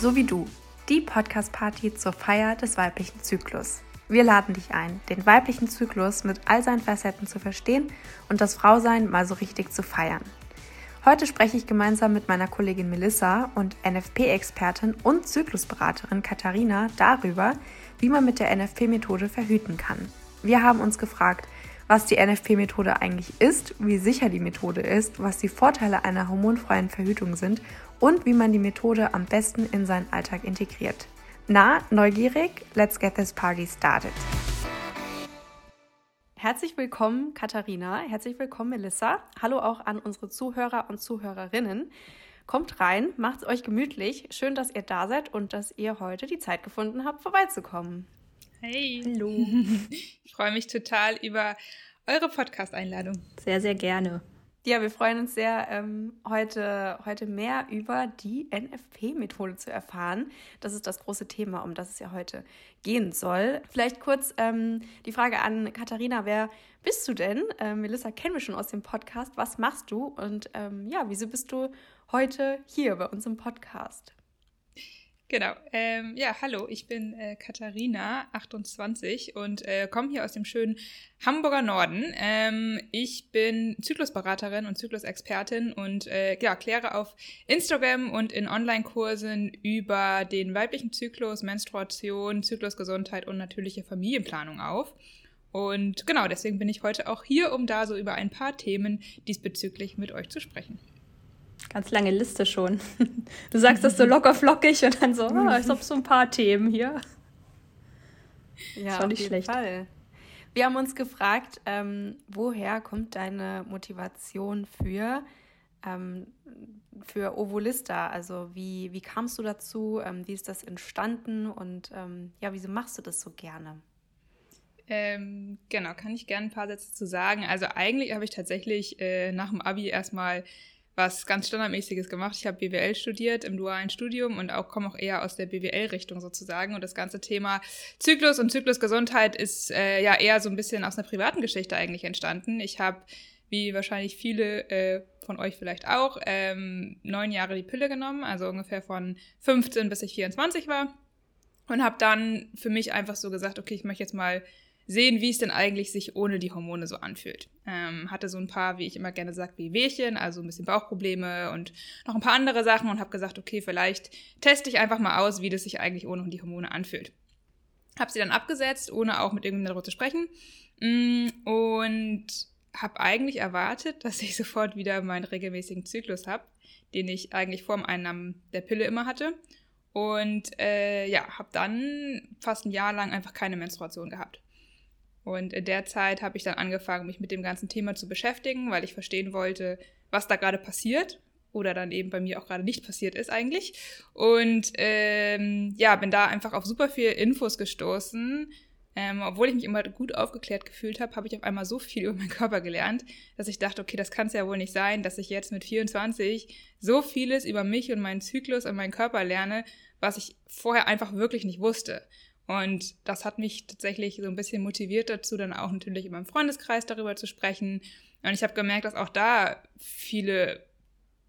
So 0.00 0.14
wie 0.14 0.22
du, 0.22 0.46
die 0.88 1.00
Podcast-Party 1.00 1.92
zur 1.92 2.12
Feier 2.12 2.54
des 2.54 2.76
weiblichen 2.76 3.20
Zyklus. 3.20 3.80
Wir 4.08 4.22
laden 4.22 4.54
dich 4.54 4.70
ein, 4.70 5.00
den 5.08 5.26
weiblichen 5.26 5.68
Zyklus 5.68 6.22
mit 6.22 6.40
all 6.44 6.62
seinen 6.62 6.80
Facetten 6.80 7.26
zu 7.26 7.40
verstehen 7.40 7.88
und 8.28 8.40
das 8.40 8.54
Frausein 8.54 9.10
mal 9.10 9.26
so 9.26 9.34
richtig 9.34 9.72
zu 9.72 9.82
feiern. 9.82 10.22
Heute 11.04 11.26
spreche 11.26 11.56
ich 11.56 11.66
gemeinsam 11.66 12.12
mit 12.12 12.28
meiner 12.28 12.46
Kollegin 12.46 12.88
Melissa 12.88 13.50
und 13.56 13.74
NFP-Expertin 13.84 14.94
und 15.02 15.26
Zyklusberaterin 15.26 16.22
Katharina 16.22 16.86
darüber, 16.96 17.54
wie 17.98 18.08
man 18.08 18.24
mit 18.24 18.38
der 18.38 18.54
NFP-Methode 18.54 19.28
verhüten 19.28 19.78
kann. 19.78 19.98
Wir 20.44 20.62
haben 20.62 20.78
uns 20.78 20.98
gefragt, 20.98 21.48
was 21.88 22.04
die 22.04 22.24
NFP-Methode 22.24 23.00
eigentlich 23.00 23.40
ist, 23.40 23.74
wie 23.78 23.98
sicher 23.98 24.28
die 24.28 24.40
Methode 24.40 24.82
ist, 24.82 25.20
was 25.20 25.38
die 25.38 25.48
Vorteile 25.48 26.04
einer 26.04 26.28
hormonfreien 26.28 26.90
Verhütung 26.90 27.34
sind 27.34 27.62
und 28.00 28.26
wie 28.26 28.32
man 28.32 28.52
die 28.52 28.58
Methode 28.58 29.14
am 29.14 29.26
besten 29.26 29.68
in 29.72 29.86
seinen 29.86 30.12
Alltag 30.12 30.44
integriert. 30.44 31.06
Na, 31.46 31.80
neugierig? 31.90 32.64
Let's 32.74 32.98
get 32.98 33.14
this 33.14 33.32
party 33.32 33.66
started. 33.66 34.12
Herzlich 36.36 36.76
willkommen, 36.76 37.34
Katharina. 37.34 37.98
Herzlich 37.98 38.38
willkommen, 38.38 38.70
Melissa. 38.70 39.22
Hallo 39.42 39.58
auch 39.58 39.84
an 39.86 39.98
unsere 39.98 40.28
Zuhörer 40.28 40.86
und 40.88 41.00
Zuhörerinnen. 41.00 41.90
Kommt 42.46 42.80
rein, 42.80 43.08
macht's 43.16 43.44
euch 43.44 43.62
gemütlich. 43.62 44.28
Schön, 44.30 44.54
dass 44.54 44.74
ihr 44.74 44.82
da 44.82 45.08
seid 45.08 45.34
und 45.34 45.52
dass 45.52 45.74
ihr 45.76 46.00
heute 46.00 46.26
die 46.26 46.38
Zeit 46.38 46.62
gefunden 46.62 47.04
habt, 47.04 47.22
vorbeizukommen. 47.22 48.06
Hey. 48.60 49.02
Hallo. 49.04 49.30
Ich 50.24 50.34
freue 50.34 50.52
mich 50.52 50.68
total 50.68 51.16
über 51.16 51.56
eure 52.06 52.28
Podcast-Einladung. 52.28 53.14
Sehr, 53.42 53.60
sehr 53.60 53.74
gerne. 53.74 54.22
Ja, 54.68 54.82
wir 54.82 54.90
freuen 54.90 55.20
uns 55.20 55.34
sehr, 55.34 55.66
ähm, 55.70 56.12
heute, 56.28 56.98
heute 57.06 57.24
mehr 57.24 57.68
über 57.70 58.06
die 58.06 58.50
NFP-Methode 58.52 59.56
zu 59.56 59.72
erfahren. 59.72 60.30
Das 60.60 60.74
ist 60.74 60.86
das 60.86 60.98
große 60.98 61.26
Thema, 61.26 61.60
um 61.60 61.72
das 61.72 61.88
es 61.88 61.98
ja 62.00 62.12
heute 62.12 62.44
gehen 62.82 63.12
soll. 63.12 63.62
Vielleicht 63.70 63.98
kurz 63.98 64.34
ähm, 64.36 64.82
die 65.06 65.12
Frage 65.12 65.38
an 65.40 65.72
Katharina, 65.72 66.26
wer 66.26 66.50
bist 66.82 67.08
du 67.08 67.14
denn? 67.14 67.44
Äh, 67.58 67.76
Melissa 67.76 68.10
kennen 68.10 68.34
wir 68.34 68.42
schon 68.42 68.56
aus 68.56 68.66
dem 68.66 68.82
Podcast. 68.82 69.32
Was 69.36 69.56
machst 69.56 69.90
du? 69.90 70.04
Und 70.04 70.50
ähm, 70.52 70.86
ja, 70.86 71.06
wieso 71.08 71.28
bist 71.28 71.50
du 71.50 71.72
heute 72.12 72.58
hier 72.66 72.96
bei 72.96 73.06
uns 73.06 73.24
im 73.24 73.38
Podcast? 73.38 74.17
Genau. 75.30 75.52
Ähm, 75.74 76.14
ja, 76.16 76.34
hallo, 76.40 76.66
ich 76.70 76.86
bin 76.86 77.12
äh, 77.12 77.36
Katharina, 77.36 78.26
28 78.32 79.36
und 79.36 79.60
äh, 79.68 79.86
komme 79.86 80.08
hier 80.08 80.24
aus 80.24 80.32
dem 80.32 80.46
schönen 80.46 80.78
Hamburger 81.20 81.60
Norden. 81.60 82.14
Ähm, 82.16 82.80
ich 82.92 83.30
bin 83.30 83.76
Zyklusberaterin 83.82 84.64
und 84.64 84.78
Zyklusexpertin 84.78 85.74
und 85.74 86.06
äh, 86.06 86.38
ja, 86.40 86.56
kläre 86.56 86.94
auf 86.94 87.14
Instagram 87.46 88.10
und 88.10 88.32
in 88.32 88.48
Online-Kursen 88.48 89.52
über 89.62 90.24
den 90.24 90.54
weiblichen 90.54 90.94
Zyklus, 90.94 91.42
Menstruation, 91.42 92.42
Zyklusgesundheit 92.42 93.26
und 93.26 93.36
natürliche 93.36 93.84
Familienplanung 93.84 94.60
auf. 94.60 94.94
Und 95.52 96.06
genau, 96.06 96.26
deswegen 96.26 96.58
bin 96.58 96.70
ich 96.70 96.82
heute 96.82 97.06
auch 97.06 97.22
hier, 97.22 97.52
um 97.52 97.66
da 97.66 97.86
so 97.86 97.98
über 97.98 98.14
ein 98.14 98.30
paar 98.30 98.56
Themen 98.56 99.02
diesbezüglich 99.26 99.98
mit 99.98 100.10
euch 100.10 100.30
zu 100.30 100.40
sprechen. 100.40 100.78
Ganz 101.72 101.90
lange 101.90 102.10
Liste 102.10 102.46
schon. 102.46 102.80
Du 103.50 103.58
sagst 103.58 103.84
das 103.84 103.96
so 103.96 104.04
locker 104.04 104.34
flockig 104.34 104.82
und 104.84 105.02
dann 105.02 105.14
so, 105.14 105.26
oh, 105.26 105.58
ich 105.60 105.68
habe 105.68 105.82
so 105.82 105.94
ein 105.94 106.02
paar 106.02 106.30
Themen 106.30 106.70
hier. 106.70 107.00
Ja, 108.74 108.96
Schon 108.96 109.08
nicht 109.08 109.18
auf 109.18 109.18
jeden 109.20 109.42
schlecht. 109.42 109.50
Fall. 109.50 109.86
Wir 110.54 110.64
haben 110.64 110.76
uns 110.76 110.94
gefragt, 110.94 111.60
ähm, 111.66 112.16
woher 112.26 112.80
kommt 112.80 113.14
deine 113.14 113.64
Motivation 113.68 114.66
für, 114.66 115.22
ähm, 115.86 116.26
für 117.06 117.36
Ovolista? 117.38 118.08
Also 118.08 118.50
wie, 118.54 118.92
wie 118.92 119.00
kamst 119.00 119.38
du 119.38 119.42
dazu? 119.42 120.00
Ähm, 120.04 120.26
wie 120.26 120.32
ist 120.32 120.48
das 120.48 120.64
entstanden? 120.64 121.46
Und 121.46 121.90
ähm, 121.94 122.32
ja, 122.40 122.52
wieso 122.52 122.68
machst 122.68 122.98
du 122.98 123.02
das 123.02 123.20
so 123.20 123.30
gerne? 123.30 123.80
Ähm, 124.88 125.58
genau, 125.68 125.92
kann 125.94 126.12
ich 126.12 126.26
gerne 126.26 126.46
ein 126.46 126.50
paar 126.50 126.66
Sätze 126.66 126.92
zu 126.92 127.06
sagen. 127.06 127.44
Also 127.44 127.66
eigentlich 127.74 128.14
habe 128.14 128.24
ich 128.24 128.30
tatsächlich 128.30 128.98
äh, 129.00 129.32
nach 129.32 129.50
dem 129.50 129.60
Abi 129.60 129.88
erstmal 129.88 130.44
was 130.98 131.26
ganz 131.26 131.46
Standardmäßiges 131.46 132.08
gemacht. 132.08 132.36
Ich 132.36 132.46
habe 132.46 132.58
BWL 132.58 132.96
studiert 132.96 133.44
im 133.44 133.56
dualen 133.56 133.88
Studium 133.88 134.36
und 134.36 134.50
auch 134.50 134.68
komme 134.68 134.88
auch 134.88 134.98
eher 134.98 135.24
aus 135.24 135.36
der 135.36 135.46
BWL-Richtung 135.46 136.20
sozusagen. 136.20 136.74
Und 136.74 136.82
das 136.82 136.94
ganze 136.94 137.20
Thema 137.20 137.60
Zyklus 138.00 138.40
und 138.40 138.50
Zyklusgesundheit 138.50 139.36
ist 139.36 139.70
äh, 139.70 140.02
ja 140.02 140.18
eher 140.18 140.40
so 140.40 140.50
ein 140.50 140.56
bisschen 140.56 140.82
aus 140.82 140.98
einer 140.98 141.06
privaten 141.06 141.40
Geschichte 141.40 141.76
eigentlich 141.76 142.02
entstanden. 142.02 142.58
Ich 142.58 142.80
habe, 142.80 143.00
wie 143.48 143.74
wahrscheinlich 143.74 144.16
viele 144.16 144.68
äh, 144.70 145.02
von 145.24 145.38
euch 145.38 145.56
vielleicht 145.56 145.86
auch, 145.86 146.18
ähm, 146.26 146.98
neun 147.04 147.30
Jahre 147.30 147.54
die 147.54 147.62
Pille 147.62 147.88
genommen, 147.88 148.24
also 148.24 148.48
ungefähr 148.48 148.82
von 148.82 149.16
15 149.38 149.88
bis 149.88 150.02
ich 150.02 150.14
24 150.14 150.66
war. 150.66 150.98
Und 151.68 151.84
habe 151.84 151.96
dann 152.00 152.50
für 152.56 152.70
mich 152.70 152.92
einfach 152.92 153.14
so 153.14 153.30
gesagt, 153.30 153.60
okay, 153.60 153.74
ich 153.74 153.84
möchte 153.84 154.02
jetzt 154.02 154.14
mal 154.14 154.42
sehen, 154.88 155.20
wie 155.20 155.28
es 155.28 155.38
denn 155.38 155.50
eigentlich 155.50 155.92
sich 155.92 156.16
ohne 156.16 156.38
die 156.38 156.50
Hormone 156.50 156.86
so 156.86 156.96
anfühlt. 156.96 157.48
Ähm, 157.66 158.10
hatte 158.10 158.30
so 158.30 158.38
ein 158.38 158.46
paar, 158.46 158.78
wie 158.78 158.86
ich 158.86 158.96
immer 158.96 159.12
gerne 159.12 159.34
sage, 159.34 159.52
wie 159.56 159.74
Wehchen, 159.74 160.16
also 160.16 160.40
ein 160.40 160.46
bisschen 160.46 160.64
Bauchprobleme 160.64 161.52
und 161.52 161.74
noch 162.06 162.14
ein 162.14 162.22
paar 162.22 162.32
andere 162.32 162.64
Sachen 162.64 162.88
und 162.88 162.98
habe 162.98 163.10
gesagt, 163.10 163.38
okay, 163.38 163.60
vielleicht 163.60 164.10
teste 164.40 164.70
ich 164.70 164.78
einfach 164.78 164.98
mal 164.98 165.18
aus, 165.18 165.42
wie 165.42 165.50
das 165.50 165.64
sich 165.64 165.78
eigentlich 165.78 166.06
ohne 166.06 166.26
die 166.30 166.40
Hormone 166.40 166.72
anfühlt. 166.72 167.12
Habe 167.98 168.10
sie 168.10 168.18
dann 168.18 168.30
abgesetzt, 168.30 168.90
ohne 168.90 169.20
auch 169.20 169.34
mit 169.34 169.44
irgendjemandem 169.44 169.74
darüber 169.74 169.84
zu 169.84 169.90
sprechen 169.90 170.26
mm, 170.80 171.28
und 171.46 172.26
habe 172.74 172.98
eigentlich 172.98 173.36
erwartet, 173.36 173.96
dass 174.06 174.22
ich 174.22 174.36
sofort 174.36 174.74
wieder 174.74 175.02
meinen 175.02 175.24
regelmäßigen 175.24 175.84
Zyklus 175.84 176.26
habe, 176.26 176.44
den 176.94 177.08
ich 177.08 177.34
eigentlich 177.34 177.62
vor 177.62 177.76
dem 177.76 177.84
Einnahmen 177.84 178.42
der 178.54 178.62
Pille 178.62 178.86
immer 178.86 179.04
hatte. 179.04 179.34
Und 179.92 180.58
äh, 180.58 181.06
ja, 181.08 181.28
habe 181.38 181.48
dann 181.52 182.22
fast 182.40 182.64
ein 182.64 182.70
Jahr 182.70 182.94
lang 182.94 183.10
einfach 183.10 183.34
keine 183.34 183.56
Menstruation 183.56 184.08
gehabt. 184.08 184.40
Und 185.28 185.52
in 185.52 185.66
der 185.66 185.84
Zeit 185.84 186.22
habe 186.22 186.38
ich 186.38 186.44
dann 186.44 186.54
angefangen, 186.54 187.06
mich 187.06 187.20
mit 187.20 187.30
dem 187.30 187.42
ganzen 187.42 187.68
Thema 187.68 187.94
zu 187.94 188.08
beschäftigen, 188.08 188.70
weil 188.70 188.82
ich 188.82 188.94
verstehen 188.94 189.34
wollte, 189.34 189.78
was 190.10 190.26
da 190.26 190.36
gerade 190.36 190.56
passiert 190.56 191.20
oder 191.52 191.74
dann 191.74 191.92
eben 191.92 192.08
bei 192.08 192.18
mir 192.18 192.40
auch 192.40 192.46
gerade 192.46 192.64
nicht 192.64 192.86
passiert 192.86 193.14
ist 193.14 193.30
eigentlich. 193.30 193.74
Und 194.14 194.72
ähm, 194.78 195.74
ja, 195.76 195.96
bin 195.96 196.10
da 196.10 196.26
einfach 196.26 196.54
auf 196.54 196.64
super 196.64 196.88
viel 196.88 197.10
Infos 197.10 197.58
gestoßen. 197.58 198.50
Ähm, 198.96 199.20
obwohl 199.22 199.48
ich 199.48 199.54
mich 199.54 199.64
immer 199.64 199.82
gut 199.82 200.14
aufgeklärt 200.14 200.64
gefühlt 200.64 200.98
habe, 200.98 201.14
habe 201.14 201.26
ich 201.28 201.36
auf 201.36 201.42
einmal 201.42 201.66
so 201.66 201.78
viel 201.78 202.04
über 202.06 202.14
meinen 202.14 202.30
Körper 202.30 202.62
gelernt, 202.62 203.04
dass 203.36 203.48
ich 203.48 203.58
dachte, 203.58 203.82
okay, 203.82 203.98
das 203.98 204.10
kann 204.10 204.28
es 204.28 204.32
ja 204.32 204.46
wohl 204.46 204.56
nicht 204.56 204.72
sein, 204.72 205.02
dass 205.02 205.18
ich 205.18 205.28
jetzt 205.28 205.52
mit 205.52 205.62
24 205.62 206.56
so 206.80 207.02
vieles 207.02 207.44
über 207.44 207.64
mich 207.64 207.92
und 207.92 208.00
meinen 208.00 208.22
Zyklus 208.22 208.64
und 208.64 208.76
meinen 208.76 208.92
Körper 208.92 209.22
lerne, 209.24 209.64
was 210.00 210.16
ich 210.16 210.36
vorher 210.46 210.88
einfach 210.88 211.12
wirklich 211.12 211.44
nicht 211.44 211.60
wusste. 211.60 212.02
Und 212.48 212.96
das 213.06 213.24
hat 213.24 213.38
mich 213.38 213.66
tatsächlich 213.66 214.16
so 214.16 214.26
ein 214.26 214.34
bisschen 214.34 214.62
motiviert 214.62 215.10
dazu, 215.10 215.36
dann 215.36 215.52
auch 215.52 215.70
natürlich 215.70 216.06
in 216.06 216.12
meinem 216.12 216.26
Freundeskreis 216.26 216.86
darüber 216.86 217.14
zu 217.14 217.26
sprechen. 217.26 217.82
Und 218.22 218.32
ich 218.32 218.42
habe 218.42 218.54
gemerkt, 218.54 218.86
dass 218.86 218.94
auch 218.94 219.10
da 219.10 219.62
viele 219.76 220.66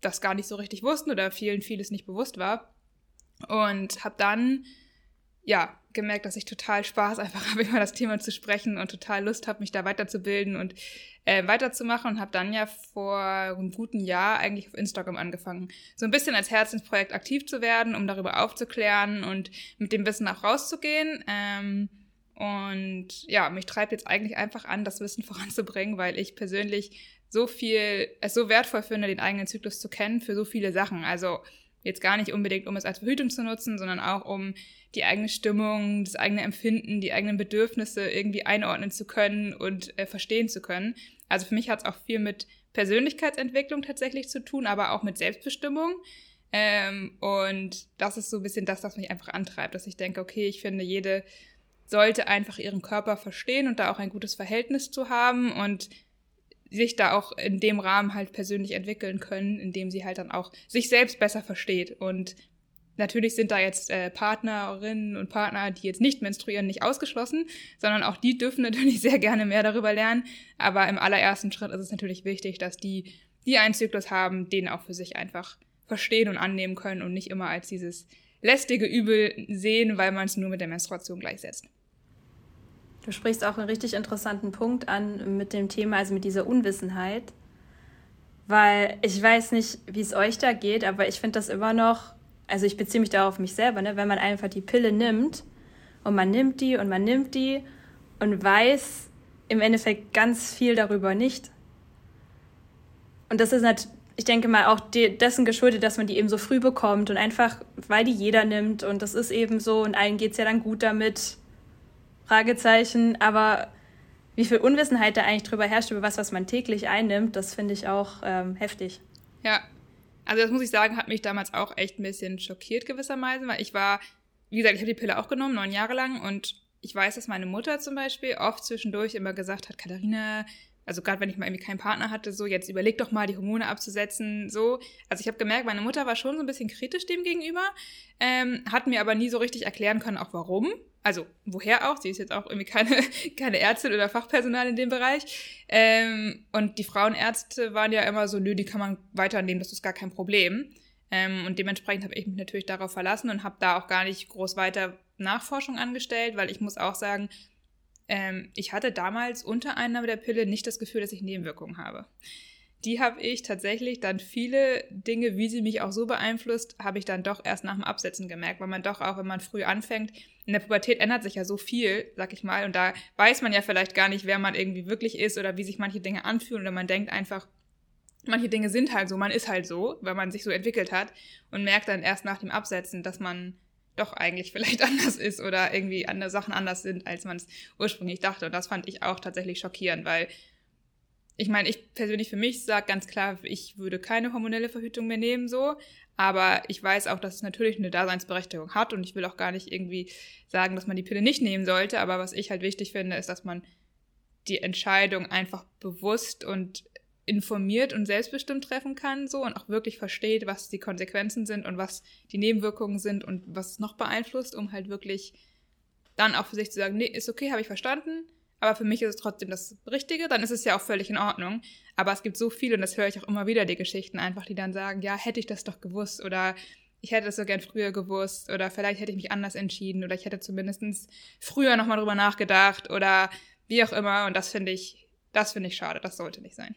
das 0.01 0.21
gar 0.21 0.33
nicht 0.33 0.47
so 0.47 0.55
richtig 0.55 0.81
wussten 0.81 1.11
oder 1.11 1.29
vielen 1.29 1.61
vieles 1.61 1.91
nicht 1.91 2.05
bewusst 2.05 2.37
war. 2.37 2.73
Und 3.47 4.03
habe 4.03 4.15
dann 4.17 4.65
ja, 5.43 5.78
gemerkt, 5.93 6.25
dass 6.25 6.35
ich 6.35 6.45
total 6.45 6.83
Spaß 6.83 7.19
einfach 7.19 7.45
habe, 7.51 7.63
über 7.63 7.79
das 7.79 7.93
Thema 7.93 8.19
zu 8.19 8.31
sprechen 8.31 8.77
und 8.77 8.91
total 8.91 9.23
Lust 9.23 9.47
habe, 9.47 9.59
mich 9.59 9.71
da 9.71 9.85
weiterzubilden 9.85 10.55
und 10.55 10.75
äh, 11.25 11.45
weiterzumachen 11.47 12.11
und 12.11 12.19
habe 12.19 12.31
dann 12.31 12.53
ja 12.53 12.65
vor 12.65 13.19
einem 13.19 13.71
guten 13.71 13.99
Jahr 13.99 14.39
eigentlich 14.39 14.67
auf 14.67 14.75
Instagram 14.75 15.17
angefangen, 15.17 15.69
so 15.95 16.05
ein 16.05 16.11
bisschen 16.11 16.35
als 16.35 16.51
Herzensprojekt 16.51 17.13
aktiv 17.13 17.45
zu 17.45 17.61
werden, 17.61 17.95
um 17.95 18.07
darüber 18.07 18.43
aufzuklären 18.43 19.23
und 19.23 19.51
mit 19.77 19.91
dem 19.91 20.05
Wissen 20.05 20.27
auch 20.27 20.43
rauszugehen. 20.43 21.23
Ähm, 21.27 21.89
und 22.35 23.23
ja, 23.27 23.49
mich 23.49 23.65
treibt 23.65 23.91
jetzt 23.91 24.07
eigentlich 24.07 24.37
einfach 24.37 24.65
an, 24.65 24.85
das 24.85 25.01
Wissen 25.01 25.23
voranzubringen, 25.25 25.97
weil 25.97 26.17
ich 26.17 26.35
persönlich 26.35 27.17
so 27.31 27.45
viel, 27.45 28.09
es 28.21 28.33
so 28.33 28.49
wertvoll 28.49 28.81
finde, 28.81 29.07
den 29.07 29.19
eigenen 29.19 29.45
Zyklus 29.45 29.79
zu 29.79 29.87
kennen 29.87 30.19
für 30.19 30.33
so 30.33 30.45
viele 30.45 30.71
Sachen. 30.71 31.03
Also 31.03 31.39
Jetzt 31.81 32.01
gar 32.01 32.17
nicht 32.17 32.33
unbedingt, 32.33 32.67
um 32.67 32.75
es 32.75 32.85
als 32.85 32.99
Verhütung 32.99 33.29
zu 33.29 33.43
nutzen, 33.43 33.77
sondern 33.77 33.99
auch 33.99 34.25
um 34.25 34.53
die 34.95 35.03
eigene 35.03 35.29
Stimmung, 35.29 36.03
das 36.03 36.15
eigene 36.15 36.41
Empfinden, 36.41 37.01
die 37.01 37.13
eigenen 37.13 37.37
Bedürfnisse 37.37 38.09
irgendwie 38.09 38.45
einordnen 38.45 38.91
zu 38.91 39.05
können 39.05 39.53
und 39.53 39.97
äh, 39.99 40.05
verstehen 40.05 40.49
zu 40.49 40.61
können. 40.61 40.95
Also 41.27 41.45
für 41.45 41.55
mich 41.55 41.69
hat 41.69 41.79
es 41.79 41.85
auch 41.85 41.97
viel 42.05 42.19
mit 42.19 42.47
Persönlichkeitsentwicklung 42.73 43.81
tatsächlich 43.81 44.29
zu 44.29 44.43
tun, 44.43 44.65
aber 44.65 44.91
auch 44.91 45.03
mit 45.03 45.17
Selbstbestimmung. 45.17 45.93
Ähm, 46.51 47.17
und 47.19 47.87
das 47.97 48.17
ist 48.17 48.29
so 48.29 48.37
ein 48.37 48.43
bisschen 48.43 48.65
das, 48.65 48.83
was 48.83 48.97
mich 48.97 49.11
einfach 49.11 49.29
antreibt, 49.29 49.75
dass 49.75 49.85
ich 49.87 49.97
denke, 49.97 50.21
okay, 50.21 50.47
ich 50.47 50.61
finde, 50.61 50.83
jede 50.83 51.23
sollte 51.85 52.27
einfach 52.27 52.59
ihren 52.59 52.81
Körper 52.81 53.17
verstehen 53.17 53.67
und 53.67 53.79
da 53.79 53.91
auch 53.91 53.99
ein 53.99 54.09
gutes 54.09 54.35
Verhältnis 54.35 54.91
zu 54.91 55.09
haben 55.09 55.51
und 55.51 55.89
sich 56.71 56.95
da 56.95 57.13
auch 57.13 57.31
in 57.31 57.59
dem 57.59 57.79
Rahmen 57.79 58.13
halt 58.13 58.31
persönlich 58.31 58.73
entwickeln 58.73 59.19
können, 59.19 59.59
indem 59.59 59.89
sie 59.89 60.05
halt 60.05 60.19
dann 60.19 60.31
auch 60.31 60.51
sich 60.67 60.89
selbst 60.89 61.19
besser 61.19 61.41
versteht. 61.41 61.99
Und 61.99 62.35
natürlich 62.99 63.35
sind 63.35 63.51
da 63.51 63.59
jetzt 63.59 63.89
äh, 63.89 64.11
Partnerinnen 64.11 65.17
und 65.17 65.29
Partner, 65.29 65.71
die 65.71 65.87
jetzt 65.87 66.01
nicht 66.01 66.21
menstruieren, 66.21 66.67
nicht 66.67 66.83
ausgeschlossen, 66.83 67.45
sondern 67.79 68.03
auch 68.03 68.17
die 68.17 68.37
dürfen 68.37 68.61
natürlich 68.63 69.01
sehr 69.01 69.17
gerne 69.17 69.45
mehr 69.45 69.63
darüber 69.63 69.93
lernen. 69.93 70.25
Aber 70.57 70.87
im 70.87 70.99
allerersten 70.99 71.51
Schritt 71.51 71.71
ist 71.71 71.81
es 71.81 71.91
natürlich 71.91 72.25
wichtig, 72.25 72.59
dass 72.59 72.77
die, 72.77 73.13
die 73.47 73.57
einen 73.57 73.73
Zyklus 73.73 74.11
haben, 74.11 74.49
den 74.49 74.67
auch 74.67 74.83
für 74.83 74.93
sich 74.93 75.15
einfach 75.15 75.57
verstehen 75.87 76.29
und 76.29 76.37
annehmen 76.37 76.75
können 76.75 77.01
und 77.01 77.13
nicht 77.13 77.31
immer 77.31 77.47
als 77.47 77.67
dieses 77.67 78.05
lästige 78.41 78.85
Übel 78.85 79.33
sehen, 79.49 79.97
weil 79.97 80.11
man 80.11 80.25
es 80.25 80.37
nur 80.37 80.49
mit 80.49 80.61
der 80.61 80.67
Menstruation 80.67 81.19
gleichsetzt. 81.19 81.65
Du 83.05 83.11
sprichst 83.11 83.43
auch 83.43 83.57
einen 83.57 83.67
richtig 83.67 83.93
interessanten 83.95 84.51
Punkt 84.51 84.87
an 84.87 85.37
mit 85.37 85.53
dem 85.53 85.67
Thema, 85.67 85.97
also 85.97 86.13
mit 86.13 86.23
dieser 86.23 86.45
Unwissenheit. 86.45 87.23
Weil 88.47 88.97
ich 89.01 89.21
weiß 89.21 89.51
nicht, 89.51 89.79
wie 89.87 90.01
es 90.01 90.13
euch 90.13 90.37
da 90.37 90.53
geht, 90.53 90.83
aber 90.83 91.07
ich 91.07 91.19
finde 91.19 91.39
das 91.39 91.49
immer 91.49 91.73
noch, 91.73 92.13
also 92.49 92.65
ich 92.65 92.77
beziehe 92.77 92.99
mich 92.99 93.09
da 93.09 93.27
auf 93.27 93.39
mich 93.39 93.53
selber, 93.53 93.81
ne? 93.81 93.95
wenn 93.95 94.07
man 94.07 94.17
einfach 94.17 94.47
die 94.47 94.61
Pille 94.61 94.91
nimmt 94.91 95.43
und 96.03 96.15
man 96.15 96.31
nimmt 96.31 96.61
die 96.61 96.77
und 96.77 96.89
man 96.89 97.03
nimmt 97.03 97.35
die 97.35 97.63
und 98.19 98.43
weiß 98.43 99.09
im 99.47 99.61
Endeffekt 99.61 100.13
ganz 100.13 100.53
viel 100.53 100.75
darüber 100.75 101.15
nicht. 101.15 101.51
Und 103.29 103.39
das 103.39 103.53
ist 103.53 103.61
natürlich, 103.61 103.95
ich 104.15 104.25
denke 104.25 104.47
mal, 104.47 104.65
auch 104.65 104.79
dessen 104.91 105.45
geschuldet, 105.45 105.83
dass 105.83 105.97
man 105.97 106.07
die 106.07 106.17
eben 106.17 106.29
so 106.29 106.37
früh 106.37 106.59
bekommt 106.59 107.09
und 107.09 107.17
einfach, 107.17 107.57
weil 107.87 108.03
die 108.03 108.11
jeder 108.11 108.43
nimmt 108.43 108.83
und 108.83 109.01
das 109.01 109.13
ist 109.13 109.31
eben 109.31 109.59
so 109.59 109.83
und 109.83 109.95
allen 109.95 110.17
geht 110.17 110.31
es 110.31 110.37
ja 110.37 110.45
dann 110.45 110.61
gut 110.61 110.83
damit. 110.83 111.37
Fragezeichen, 112.25 113.19
aber 113.21 113.69
wie 114.35 114.45
viel 114.45 114.57
Unwissenheit 114.57 115.17
da 115.17 115.21
eigentlich 115.21 115.43
drüber 115.43 115.65
herrscht, 115.65 115.91
über 115.91 116.01
was, 116.01 116.17
was 116.17 116.31
man 116.31 116.45
täglich 116.47 116.87
einnimmt, 116.87 117.35
das 117.35 117.55
finde 117.55 117.73
ich 117.73 117.87
auch 117.87 118.21
ähm, 118.23 118.55
heftig. 118.55 119.01
Ja, 119.43 119.61
also 120.29 120.43
das 120.43 120.51
muss 120.51 120.61
ich 120.61 120.69
sagen, 120.69 120.95
hat 120.95 121.07
mich 121.07 121.23
damals 121.23 121.55
auch 121.55 121.75
echt 121.75 121.97
ein 121.97 122.03
bisschen 122.03 122.37
schockiert 122.37 122.85
gewissermaßen, 122.85 123.47
weil 123.47 123.59
ich 123.59 123.73
war, 123.73 123.99
wie 124.51 124.57
gesagt, 124.57 124.75
ich 124.75 124.81
habe 124.81 124.93
die 124.93 124.99
Pille 124.99 125.17
auch 125.17 125.27
genommen, 125.27 125.55
neun 125.55 125.71
Jahre 125.71 125.95
lang 125.95 126.21
und 126.21 126.55
ich 126.81 126.93
weiß, 126.93 127.15
dass 127.15 127.27
meine 127.27 127.47
Mutter 127.47 127.79
zum 127.79 127.95
Beispiel 127.95 128.35
oft 128.35 128.63
zwischendurch 128.63 129.15
immer 129.15 129.33
gesagt 129.33 129.69
hat, 129.69 129.79
Katharina, 129.79 130.45
also 130.85 131.01
gerade 131.01 131.19
wenn 131.19 131.31
ich 131.31 131.37
mal 131.37 131.47
irgendwie 131.47 131.65
keinen 131.65 131.79
Partner 131.79 132.11
hatte, 132.11 132.31
so 132.31 132.45
jetzt 132.45 132.69
überleg 132.69 132.99
doch 132.99 133.11
mal, 133.11 133.25
die 133.25 133.37
Hormone 133.37 133.65
abzusetzen, 133.65 134.51
so. 134.51 134.79
Also 135.09 135.21
ich 135.21 135.27
habe 135.27 135.39
gemerkt, 135.39 135.65
meine 135.65 135.81
Mutter 135.81 136.05
war 136.05 136.15
schon 136.15 136.35
so 136.35 136.41
ein 136.41 136.45
bisschen 136.45 136.69
kritisch 136.69 137.07
dem 137.07 137.23
gegenüber, 137.23 137.63
ähm, 138.19 138.63
hat 138.71 138.85
mir 138.85 139.01
aber 139.01 139.15
nie 139.15 139.29
so 139.29 139.39
richtig 139.39 139.65
erklären 139.65 139.97
können, 139.97 140.17
auch 140.17 140.31
warum. 140.31 140.71
Also 141.01 141.25
woher 141.45 141.89
auch, 141.89 142.01
sie 142.01 142.09
ist 142.09 142.17
jetzt 142.17 142.31
auch 142.31 142.45
irgendwie 142.45 142.65
keine, 142.65 143.01
keine 143.37 143.59
Ärztin 143.59 143.93
oder 143.93 144.09
Fachpersonal 144.09 144.67
in 144.67 144.75
dem 144.75 144.89
Bereich. 144.89 145.63
Ähm, 145.67 146.45
und 146.51 146.77
die 146.77 146.83
Frauenärzte 146.83 147.73
waren 147.73 147.91
ja 147.91 148.01
immer 148.01 148.27
so, 148.27 148.39
nö, 148.39 148.55
die 148.55 148.65
kann 148.65 148.79
man 148.79 148.97
weiternehmen, 149.13 149.59
das 149.59 149.71
ist 149.71 149.81
gar 149.81 149.93
kein 149.93 150.11
Problem. 150.11 150.69
Ähm, 151.11 151.45
und 151.45 151.57
dementsprechend 151.57 152.03
habe 152.03 152.15
ich 152.15 152.27
mich 152.27 152.35
natürlich 152.35 152.65
darauf 152.65 152.91
verlassen 152.91 153.29
und 153.29 153.43
habe 153.43 153.55
da 153.59 153.79
auch 153.79 153.87
gar 153.87 154.03
nicht 154.03 154.29
groß 154.29 154.57
weiter 154.57 154.97
Nachforschung 155.17 155.77
angestellt, 155.77 156.35
weil 156.35 156.51
ich 156.51 156.61
muss 156.61 156.77
auch 156.77 156.95
sagen, 156.95 157.29
ähm, 158.07 158.51
ich 158.55 158.73
hatte 158.73 158.91
damals 158.91 159.43
unter 159.43 159.77
Einnahme 159.77 160.07
der 160.07 160.17
Pille 160.17 160.45
nicht 160.45 160.67
das 160.67 160.79
Gefühl, 160.79 161.01
dass 161.01 161.11
ich 161.11 161.21
Nebenwirkungen 161.21 161.77
habe. 161.77 162.05
Die 162.85 163.01
habe 163.01 163.21
ich 163.21 163.41
tatsächlich 163.41 163.99
dann 163.99 164.19
viele 164.19 164.85
Dinge, 164.89 165.35
wie 165.35 165.49
sie 165.49 165.61
mich 165.61 165.81
auch 165.81 165.91
so 165.91 166.05
beeinflusst, 166.05 166.77
habe 166.81 166.97
ich 166.97 167.05
dann 167.05 167.23
doch 167.23 167.43
erst 167.43 167.65
nach 167.65 167.75
dem 167.75 167.83
Absetzen 167.83 168.29
gemerkt, 168.29 168.61
weil 168.61 168.67
man 168.67 168.83
doch 168.83 169.01
auch, 169.01 169.17
wenn 169.17 169.27
man 169.27 169.41
früh 169.41 169.63
anfängt, 169.63 170.13
in 170.45 170.53
der 170.53 170.61
Pubertät 170.61 170.99
ändert 170.99 171.23
sich 171.23 171.35
ja 171.35 171.43
so 171.43 171.57
viel, 171.57 172.11
sag 172.15 172.31
ich 172.31 172.43
mal, 172.43 172.65
und 172.65 172.75
da 172.75 172.93
weiß 173.17 173.41
man 173.41 173.51
ja 173.51 173.61
vielleicht 173.61 173.95
gar 173.95 174.07
nicht, 174.07 174.25
wer 174.25 174.39
man 174.39 174.55
irgendwie 174.55 174.87
wirklich 174.87 175.19
ist 175.19 175.37
oder 175.37 175.57
wie 175.57 175.63
sich 175.63 175.77
manche 175.77 175.99
Dinge 175.99 176.23
anfühlen 176.23 176.61
oder 176.61 176.71
man 176.71 176.87
denkt 176.87 177.11
einfach, 177.11 177.47
manche 178.25 178.49
Dinge 178.49 178.69
sind 178.69 178.93
halt 178.93 179.09
so, 179.09 179.17
man 179.17 179.31
ist 179.31 179.47
halt 179.47 179.67
so, 179.67 179.97
weil 180.01 180.15
man 180.15 180.31
sich 180.31 180.43
so 180.43 180.49
entwickelt 180.49 180.91
hat 180.91 181.11
und 181.51 181.63
merkt 181.63 181.87
dann 181.87 182.01
erst 182.01 182.25
nach 182.25 182.39
dem 182.39 182.51
Absetzen, 182.51 183.03
dass 183.03 183.19
man 183.19 183.55
doch 183.95 184.13
eigentlich 184.13 184.51
vielleicht 184.53 184.81
anders 184.81 185.17
ist 185.17 185.41
oder 185.41 185.73
irgendwie 185.73 186.07
andere 186.07 186.29
Sachen 186.29 186.53
anders 186.53 186.81
sind, 186.81 187.05
als 187.05 187.25
man 187.25 187.37
es 187.37 187.47
ursprünglich 187.77 188.19
dachte. 188.19 188.45
Und 188.45 188.53
das 188.53 188.67
fand 188.67 188.87
ich 188.87 189.03
auch 189.03 189.19
tatsächlich 189.19 189.59
schockierend, 189.59 190.05
weil 190.05 190.27
ich 191.39 191.47
meine, 191.47 191.69
ich 191.69 191.93
persönlich 191.93 192.29
für 192.29 192.35
mich 192.35 192.65
sage 192.65 192.85
ganz 192.87 193.07
klar, 193.07 193.39
ich 193.43 193.77
würde 193.77 193.97
keine 193.97 194.33
hormonelle 194.33 194.67
Verhütung 194.67 195.07
mehr 195.07 195.17
nehmen, 195.17 195.47
so. 195.47 195.75
Aber 196.17 196.63
ich 196.67 196.83
weiß 196.83 197.07
auch, 197.07 197.19
dass 197.19 197.35
es 197.35 197.43
natürlich 197.43 197.77
eine 197.77 197.89
Daseinsberechtigung 197.89 198.75
hat 198.75 198.91
und 198.91 199.05
ich 199.05 199.15
will 199.15 199.23
auch 199.23 199.37
gar 199.37 199.53
nicht 199.53 199.71
irgendwie 199.71 200.11
sagen, 200.47 200.75
dass 200.75 200.85
man 200.85 200.97
die 200.97 201.03
Pille 201.03 201.21
nicht 201.21 201.41
nehmen 201.41 201.63
sollte. 201.63 202.01
Aber 202.01 202.19
was 202.19 202.33
ich 202.33 202.51
halt 202.51 202.61
wichtig 202.61 202.91
finde, 202.91 203.15
ist, 203.15 203.29
dass 203.29 203.45
man 203.45 203.63
die 204.49 204.61
Entscheidung 204.61 205.27
einfach 205.27 205.63
bewusst 205.79 206.43
und 206.43 206.83
informiert 207.25 207.93
und 207.93 208.05
selbstbestimmt 208.05 208.65
treffen 208.65 208.95
kann, 208.95 209.29
so 209.29 209.43
und 209.45 209.53
auch 209.53 209.69
wirklich 209.69 209.97
versteht, 209.97 210.45
was 210.45 210.67
die 210.67 210.79
Konsequenzen 210.79 211.45
sind 211.45 211.65
und 211.65 211.77
was 211.77 212.03
die 212.33 212.37
Nebenwirkungen 212.37 212.99
sind 212.99 213.23
und 213.23 213.43
was 213.47 213.71
es 213.71 213.79
noch 213.79 213.95
beeinflusst, 213.95 214.55
um 214.55 214.73
halt 214.73 214.89
wirklich 214.89 215.33
dann 216.17 216.35
auch 216.35 216.47
für 216.47 216.55
sich 216.57 216.69
zu 216.69 216.79
sagen, 216.79 216.97
nee, 216.97 217.05
ist 217.05 217.29
okay, 217.29 217.51
habe 217.51 217.61
ich 217.61 217.67
verstanden, 217.67 218.25
aber 218.59 218.75
für 218.75 218.83
mich 218.83 219.01
ist 219.01 219.15
es 219.15 219.21
trotzdem 219.21 219.49
das 219.49 219.77
Richtige, 219.89 220.27
dann 220.27 220.43
ist 220.43 220.51
es 220.51 220.65
ja 220.65 220.75
auch 220.75 220.81
völlig 220.81 221.09
in 221.09 221.17
Ordnung. 221.17 221.61
Aber 221.95 222.11
es 222.11 222.23
gibt 222.23 222.37
so 222.37 222.49
viele, 222.49 222.75
und 222.75 222.81
das 222.81 222.97
höre 222.97 223.07
ich 223.07 223.19
auch 223.19 223.27
immer 223.27 223.47
wieder, 223.47 223.65
die 223.65 223.75
Geschichten 223.75 224.19
einfach, 224.19 224.45
die 224.45 224.55
dann 224.55 224.73
sagen, 224.73 225.01
ja, 225.01 225.15
hätte 225.15 225.39
ich 225.39 225.45
das 225.45 225.63
doch 225.63 225.79
gewusst 225.81 226.23
oder 226.23 226.55
ich 227.01 227.11
hätte 227.11 227.29
es 227.29 227.37
so 227.37 227.45
gern 227.45 227.61
früher 227.61 227.91
gewusst 227.91 228.51
oder 228.51 228.69
vielleicht 228.69 228.99
hätte 228.99 229.11
ich 229.11 229.15
mich 229.15 229.31
anders 229.31 229.55
entschieden 229.55 230.03
oder 230.03 230.15
ich 230.15 230.25
hätte 230.25 230.39
zumindest 230.39 231.09
früher 231.39 231.77
nochmal 231.77 231.97
drüber 231.97 232.15
nachgedacht 232.15 232.89
oder 232.89 233.29
wie 233.67 233.83
auch 233.83 233.93
immer. 233.93 234.25
Und 234.25 234.35
das 234.35 234.49
finde 234.49 234.71
ich, 234.71 235.07
das 235.31 235.53
finde 235.53 235.69
ich 235.69 235.77
schade, 235.77 236.01
das 236.01 236.17
sollte 236.17 236.41
nicht 236.41 236.55
sein. 236.55 236.75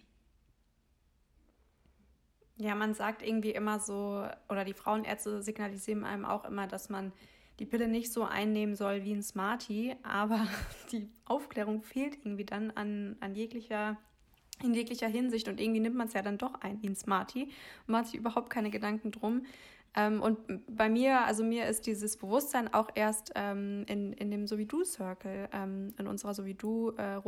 Ja, 2.57 2.77
man 2.77 2.95
sagt 2.95 3.23
irgendwie 3.23 3.51
immer 3.51 3.81
so, 3.81 4.25
oder 4.49 4.65
die 4.65 4.75
Frauenärzte 4.75 5.43
signalisieren 5.43 6.05
einem 6.05 6.25
auch 6.25 6.45
immer, 6.45 6.69
dass 6.69 6.91
man 6.91 7.13
die 7.59 7.67
Pille 7.67 7.89
nicht 7.89 8.13
so 8.13 8.25
einnehmen 8.25 8.75
soll 8.75 9.05
wie 9.05 9.13
ein 9.13 9.23
Smartie, 9.23 9.95
aber 10.03 10.47
die 10.93 11.09
Aufklärung 11.25 11.83
fehlt 11.83 12.19
irgendwie 12.25 12.45
dann 12.45 12.71
an, 12.73 13.17
an 13.21 13.35
jeglicher 13.35 13.97
in 14.63 14.75
jeglicher 14.75 15.09
Hinsicht 15.09 15.49
und 15.49 15.61
irgendwie 15.61 15.81
nimmt 15.81 15.97
man 15.97 16.07
es 16.07 16.13
ja 16.13 16.23
dann 16.23 16.39
doch 16.39 16.55
ein 16.61 16.81
wie 16.83 16.89
ein 16.89 16.95
Smartie 16.95 17.45
und 17.45 17.89
man 17.89 18.03
hat 18.03 18.07
sich 18.07 18.15
überhaupt 18.15 18.49
keine 18.49 18.71
Gedanken 18.71 19.11
drum. 19.11 19.45
Ähm, 19.95 20.23
und 20.23 20.39
bei 20.69 20.89
mir, 20.89 21.25
also 21.25 21.45
mir 21.45 21.67
ist 21.67 21.87
dieses 21.87 22.17
Bewusstsein 22.17 22.73
auch 22.73 22.89
erst 22.95 23.33
ähm, 23.35 23.85
in, 23.89 24.13
in 24.15 24.31
dem 24.31 24.47
So 24.47 24.57
wie 24.59 24.67
du 24.67 24.85
Circle, 24.85 25.49
ähm, 25.53 25.95
in 25.99 26.07
unserer 26.07 26.33
So 26.33 26.45
wie 26.45 26.55
du 26.55 26.93
äh, 26.97 27.21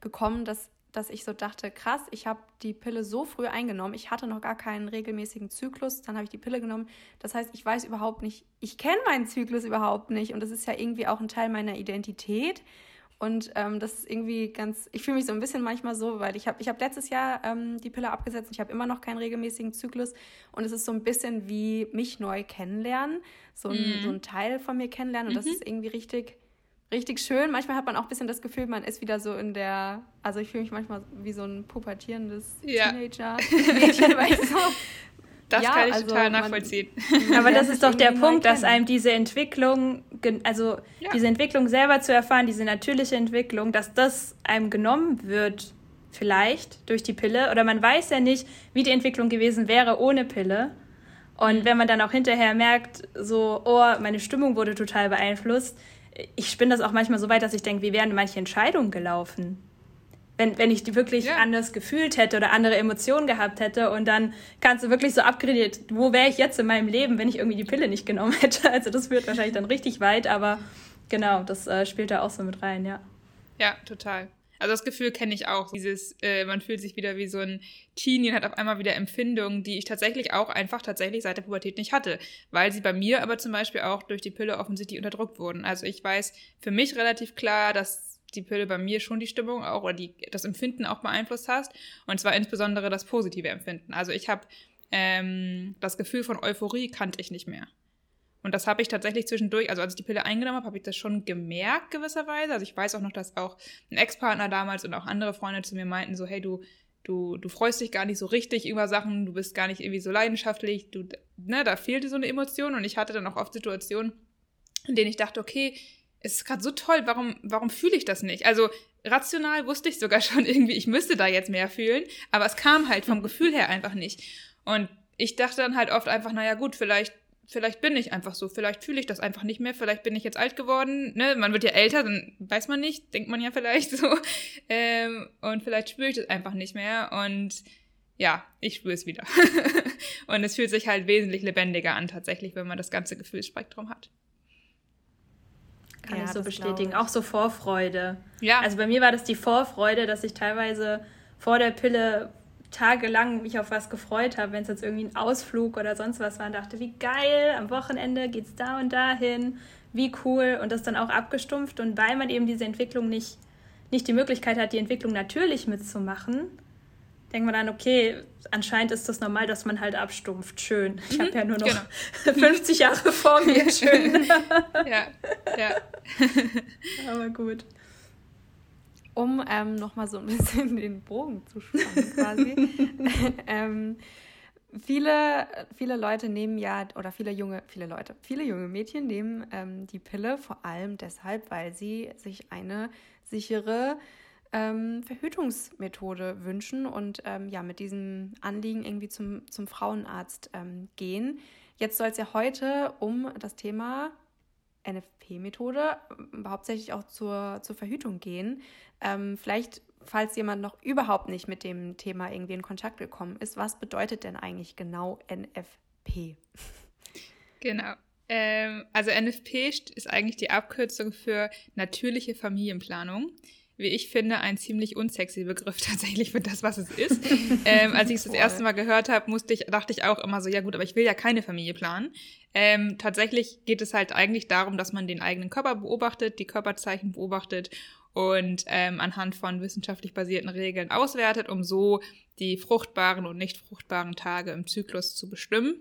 gekommen, 0.00 0.44
dass 0.44 0.70
dass 0.94 1.10
ich 1.10 1.24
so 1.24 1.32
dachte, 1.32 1.72
krass, 1.72 2.00
ich 2.12 2.26
habe 2.26 2.40
die 2.62 2.72
Pille 2.72 3.02
so 3.02 3.24
früh 3.24 3.46
eingenommen, 3.46 3.94
ich 3.94 4.12
hatte 4.12 4.28
noch 4.28 4.40
gar 4.40 4.56
keinen 4.56 4.88
regelmäßigen 4.88 5.50
Zyklus, 5.50 6.02
dann 6.02 6.14
habe 6.14 6.24
ich 6.24 6.30
die 6.30 6.38
Pille 6.38 6.60
genommen. 6.60 6.88
Das 7.18 7.34
heißt, 7.34 7.50
ich 7.52 7.64
weiß 7.64 7.84
überhaupt 7.84 8.22
nicht, 8.22 8.46
ich 8.60 8.78
kenne 8.78 8.98
meinen 9.04 9.26
Zyklus 9.26 9.64
überhaupt 9.64 10.10
nicht 10.10 10.32
und 10.32 10.40
das 10.40 10.50
ist 10.50 10.66
ja 10.66 10.74
irgendwie 10.78 11.08
auch 11.08 11.20
ein 11.20 11.28
Teil 11.28 11.48
meiner 11.48 11.76
Identität. 11.76 12.62
Und 13.18 13.52
ähm, 13.54 13.80
das 13.80 13.94
ist 13.94 14.10
irgendwie 14.10 14.52
ganz, 14.52 14.88
ich 14.92 15.02
fühle 15.02 15.16
mich 15.16 15.26
so 15.26 15.32
ein 15.32 15.40
bisschen 15.40 15.62
manchmal 15.62 15.94
so, 15.94 16.20
weil 16.20 16.36
ich 16.36 16.46
habe 16.46 16.60
ich 16.60 16.68
hab 16.68 16.80
letztes 16.80 17.10
Jahr 17.10 17.40
ähm, 17.44 17.80
die 17.80 17.90
Pille 17.90 18.10
abgesetzt 18.10 18.48
und 18.48 18.52
ich 18.52 18.60
habe 18.60 18.72
immer 18.72 18.86
noch 18.86 19.00
keinen 19.00 19.18
regelmäßigen 19.18 19.72
Zyklus. 19.72 20.14
Und 20.52 20.64
es 20.64 20.72
ist 20.72 20.84
so 20.84 20.92
ein 20.92 21.02
bisschen 21.02 21.48
wie 21.48 21.88
mich 21.92 22.20
neu 22.20 22.44
kennenlernen, 22.44 23.20
so 23.54 23.68
ein, 23.68 23.76
mm. 23.76 24.02
so 24.02 24.10
ein 24.10 24.20
Teil 24.20 24.58
von 24.58 24.76
mir 24.76 24.88
kennenlernen. 24.88 25.28
Und 25.28 25.40
-hmm. 25.40 25.44
das 25.44 25.46
ist 25.46 25.66
irgendwie 25.66 25.88
richtig, 25.88 26.36
richtig 26.92 27.20
schön. 27.20 27.50
Manchmal 27.50 27.76
hat 27.76 27.86
man 27.86 27.96
auch 27.96 28.02
ein 28.02 28.08
bisschen 28.08 28.28
das 28.28 28.42
Gefühl, 28.42 28.66
man 28.66 28.84
ist 28.84 29.00
wieder 29.00 29.20
so 29.20 29.34
in 29.34 29.54
der, 29.54 30.02
also 30.22 30.40
ich 30.40 30.50
fühle 30.50 30.62
mich 30.62 30.72
manchmal 30.72 31.02
wie 31.22 31.32
so 31.32 31.44
ein 31.44 31.64
pubertierendes 31.64 32.56
ja. 32.62 32.92
Teenager-Mädchen, 32.92 34.12
weil 34.16 34.32
ich 34.32 34.48
so, 34.48 34.56
das 35.48 35.62
ja, 35.62 35.70
kann 35.70 35.88
ich 35.88 35.94
also 35.94 36.06
total 36.06 36.30
nachvollziehen. 36.30 36.88
Man, 37.10 37.34
aber 37.38 37.52
das 37.52 37.68
ist 37.68 37.82
doch 37.82 37.94
der 37.94 38.12
Punkt, 38.12 38.44
dass 38.44 38.64
einem 38.64 38.86
diese 38.86 39.12
Entwicklung, 39.12 40.02
also 40.42 40.78
ja. 41.00 41.10
diese 41.12 41.26
Entwicklung 41.26 41.68
selber 41.68 42.00
zu 42.00 42.12
erfahren, 42.12 42.46
diese 42.46 42.64
natürliche 42.64 43.16
Entwicklung, 43.16 43.72
dass 43.72 43.94
das 43.94 44.36
einem 44.44 44.70
genommen 44.70 45.20
wird, 45.24 45.74
vielleicht 46.14 46.88
durch 46.88 47.02
die 47.02 47.12
Pille. 47.12 47.50
Oder 47.50 47.64
man 47.64 47.82
weiß 47.82 48.10
ja 48.10 48.20
nicht, 48.20 48.46
wie 48.72 48.82
die 48.82 48.90
Entwicklung 48.90 49.28
gewesen 49.28 49.68
wäre 49.68 50.00
ohne 50.00 50.24
Pille. 50.24 50.70
Und 51.36 51.60
mhm. 51.60 51.64
wenn 51.64 51.76
man 51.76 51.88
dann 51.88 52.00
auch 52.00 52.12
hinterher 52.12 52.54
merkt, 52.54 53.08
so, 53.14 53.62
oh, 53.64 54.00
meine 54.00 54.20
Stimmung 54.20 54.56
wurde 54.56 54.74
total 54.74 55.08
beeinflusst, 55.08 55.76
ich 56.36 56.50
spinne 56.50 56.76
das 56.76 56.84
auch 56.84 56.92
manchmal 56.92 57.18
so 57.18 57.28
weit, 57.28 57.42
dass 57.42 57.54
ich 57.54 57.62
denke, 57.62 57.82
wie 57.82 57.92
wären 57.92 58.14
manche 58.14 58.38
Entscheidungen 58.38 58.90
gelaufen? 58.90 59.62
Wenn, 60.36 60.58
wenn 60.58 60.70
ich 60.70 60.82
die 60.82 60.96
wirklich 60.96 61.26
ja. 61.26 61.36
anders 61.36 61.72
gefühlt 61.72 62.16
hätte 62.16 62.36
oder 62.36 62.50
andere 62.52 62.76
Emotionen 62.76 63.28
gehabt 63.28 63.60
hätte 63.60 63.90
und 63.90 64.04
dann 64.06 64.34
kannst 64.60 64.84
du 64.84 64.90
wirklich 64.90 65.14
so 65.14 65.20
abgeredet, 65.20 65.80
wo 65.90 66.12
wäre 66.12 66.28
ich 66.28 66.38
jetzt 66.38 66.58
in 66.58 66.66
meinem 66.66 66.88
Leben, 66.88 67.18
wenn 67.18 67.28
ich 67.28 67.38
irgendwie 67.38 67.56
die 67.56 67.64
Pille 67.64 67.86
nicht 67.86 68.04
genommen 68.04 68.32
hätte? 68.40 68.70
Also 68.70 68.90
das 68.90 69.08
führt 69.08 69.26
wahrscheinlich 69.26 69.54
dann 69.54 69.64
richtig 69.64 70.00
weit, 70.00 70.26
aber 70.26 70.58
genau, 71.08 71.44
das 71.44 71.66
äh, 71.66 71.86
spielt 71.86 72.10
da 72.10 72.22
auch 72.22 72.30
so 72.30 72.42
mit 72.42 72.62
rein, 72.62 72.84
ja. 72.84 73.00
Ja, 73.60 73.76
total. 73.84 74.26
Also 74.58 74.72
das 74.72 74.84
Gefühl 74.84 75.10
kenne 75.10 75.34
ich 75.34 75.48
auch. 75.48 75.70
Dieses, 75.70 76.16
äh, 76.22 76.44
man 76.44 76.60
fühlt 76.60 76.80
sich 76.80 76.96
wieder 76.96 77.16
wie 77.16 77.26
so 77.26 77.38
ein 77.38 77.60
Teenie 77.96 78.30
und 78.30 78.34
hat 78.34 78.44
auf 78.44 78.54
einmal 78.54 78.78
wieder 78.78 78.94
Empfindungen, 78.94 79.62
die 79.62 79.78
ich 79.78 79.84
tatsächlich 79.84 80.32
auch 80.32 80.48
einfach 80.48 80.82
tatsächlich 80.82 81.22
seit 81.22 81.36
der 81.36 81.42
Pubertät 81.42 81.76
nicht 81.78 81.92
hatte. 81.92 82.18
Weil 82.50 82.72
sie 82.72 82.80
bei 82.80 82.92
mir 82.92 83.22
aber 83.22 83.38
zum 83.38 83.52
Beispiel 83.52 83.82
auch 83.82 84.02
durch 84.02 84.20
die 84.20 84.30
Pille 84.30 84.58
offensichtlich 84.58 84.98
unterdrückt 84.98 85.38
wurden. 85.38 85.64
Also 85.64 85.86
ich 85.86 86.02
weiß 86.02 86.32
für 86.60 86.70
mich 86.70 86.96
relativ 86.96 87.34
klar, 87.34 87.72
dass 87.72 88.20
die 88.34 88.42
Pille 88.42 88.66
bei 88.66 88.78
mir 88.78 89.00
schon 89.00 89.20
die 89.20 89.26
Stimmung 89.26 89.64
auch 89.64 89.82
oder 89.84 89.92
die, 89.92 90.14
das 90.30 90.44
Empfinden 90.44 90.86
auch 90.86 91.00
beeinflusst 91.00 91.48
hast. 91.48 91.72
Und 92.06 92.18
zwar 92.20 92.34
insbesondere 92.34 92.90
das 92.90 93.04
positive 93.04 93.48
Empfinden. 93.48 93.94
Also 93.94 94.12
ich 94.12 94.28
habe 94.28 94.46
ähm, 94.90 95.74
das 95.80 95.96
Gefühl 95.96 96.24
von 96.24 96.42
Euphorie 96.42 96.88
kannte 96.88 97.20
ich 97.20 97.30
nicht 97.30 97.46
mehr. 97.48 97.66
Und 98.44 98.54
das 98.54 98.68
habe 98.68 98.82
ich 98.82 98.88
tatsächlich 98.88 99.26
zwischendurch, 99.26 99.70
also 99.70 99.82
als 99.82 99.94
ich 99.94 99.96
die 99.96 100.02
Pille 100.04 100.24
eingenommen 100.24 100.58
habe, 100.58 100.66
habe 100.66 100.76
ich 100.76 100.82
das 100.84 100.94
schon 100.94 101.24
gemerkt 101.24 101.90
gewisserweise. 101.90 102.52
Also 102.52 102.62
ich 102.62 102.76
weiß 102.76 102.94
auch 102.94 103.00
noch, 103.00 103.10
dass 103.10 103.36
auch 103.36 103.56
ein 103.90 103.96
Ex-Partner 103.96 104.48
damals 104.48 104.84
und 104.84 104.94
auch 104.94 105.06
andere 105.06 105.34
Freunde 105.34 105.62
zu 105.62 105.74
mir 105.74 105.86
meinten, 105.86 106.14
so 106.14 106.26
hey, 106.26 106.40
du 106.40 106.62
du, 107.04 107.36
du 107.36 107.48
freust 107.48 107.80
dich 107.80 107.92
gar 107.92 108.06
nicht 108.06 108.18
so 108.18 108.26
richtig 108.26 108.66
über 108.66 108.88
Sachen, 108.88 109.26
du 109.26 109.34
bist 109.34 109.54
gar 109.54 109.68
nicht 109.68 109.80
irgendwie 109.80 110.00
so 110.00 110.10
leidenschaftlich, 110.10 110.90
du, 110.90 111.06
ne, 111.36 111.62
da 111.62 111.76
fehlte 111.76 112.08
so 112.08 112.16
eine 112.16 112.26
Emotion 112.26 112.74
und 112.74 112.84
ich 112.84 112.96
hatte 112.96 113.12
dann 113.12 113.26
auch 113.26 113.36
oft 113.36 113.52
Situationen, 113.52 114.12
in 114.86 114.96
denen 114.96 115.10
ich 115.10 115.16
dachte, 115.16 115.40
okay, 115.40 115.78
es 116.20 116.36
ist 116.36 116.44
gerade 116.46 116.62
so 116.62 116.70
toll, 116.70 117.02
warum, 117.04 117.36
warum 117.42 117.68
fühle 117.68 117.96
ich 117.96 118.06
das 118.06 118.22
nicht? 118.22 118.46
Also 118.46 118.70
rational 119.04 119.66
wusste 119.66 119.90
ich 119.90 119.98
sogar 119.98 120.20
schon 120.22 120.46
irgendwie, 120.46 120.72
ich 120.72 120.86
müsste 120.86 121.16
da 121.16 121.26
jetzt 121.26 121.50
mehr 121.50 121.68
fühlen, 121.68 122.04
aber 122.30 122.46
es 122.46 122.56
kam 122.56 122.88
halt 122.88 123.04
vom 123.04 123.22
Gefühl 123.22 123.52
her 123.52 123.68
einfach 123.68 123.94
nicht. 123.94 124.22
Und 124.64 124.88
ich 125.16 125.36
dachte 125.36 125.58
dann 125.58 125.76
halt 125.76 125.90
oft 125.90 126.08
einfach, 126.08 126.32
naja 126.32 126.54
gut, 126.54 126.74
vielleicht, 126.74 127.12
vielleicht 127.48 127.80
bin 127.80 127.96
ich 127.96 128.12
einfach 128.12 128.34
so, 128.34 128.48
vielleicht 128.48 128.84
fühle 128.84 129.00
ich 129.00 129.06
das 129.06 129.20
einfach 129.20 129.42
nicht 129.42 129.60
mehr, 129.60 129.74
vielleicht 129.74 130.02
bin 130.02 130.16
ich 130.16 130.24
jetzt 130.24 130.36
alt 130.36 130.56
geworden, 130.56 131.12
ne? 131.14 131.34
Man 131.36 131.52
wird 131.52 131.64
ja 131.64 131.70
älter, 131.70 132.02
dann 132.02 132.36
weiß 132.38 132.68
man 132.68 132.80
nicht, 132.80 133.12
denkt 133.14 133.28
man 133.28 133.40
ja 133.40 133.50
vielleicht 133.50 133.90
so. 133.96 134.06
Ähm, 134.68 135.28
und 135.40 135.62
vielleicht 135.62 135.90
spüre 135.90 136.08
ich 136.08 136.16
das 136.16 136.28
einfach 136.28 136.54
nicht 136.54 136.74
mehr. 136.74 137.10
Und 137.12 137.62
ja, 138.16 138.44
ich 138.60 138.76
spüre 138.76 138.94
es 138.94 139.06
wieder. 139.06 139.24
und 140.26 140.44
es 140.44 140.56
fühlt 140.56 140.70
sich 140.70 140.88
halt 140.88 141.06
wesentlich 141.06 141.42
lebendiger 141.42 141.94
an, 141.94 142.08
tatsächlich, 142.08 142.54
wenn 142.54 142.66
man 142.66 142.78
das 142.78 142.90
ganze 142.90 143.16
Gefühlsspektrum 143.16 143.90
hat. 143.90 144.10
Kann 146.02 146.18
ja, 146.18 146.24
ich 146.24 146.30
so 146.30 146.42
bestätigen. 146.42 146.90
Ich. 146.90 146.96
Auch 146.96 147.08
so 147.08 147.22
Vorfreude. 147.22 148.18
Ja. 148.40 148.60
Also 148.60 148.76
bei 148.76 148.86
mir 148.86 149.00
war 149.00 149.10
das 149.10 149.24
die 149.24 149.34
Vorfreude, 149.34 150.06
dass 150.06 150.22
ich 150.22 150.34
teilweise 150.34 151.04
vor 151.38 151.58
der 151.58 151.70
Pille 151.70 152.32
tagelang 152.74 153.42
mich 153.42 153.58
auf 153.58 153.70
was 153.70 153.88
gefreut 153.88 154.36
habe, 154.36 154.52
wenn 154.52 154.62
es 154.62 154.68
jetzt 154.68 154.82
irgendwie 154.82 155.04
ein 155.04 155.16
Ausflug 155.16 155.76
oder 155.76 155.94
sonst 155.94 156.18
was 156.18 156.38
war 156.38 156.46
und 156.46 156.54
dachte, 156.54 156.80
wie 156.80 156.92
geil, 156.98 157.54
am 157.56 157.70
Wochenende 157.70 158.28
geht's 158.28 158.54
da 158.56 158.80
und 158.80 158.92
dahin, 158.92 159.58
wie 159.92 160.12
cool 160.24 160.58
und 160.60 160.72
das 160.72 160.82
dann 160.82 160.96
auch 160.96 161.08
abgestumpft 161.08 161.78
und 161.78 161.96
weil 161.96 162.16
man 162.16 162.30
eben 162.30 162.46
diese 162.46 162.64
Entwicklung 162.64 163.08
nicht, 163.08 163.38
nicht 163.92 164.08
die 164.08 164.12
Möglichkeit 164.12 164.58
hat, 164.58 164.72
die 164.72 164.78
Entwicklung 164.78 165.12
natürlich 165.12 165.68
mitzumachen, 165.68 166.48
denkt 167.32 167.46
man 167.46 167.54
dann, 167.54 167.68
okay, 167.68 168.22
anscheinend 168.50 168.90
ist 168.90 169.08
das 169.08 169.20
normal, 169.20 169.46
dass 169.46 169.64
man 169.64 169.80
halt 169.80 169.94
abstumpft. 169.94 170.60
Schön. 170.60 171.00
Ich 171.10 171.18
habe 171.18 171.30
mhm, 171.30 171.36
ja 171.36 171.44
nur 171.44 171.58
noch 171.58 171.84
genau. 172.24 172.38
50 172.48 172.78
Jahre 172.80 173.12
vor 173.12 173.44
mir. 173.44 173.70
Schön. 173.70 174.26
ja, 174.86 175.06
ja. 175.56 175.70
Aber 177.10 177.28
gut. 177.28 177.64
Um 179.14 179.42
ähm, 179.48 179.76
nochmal 179.76 180.08
so 180.08 180.18
ein 180.18 180.26
bisschen 180.26 180.76
den 180.76 181.02
Bogen 181.02 181.46
zu 181.46 181.60
spannen 181.60 182.12
quasi. 182.14 182.68
ähm, 183.46 183.96
viele, 184.82 185.46
viele 185.76 185.96
Leute 185.96 186.28
nehmen 186.28 186.58
ja, 186.58 186.86
oder 186.96 187.12
viele 187.12 187.30
junge, 187.30 187.62
viele 187.66 187.86
Leute, 187.86 188.16
viele 188.22 188.42
junge 188.44 188.68
Mädchen 188.68 189.06
nehmen 189.06 189.46
ähm, 189.52 189.86
die 189.86 189.98
Pille 189.98 190.38
vor 190.38 190.64
allem 190.64 190.96
deshalb, 190.96 191.50
weil 191.50 191.74
sie 191.74 192.10
sich 192.16 192.50
eine 192.50 192.90
sichere 193.24 193.96
ähm, 194.52 195.02
Verhütungsmethode 195.02 196.44
wünschen 196.44 196.86
und 196.86 197.22
ähm, 197.24 197.48
ja, 197.48 197.62
mit 197.62 197.80
diesem 197.80 198.34
Anliegen 198.40 198.84
irgendwie 198.84 199.08
zum, 199.08 199.50
zum 199.50 199.66
Frauenarzt 199.66 200.50
ähm, 200.52 200.88
gehen. 200.96 201.40
Jetzt 201.76 201.98
soll 201.98 202.08
es 202.08 202.16
ja 202.16 202.32
heute 202.32 202.94
um 203.00 203.32
das 203.38 203.56
Thema 203.56 204.12
NFP-Methode 204.86 205.96
äh, 206.10 206.48
hauptsächlich 206.48 206.92
auch 206.92 207.04
zur, 207.04 207.60
zur 207.62 207.76
Verhütung 207.76 208.20
gehen. 208.20 208.62
Ähm, 209.00 209.36
vielleicht, 209.36 209.82
falls 210.04 210.36
jemand 210.36 210.62
noch 210.62 210.80
überhaupt 210.82 211.28
nicht 211.28 211.48
mit 211.48 211.64
dem 211.64 211.96
Thema 211.96 212.32
irgendwie 212.32 212.54
in 212.54 212.62
Kontakt 212.62 212.96
gekommen 212.96 213.36
ist, 213.36 213.56
was 213.56 213.78
bedeutet 213.78 214.24
denn 214.24 214.36
eigentlich 214.36 214.76
genau 214.76 215.18
NFP? 215.28 216.36
Genau. 217.60 217.94
Ähm, 218.28 218.84
also 218.92 219.10
NFP 219.10 219.68
ist 219.94 220.08
eigentlich 220.10 220.36
die 220.36 220.50
Abkürzung 220.50 221.12
für 221.12 221.50
natürliche 221.74 222.34
Familienplanung 222.34 223.30
wie 223.76 223.88
ich 223.88 224.08
finde, 224.08 224.38
ein 224.38 224.56
ziemlich 224.56 224.96
unsexy 224.96 225.44
Begriff 225.44 225.78
tatsächlich 225.80 226.32
für 226.32 226.40
das, 226.40 226.62
was 226.62 226.78
es 226.78 226.90
ist. 226.90 227.20
ähm, 227.64 227.92
als 227.92 228.10
ich 228.10 228.16
es 228.16 228.24
das 228.24 228.34
erste 228.34 228.62
Mal 228.62 228.72
gehört 228.72 229.08
habe, 229.08 229.30
musste 229.30 229.52
ich, 229.54 229.66
dachte 229.66 229.92
ich 229.92 230.04
auch 230.04 230.18
immer 230.18 230.40
so, 230.40 230.48
ja 230.48 230.60
gut, 230.60 230.74
aber 230.74 230.84
ich 230.84 230.96
will 230.96 231.04
ja 231.04 231.14
keine 231.14 231.42
Familie 231.42 231.74
planen. 231.74 232.12
Ähm, 232.54 232.96
tatsächlich 232.98 233.64
geht 233.64 233.82
es 233.82 233.94
halt 233.94 234.12
eigentlich 234.12 234.48
darum, 234.48 234.78
dass 234.78 234.92
man 234.92 235.08
den 235.08 235.20
eigenen 235.20 235.50
Körper 235.50 235.74
beobachtet, 235.76 236.38
die 236.38 236.46
Körperzeichen 236.46 237.12
beobachtet 237.12 237.70
und 238.12 238.64
ähm, 238.68 239.00
anhand 239.00 239.34
von 239.34 239.60
wissenschaftlich 239.60 240.14
basierten 240.14 240.48
Regeln 240.48 240.92
auswertet, 240.92 241.48
um 241.48 241.64
so 241.64 242.00
die 242.38 242.56
fruchtbaren 242.56 243.26
und 243.26 243.36
nicht 243.36 243.58
fruchtbaren 243.58 244.14
Tage 244.14 244.52
im 244.52 244.68
Zyklus 244.68 245.16
zu 245.16 245.28
bestimmen. 245.28 245.74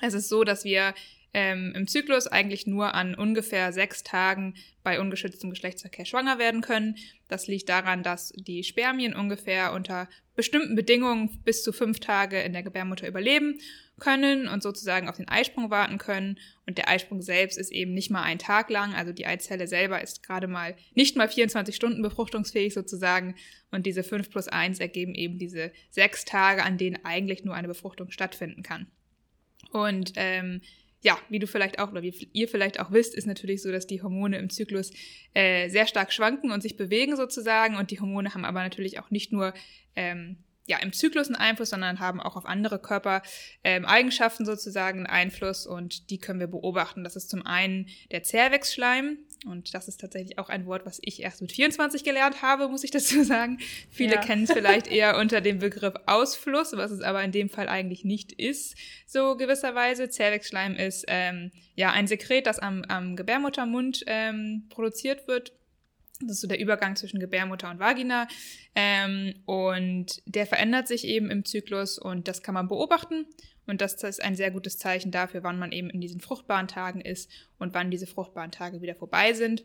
Es 0.00 0.14
ist 0.14 0.30
so, 0.30 0.44
dass 0.44 0.64
wir 0.64 0.94
ähm, 1.32 1.72
im 1.76 1.86
Zyklus 1.86 2.26
eigentlich 2.26 2.66
nur 2.66 2.94
an 2.94 3.14
ungefähr 3.14 3.72
sechs 3.72 4.02
Tagen 4.02 4.54
bei 4.82 5.00
ungeschütztem 5.00 5.50
Geschlechtsverkehr 5.50 6.04
schwanger 6.04 6.38
werden 6.38 6.60
können. 6.60 6.96
Das 7.28 7.46
liegt 7.46 7.68
daran, 7.68 8.02
dass 8.02 8.32
die 8.36 8.64
Spermien 8.64 9.14
ungefähr 9.14 9.72
unter 9.72 10.08
bestimmten 10.34 10.74
Bedingungen 10.74 11.42
bis 11.44 11.62
zu 11.62 11.72
fünf 11.72 12.00
Tage 12.00 12.40
in 12.40 12.52
der 12.52 12.62
Gebärmutter 12.62 13.06
überleben 13.06 13.58
können 14.00 14.48
und 14.48 14.62
sozusagen 14.62 15.08
auf 15.08 15.18
den 15.18 15.28
Eisprung 15.28 15.70
warten 15.70 15.98
können. 15.98 16.38
Und 16.66 16.78
der 16.78 16.88
Eisprung 16.88 17.20
selbst 17.22 17.58
ist 17.58 17.70
eben 17.70 17.92
nicht 17.92 18.10
mal 18.10 18.22
ein 18.22 18.38
Tag 18.38 18.70
lang. 18.70 18.94
Also 18.94 19.12
die 19.12 19.26
Eizelle 19.26 19.66
selber 19.68 20.02
ist 20.02 20.22
gerade 20.22 20.48
mal 20.48 20.74
nicht 20.94 21.16
mal 21.16 21.28
24 21.28 21.76
Stunden 21.76 22.02
befruchtungsfähig 22.02 22.74
sozusagen. 22.74 23.36
Und 23.70 23.86
diese 23.86 24.02
fünf 24.02 24.30
plus 24.30 24.48
eins 24.48 24.80
ergeben 24.80 25.14
eben 25.14 25.38
diese 25.38 25.70
sechs 25.90 26.24
Tage, 26.24 26.64
an 26.64 26.78
denen 26.78 27.04
eigentlich 27.04 27.44
nur 27.44 27.54
eine 27.54 27.68
Befruchtung 27.68 28.10
stattfinden 28.10 28.62
kann. 28.62 28.86
Und 29.70 30.14
ähm, 30.16 30.62
ja, 31.02 31.18
wie 31.28 31.38
du 31.38 31.46
vielleicht 31.46 31.78
auch 31.78 31.90
oder 31.90 32.02
wie 32.02 32.28
ihr 32.32 32.48
vielleicht 32.48 32.78
auch 32.78 32.90
wisst, 32.92 33.14
ist 33.14 33.26
natürlich 33.26 33.62
so, 33.62 33.72
dass 33.72 33.86
die 33.86 34.02
Hormone 34.02 34.38
im 34.38 34.50
Zyklus 34.50 34.90
äh, 35.34 35.68
sehr 35.68 35.86
stark 35.86 36.12
schwanken 36.12 36.50
und 36.50 36.62
sich 36.62 36.76
bewegen 36.76 37.16
sozusagen. 37.16 37.76
Und 37.76 37.90
die 37.90 38.00
Hormone 38.00 38.34
haben 38.34 38.44
aber 38.44 38.62
natürlich 38.62 38.98
auch 38.98 39.10
nicht 39.10 39.32
nur 39.32 39.54
ähm, 39.96 40.36
ja, 40.66 40.78
im 40.78 40.92
Zyklus 40.92 41.28
einen 41.28 41.36
Einfluss, 41.36 41.70
sondern 41.70 42.00
haben 42.00 42.20
auch 42.20 42.36
auf 42.36 42.44
andere 42.46 42.78
Körpereigenschaften 42.78 44.46
ähm, 44.46 44.52
sozusagen 44.52 44.98
einen 44.98 45.06
Einfluss 45.06 45.66
und 45.66 46.10
die 46.10 46.18
können 46.18 46.38
wir 46.38 46.46
beobachten. 46.46 47.02
Das 47.02 47.16
ist 47.16 47.30
zum 47.30 47.44
einen 47.44 47.88
der 48.10 48.22
Zervixschleim 48.22 49.18
und 49.46 49.74
das 49.74 49.88
ist 49.88 50.00
tatsächlich 50.00 50.38
auch 50.38 50.48
ein 50.48 50.66
Wort, 50.66 50.84
was 50.84 50.98
ich 51.02 51.22
erst 51.22 51.40
mit 51.40 51.52
24 51.52 52.04
gelernt 52.04 52.42
habe, 52.42 52.68
muss 52.68 52.84
ich 52.84 52.90
dazu 52.92 53.22
sagen. 53.24 53.58
Viele 53.90 54.16
ja. 54.16 54.20
kennen 54.20 54.44
es 54.44 54.52
vielleicht 54.52 54.86
eher 54.90 55.18
unter 55.18 55.40
dem 55.40 55.58
Begriff 55.58 55.94
Ausfluss, 56.06 56.72
was 56.72 56.90
es 56.90 57.00
aber 57.00 57.22
in 57.22 57.32
dem 57.32 57.48
Fall 57.48 57.68
eigentlich 57.68 58.04
nicht 58.04 58.32
ist, 58.32 58.76
so 59.06 59.36
gewisserweise. 59.36 60.08
Zervixschleim 60.08 60.76
ist 60.76 61.04
ähm, 61.08 61.50
ja 61.74 61.90
ein 61.90 62.06
Sekret, 62.06 62.46
das 62.46 62.58
am, 62.58 62.82
am 62.88 63.16
Gebärmuttermund 63.16 64.04
ähm, 64.06 64.66
produziert 64.68 65.26
wird 65.28 65.52
das 66.22 66.32
ist 66.32 66.40
so 66.42 66.48
der 66.48 66.60
Übergang 66.60 66.96
zwischen 66.96 67.18
Gebärmutter 67.18 67.70
und 67.70 67.78
Vagina. 67.78 68.28
Ähm, 68.74 69.34
und 69.46 70.22
der 70.26 70.46
verändert 70.46 70.86
sich 70.86 71.04
eben 71.04 71.30
im 71.30 71.44
Zyklus 71.44 71.98
und 71.98 72.28
das 72.28 72.42
kann 72.42 72.54
man 72.54 72.68
beobachten. 72.68 73.26
Und 73.70 73.80
das 73.80 73.94
ist 74.02 74.22
ein 74.22 74.34
sehr 74.34 74.50
gutes 74.50 74.78
Zeichen 74.78 75.12
dafür, 75.12 75.42
wann 75.44 75.58
man 75.58 75.72
eben 75.72 75.88
in 75.90 76.00
diesen 76.00 76.20
fruchtbaren 76.20 76.68
Tagen 76.68 77.00
ist 77.00 77.30
und 77.58 77.72
wann 77.72 77.90
diese 77.90 78.06
fruchtbaren 78.06 78.50
Tage 78.50 78.82
wieder 78.82 78.96
vorbei 78.96 79.32
sind. 79.32 79.64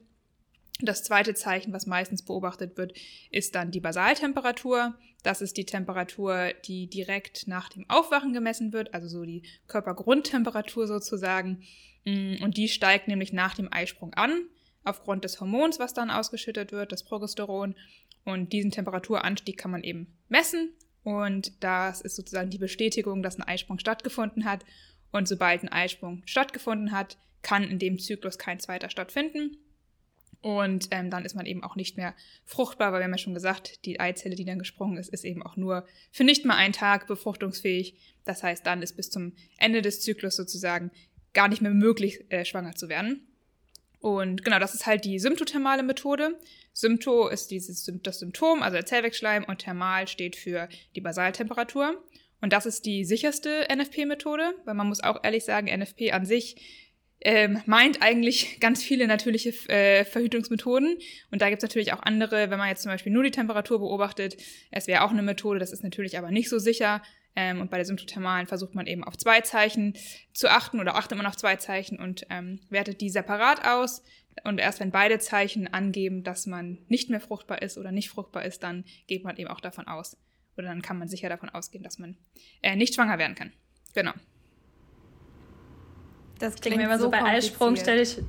Das 0.82 1.04
zweite 1.04 1.34
Zeichen, 1.34 1.74
was 1.74 1.86
meistens 1.86 2.22
beobachtet 2.22 2.78
wird, 2.78 2.94
ist 3.32 3.56
dann 3.56 3.72
die 3.72 3.80
Basaltemperatur. 3.80 4.94
Das 5.24 5.42
ist 5.42 5.58
die 5.58 5.66
Temperatur, 5.66 6.52
die 6.66 6.88
direkt 6.88 7.48
nach 7.48 7.70
dem 7.70 7.90
Aufwachen 7.90 8.34
gemessen 8.34 8.74
wird, 8.74 8.94
also 8.94 9.08
so 9.08 9.24
die 9.24 9.44
Körpergrundtemperatur 9.68 10.86
sozusagen. 10.86 11.64
Mm, 12.04 12.44
und 12.44 12.58
die 12.58 12.68
steigt 12.68 13.08
nämlich 13.08 13.34
nach 13.34 13.56
dem 13.56 13.72
Eisprung 13.72 14.14
an 14.14 14.48
aufgrund 14.84 15.24
des 15.24 15.40
Hormons, 15.40 15.80
was 15.80 15.94
dann 15.94 16.12
ausgeschüttet 16.12 16.72
wird, 16.72 16.92
das 16.92 17.04
Progesteron. 17.04 17.74
Und 18.24 18.54
diesen 18.54 18.72
Temperaturanstieg 18.72 19.58
kann 19.58 19.72
man 19.72 19.84
eben 19.84 20.14
messen. 20.30 20.74
Und 21.06 21.64
das 21.64 22.02
ist 22.02 22.16
sozusagen 22.16 22.50
die 22.50 22.58
Bestätigung, 22.58 23.22
dass 23.22 23.38
ein 23.38 23.44
Eisprung 23.44 23.78
stattgefunden 23.78 24.44
hat. 24.44 24.66
Und 25.12 25.28
sobald 25.28 25.62
ein 25.62 25.70
Eisprung 25.70 26.24
stattgefunden 26.26 26.92
hat, 26.92 27.18
kann 27.44 27.64
in 27.64 27.78
dem 27.78 28.00
Zyklus 28.00 28.40
kein 28.40 28.60
zweiter 28.60 28.90
stattfinden. 28.90 29.56
Und 30.42 30.88
ähm, 30.90 31.12
dann 31.12 31.24
ist 31.24 31.36
man 31.36 31.46
eben 31.46 31.64
auch 31.64 31.76
nicht 31.76 31.96
mehr 31.96 32.16
fruchtbar, 32.44 32.92
weil 32.92 33.02
wir 33.02 33.04
haben 33.04 33.12
ja 33.12 33.20
schon 33.20 33.36
gesagt, 33.36 33.86
die 33.86 34.00
Eizelle, 34.00 34.36
die 34.36 34.46
dann 34.46 34.58
gesprungen 34.58 34.98
ist, 34.98 35.10
ist 35.10 35.26
eben 35.26 35.44
auch 35.44 35.58
nur 35.58 35.86
für 36.12 36.24
nicht 36.24 36.44
mal 36.44 36.56
einen 36.56 36.74
Tag 36.74 37.06
befruchtungsfähig. 37.06 37.96
Das 38.24 38.42
heißt, 38.42 38.66
dann 38.66 38.82
ist 38.82 38.98
bis 38.98 39.12
zum 39.12 39.34
Ende 39.58 39.84
des 39.84 40.02
Zyklus 40.02 40.36
sozusagen 40.36 40.90
gar 41.34 41.50
nicht 41.50 41.62
mehr 41.62 41.72
möglich, 41.72 42.26
äh, 42.30 42.46
schwanger 42.46 42.74
zu 42.74 42.90
werden. 42.90 43.28
Und 44.06 44.46
genau, 44.46 44.60
das 44.60 44.76
ist 44.76 44.86
halt 44.86 45.04
die 45.04 45.18
symptothermale 45.18 45.82
Methode. 45.82 46.40
Sympto 46.74 47.28
ist 47.28 47.50
dieses, 47.50 47.92
das 48.04 48.20
Symptom, 48.20 48.62
also 48.62 48.76
der 48.76 48.86
Zellwechschleim, 48.86 49.44
und 49.46 49.58
Thermal 49.58 50.08
steht 50.08 50.36
für 50.36 50.70
die 50.96 51.02
Basaltemperatur. 51.02 52.04
Und 52.40 52.54
das 52.54 52.68
ist 52.68 52.86
die 52.86 53.04
sicherste 53.04 53.66
NFP-Methode, 53.76 54.54
weil 54.64 54.76
man 54.76 54.90
muss 54.90 55.02
auch 55.02 55.24
ehrlich 55.24 55.44
sagen, 55.44 55.76
NFP 55.76 56.12
an 56.12 56.24
sich 56.24 56.56
ähm, 57.22 57.64
meint 57.66 58.04
eigentlich 58.04 58.60
ganz 58.60 58.84
viele 58.84 59.08
natürliche 59.08 59.50
äh, 59.70 60.06
Verhütungsmethoden. 60.06 61.00
Und 61.32 61.42
da 61.42 61.50
gibt 61.50 61.64
es 61.64 61.68
natürlich 61.68 61.92
auch 61.92 62.04
andere, 62.04 62.52
wenn 62.52 62.60
man 62.60 62.70
jetzt 62.70 62.84
zum 62.84 62.92
Beispiel 62.92 63.12
nur 63.12 63.24
die 63.24 63.32
Temperatur 63.32 63.80
beobachtet. 63.80 64.38
Es 64.70 64.86
wäre 64.86 65.04
auch 65.04 65.10
eine 65.10 65.24
Methode, 65.24 65.58
das 65.58 65.72
ist 65.72 65.84
natürlich 65.84 66.16
aber 66.16 66.30
nicht 66.30 66.50
so 66.50 66.60
sicher. 66.60 67.02
Ähm, 67.36 67.60
und 67.62 67.70
bei 67.70 67.78
der 67.78 67.86
Symptothermalen 67.86 68.48
versucht 68.48 68.76
man 68.76 68.88
eben 68.88 69.04
auf 69.04 69.18
zwei 69.18 69.42
Zeichen 69.42 69.94
zu 70.34 70.50
achten 70.50 70.80
oder 70.80 70.96
achtet 70.96 71.18
man 71.18 71.28
auf 71.28 71.36
zwei 71.36 71.58
Zeichen 71.58 72.00
und 72.00 72.26
ähm, 72.30 72.62
wertet 72.70 73.02
die 73.02 73.10
separat 73.10 73.66
aus. 73.66 74.04
Und 74.44 74.60
erst 74.60 74.80
wenn 74.80 74.92
beide 74.92 75.20
Zeichen 75.20 75.68
angeben, 75.68 76.24
dass 76.24 76.46
man 76.46 76.80
nicht 76.88 77.10
mehr 77.10 77.22
fruchtbar 77.22 77.62
ist 77.62 77.78
oder 77.78 77.92
nicht 77.92 78.10
fruchtbar 78.10 78.46
ist, 78.46 78.64
dann 78.64 78.86
geht 79.08 79.24
man 79.24 79.38
eben 79.38 79.50
auch 79.50 79.62
davon 79.62 79.88
aus. 79.88 80.18
oder 80.58 80.68
dann 80.68 80.82
kann 80.82 80.98
man 80.98 81.10
sicher 81.10 81.30
davon 81.30 81.50
ausgehen, 81.50 81.84
dass 81.84 82.00
man 82.00 82.18
äh, 82.62 82.76
nicht 82.76 82.96
schwanger 82.96 83.18
werden 83.18 83.36
kann. 83.36 83.52
Genau. 83.94 84.14
Das 86.40 86.56
klingt 86.56 86.78
mir 86.78 86.84
immer 86.84 87.00
so 87.00 87.10
bei 87.10 87.22
Eisprung 87.22 87.76
stelle 87.76 88.02
ich 88.02 88.20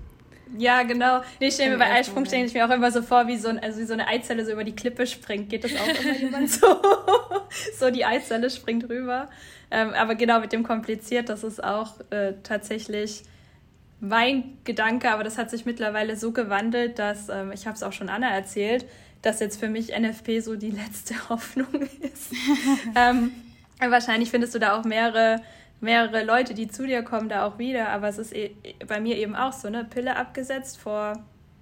ja, 0.56 0.82
genau. 0.84 1.22
Nee, 1.40 1.48
ich 1.48 1.54
stelle 1.54 1.70
mir 1.70 1.78
bei 1.78 1.92
Eisprung 1.92 2.24
stelle 2.24 2.44
ich 2.44 2.54
mir 2.54 2.66
auch 2.66 2.70
immer 2.70 2.90
so 2.90 3.02
vor, 3.02 3.26
wie 3.26 3.36
so, 3.36 3.48
ein, 3.48 3.58
also 3.58 3.80
wie 3.80 3.84
so 3.84 3.94
eine 3.94 4.06
Eizelle 4.06 4.44
so 4.44 4.52
über 4.52 4.64
die 4.64 4.76
Klippe 4.76 5.06
springt. 5.06 5.48
Geht 5.48 5.64
das 5.64 5.72
auch 5.74 5.88
immer 5.88 6.16
jemand 6.20 6.50
so? 6.50 6.66
so 7.78 7.90
die 7.90 8.04
Eizelle 8.04 8.50
springt 8.50 8.88
rüber. 8.88 9.28
Ähm, 9.70 9.90
aber 9.94 10.14
genau 10.14 10.40
mit 10.40 10.52
dem 10.52 10.62
kompliziert, 10.62 11.28
das 11.28 11.42
ist 11.42 11.62
auch 11.62 11.94
äh, 12.10 12.34
tatsächlich 12.42 13.24
mein 13.98 14.58
Gedanke, 14.64 15.10
aber 15.10 15.24
das 15.24 15.38
hat 15.38 15.50
sich 15.50 15.64
mittlerweile 15.64 16.16
so 16.16 16.32
gewandelt, 16.32 16.98
dass, 16.98 17.28
ähm, 17.28 17.50
ich 17.52 17.66
habe 17.66 17.76
es 17.76 17.82
auch 17.82 17.92
schon 17.92 18.08
Anna 18.08 18.28
erzählt, 18.28 18.86
dass 19.22 19.40
jetzt 19.40 19.58
für 19.58 19.68
mich 19.68 19.98
NFP 19.98 20.40
so 20.40 20.54
die 20.54 20.70
letzte 20.82 21.28
Hoffnung 21.28 21.82
ist. 22.00 22.32
ähm, 22.94 23.32
wahrscheinlich 23.80 24.30
findest 24.30 24.54
du 24.54 24.58
da 24.58 24.78
auch 24.78 24.84
mehrere 24.84 25.40
mehrere 25.80 26.24
Leute, 26.24 26.54
die 26.54 26.68
zu 26.68 26.86
dir 26.86 27.02
kommen, 27.02 27.28
da 27.28 27.46
auch 27.46 27.58
wieder. 27.58 27.90
Aber 27.90 28.08
es 28.08 28.18
ist 28.18 28.34
e 28.34 28.54
bei 28.86 29.00
mir 29.00 29.16
eben 29.16 29.36
auch 29.36 29.52
so, 29.52 29.68
eine 29.68 29.84
Pille 29.84 30.16
abgesetzt 30.16 30.78
vor 30.78 31.14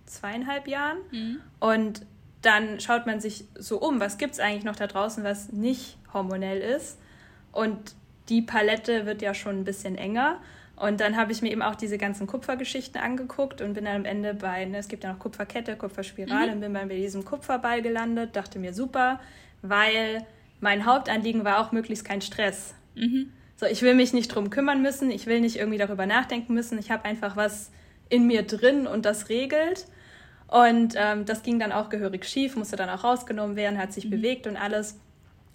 zweieinhalb 0.07 0.69
Jahren. 0.69 0.99
Mhm. 1.11 1.41
Und 1.61 2.07
dann 2.43 2.81
schaut 2.81 3.07
man 3.07 3.21
sich 3.21 3.45
so 3.59 3.81
um, 3.81 4.01
was 4.01 4.19
gibt 4.19 4.35
es 4.35 4.41
eigentlich 4.41 4.65
noch 4.65 4.77
da 4.77 4.87
draußen, 4.87 5.25
was 5.25 5.53
nicht 5.53 5.97
hormonell 6.13 6.61
ist. 6.61 6.99
Und 7.53 7.95
die 8.29 8.43
Palette 8.43 9.07
wird 9.07 9.23
ja 9.23 9.35
schon 9.35 9.61
ein 9.61 9.65
bisschen 9.65 9.97
enger. 9.97 10.41
Und 10.77 11.01
dann 11.01 11.17
habe 11.17 11.31
ich 11.33 11.41
mir 11.41 11.53
eben 11.53 11.63
auch 11.63 11.77
diese 11.77 11.99
ganzen 11.99 12.27
Kupfergeschichten 12.27 13.01
angeguckt 13.01 13.61
und 13.61 13.75
bin 13.75 13.85
dann 13.85 13.97
am 13.97 14.05
Ende 14.05 14.35
bei, 14.35 14.65
ne, 14.65 14.79
es 14.79 14.89
gibt 14.89 15.05
ja 15.05 15.13
noch 15.13 15.21
Kupferkette, 15.21 15.77
Kupferspirale, 15.77 16.49
mhm. 16.49 16.53
und 16.55 16.61
bin 16.61 16.75
dann 16.75 16.89
bei 16.89 16.97
diesem 16.97 17.25
Kupferball 17.25 17.81
gelandet, 17.81 18.35
dachte 18.35 18.59
mir 18.59 18.75
super, 18.75 19.21
weil 19.63 20.27
mein 20.61 20.85
Hauptanliegen 20.85 21.45
war 21.45 21.61
auch 21.61 21.71
möglichst 21.71 22.05
kein 22.05 22.21
Stress. 22.21 22.75
Mhm. 22.97 23.33
So, 23.65 23.71
ich 23.71 23.81
will 23.81 23.95
mich 23.95 24.13
nicht 24.13 24.29
drum 24.29 24.51
kümmern 24.51 24.83
müssen, 24.83 25.11
ich 25.11 25.27
will 25.27 25.41
nicht 25.41 25.57
irgendwie 25.57 25.79
darüber 25.79 26.05
nachdenken 26.05 26.53
müssen. 26.53 26.79
Ich 26.79 26.91
habe 26.91 27.07
einfach 27.07 27.35
was 27.35 27.71
in 28.11 28.27
mir 28.27 28.43
drin 28.43 28.87
und 28.87 29.07
das 29.07 29.31
regelt. 29.31 29.87
Und 30.49 30.95
ähm, 30.99 31.25
das 31.25 31.43
ging 31.43 31.59
dann 31.59 31.73
auch 31.73 31.89
gehörig 31.89 32.27
schief, 32.27 32.57
musste 32.57 32.77
dann 32.77 32.91
auch 32.91 33.05
rausgenommen 33.05 33.57
werden, 33.57 33.79
hat 33.79 33.95
sich 33.95 34.05
mhm. 34.05 34.11
bewegt 34.11 34.47
und 34.47 34.59
alles. 34.59 34.99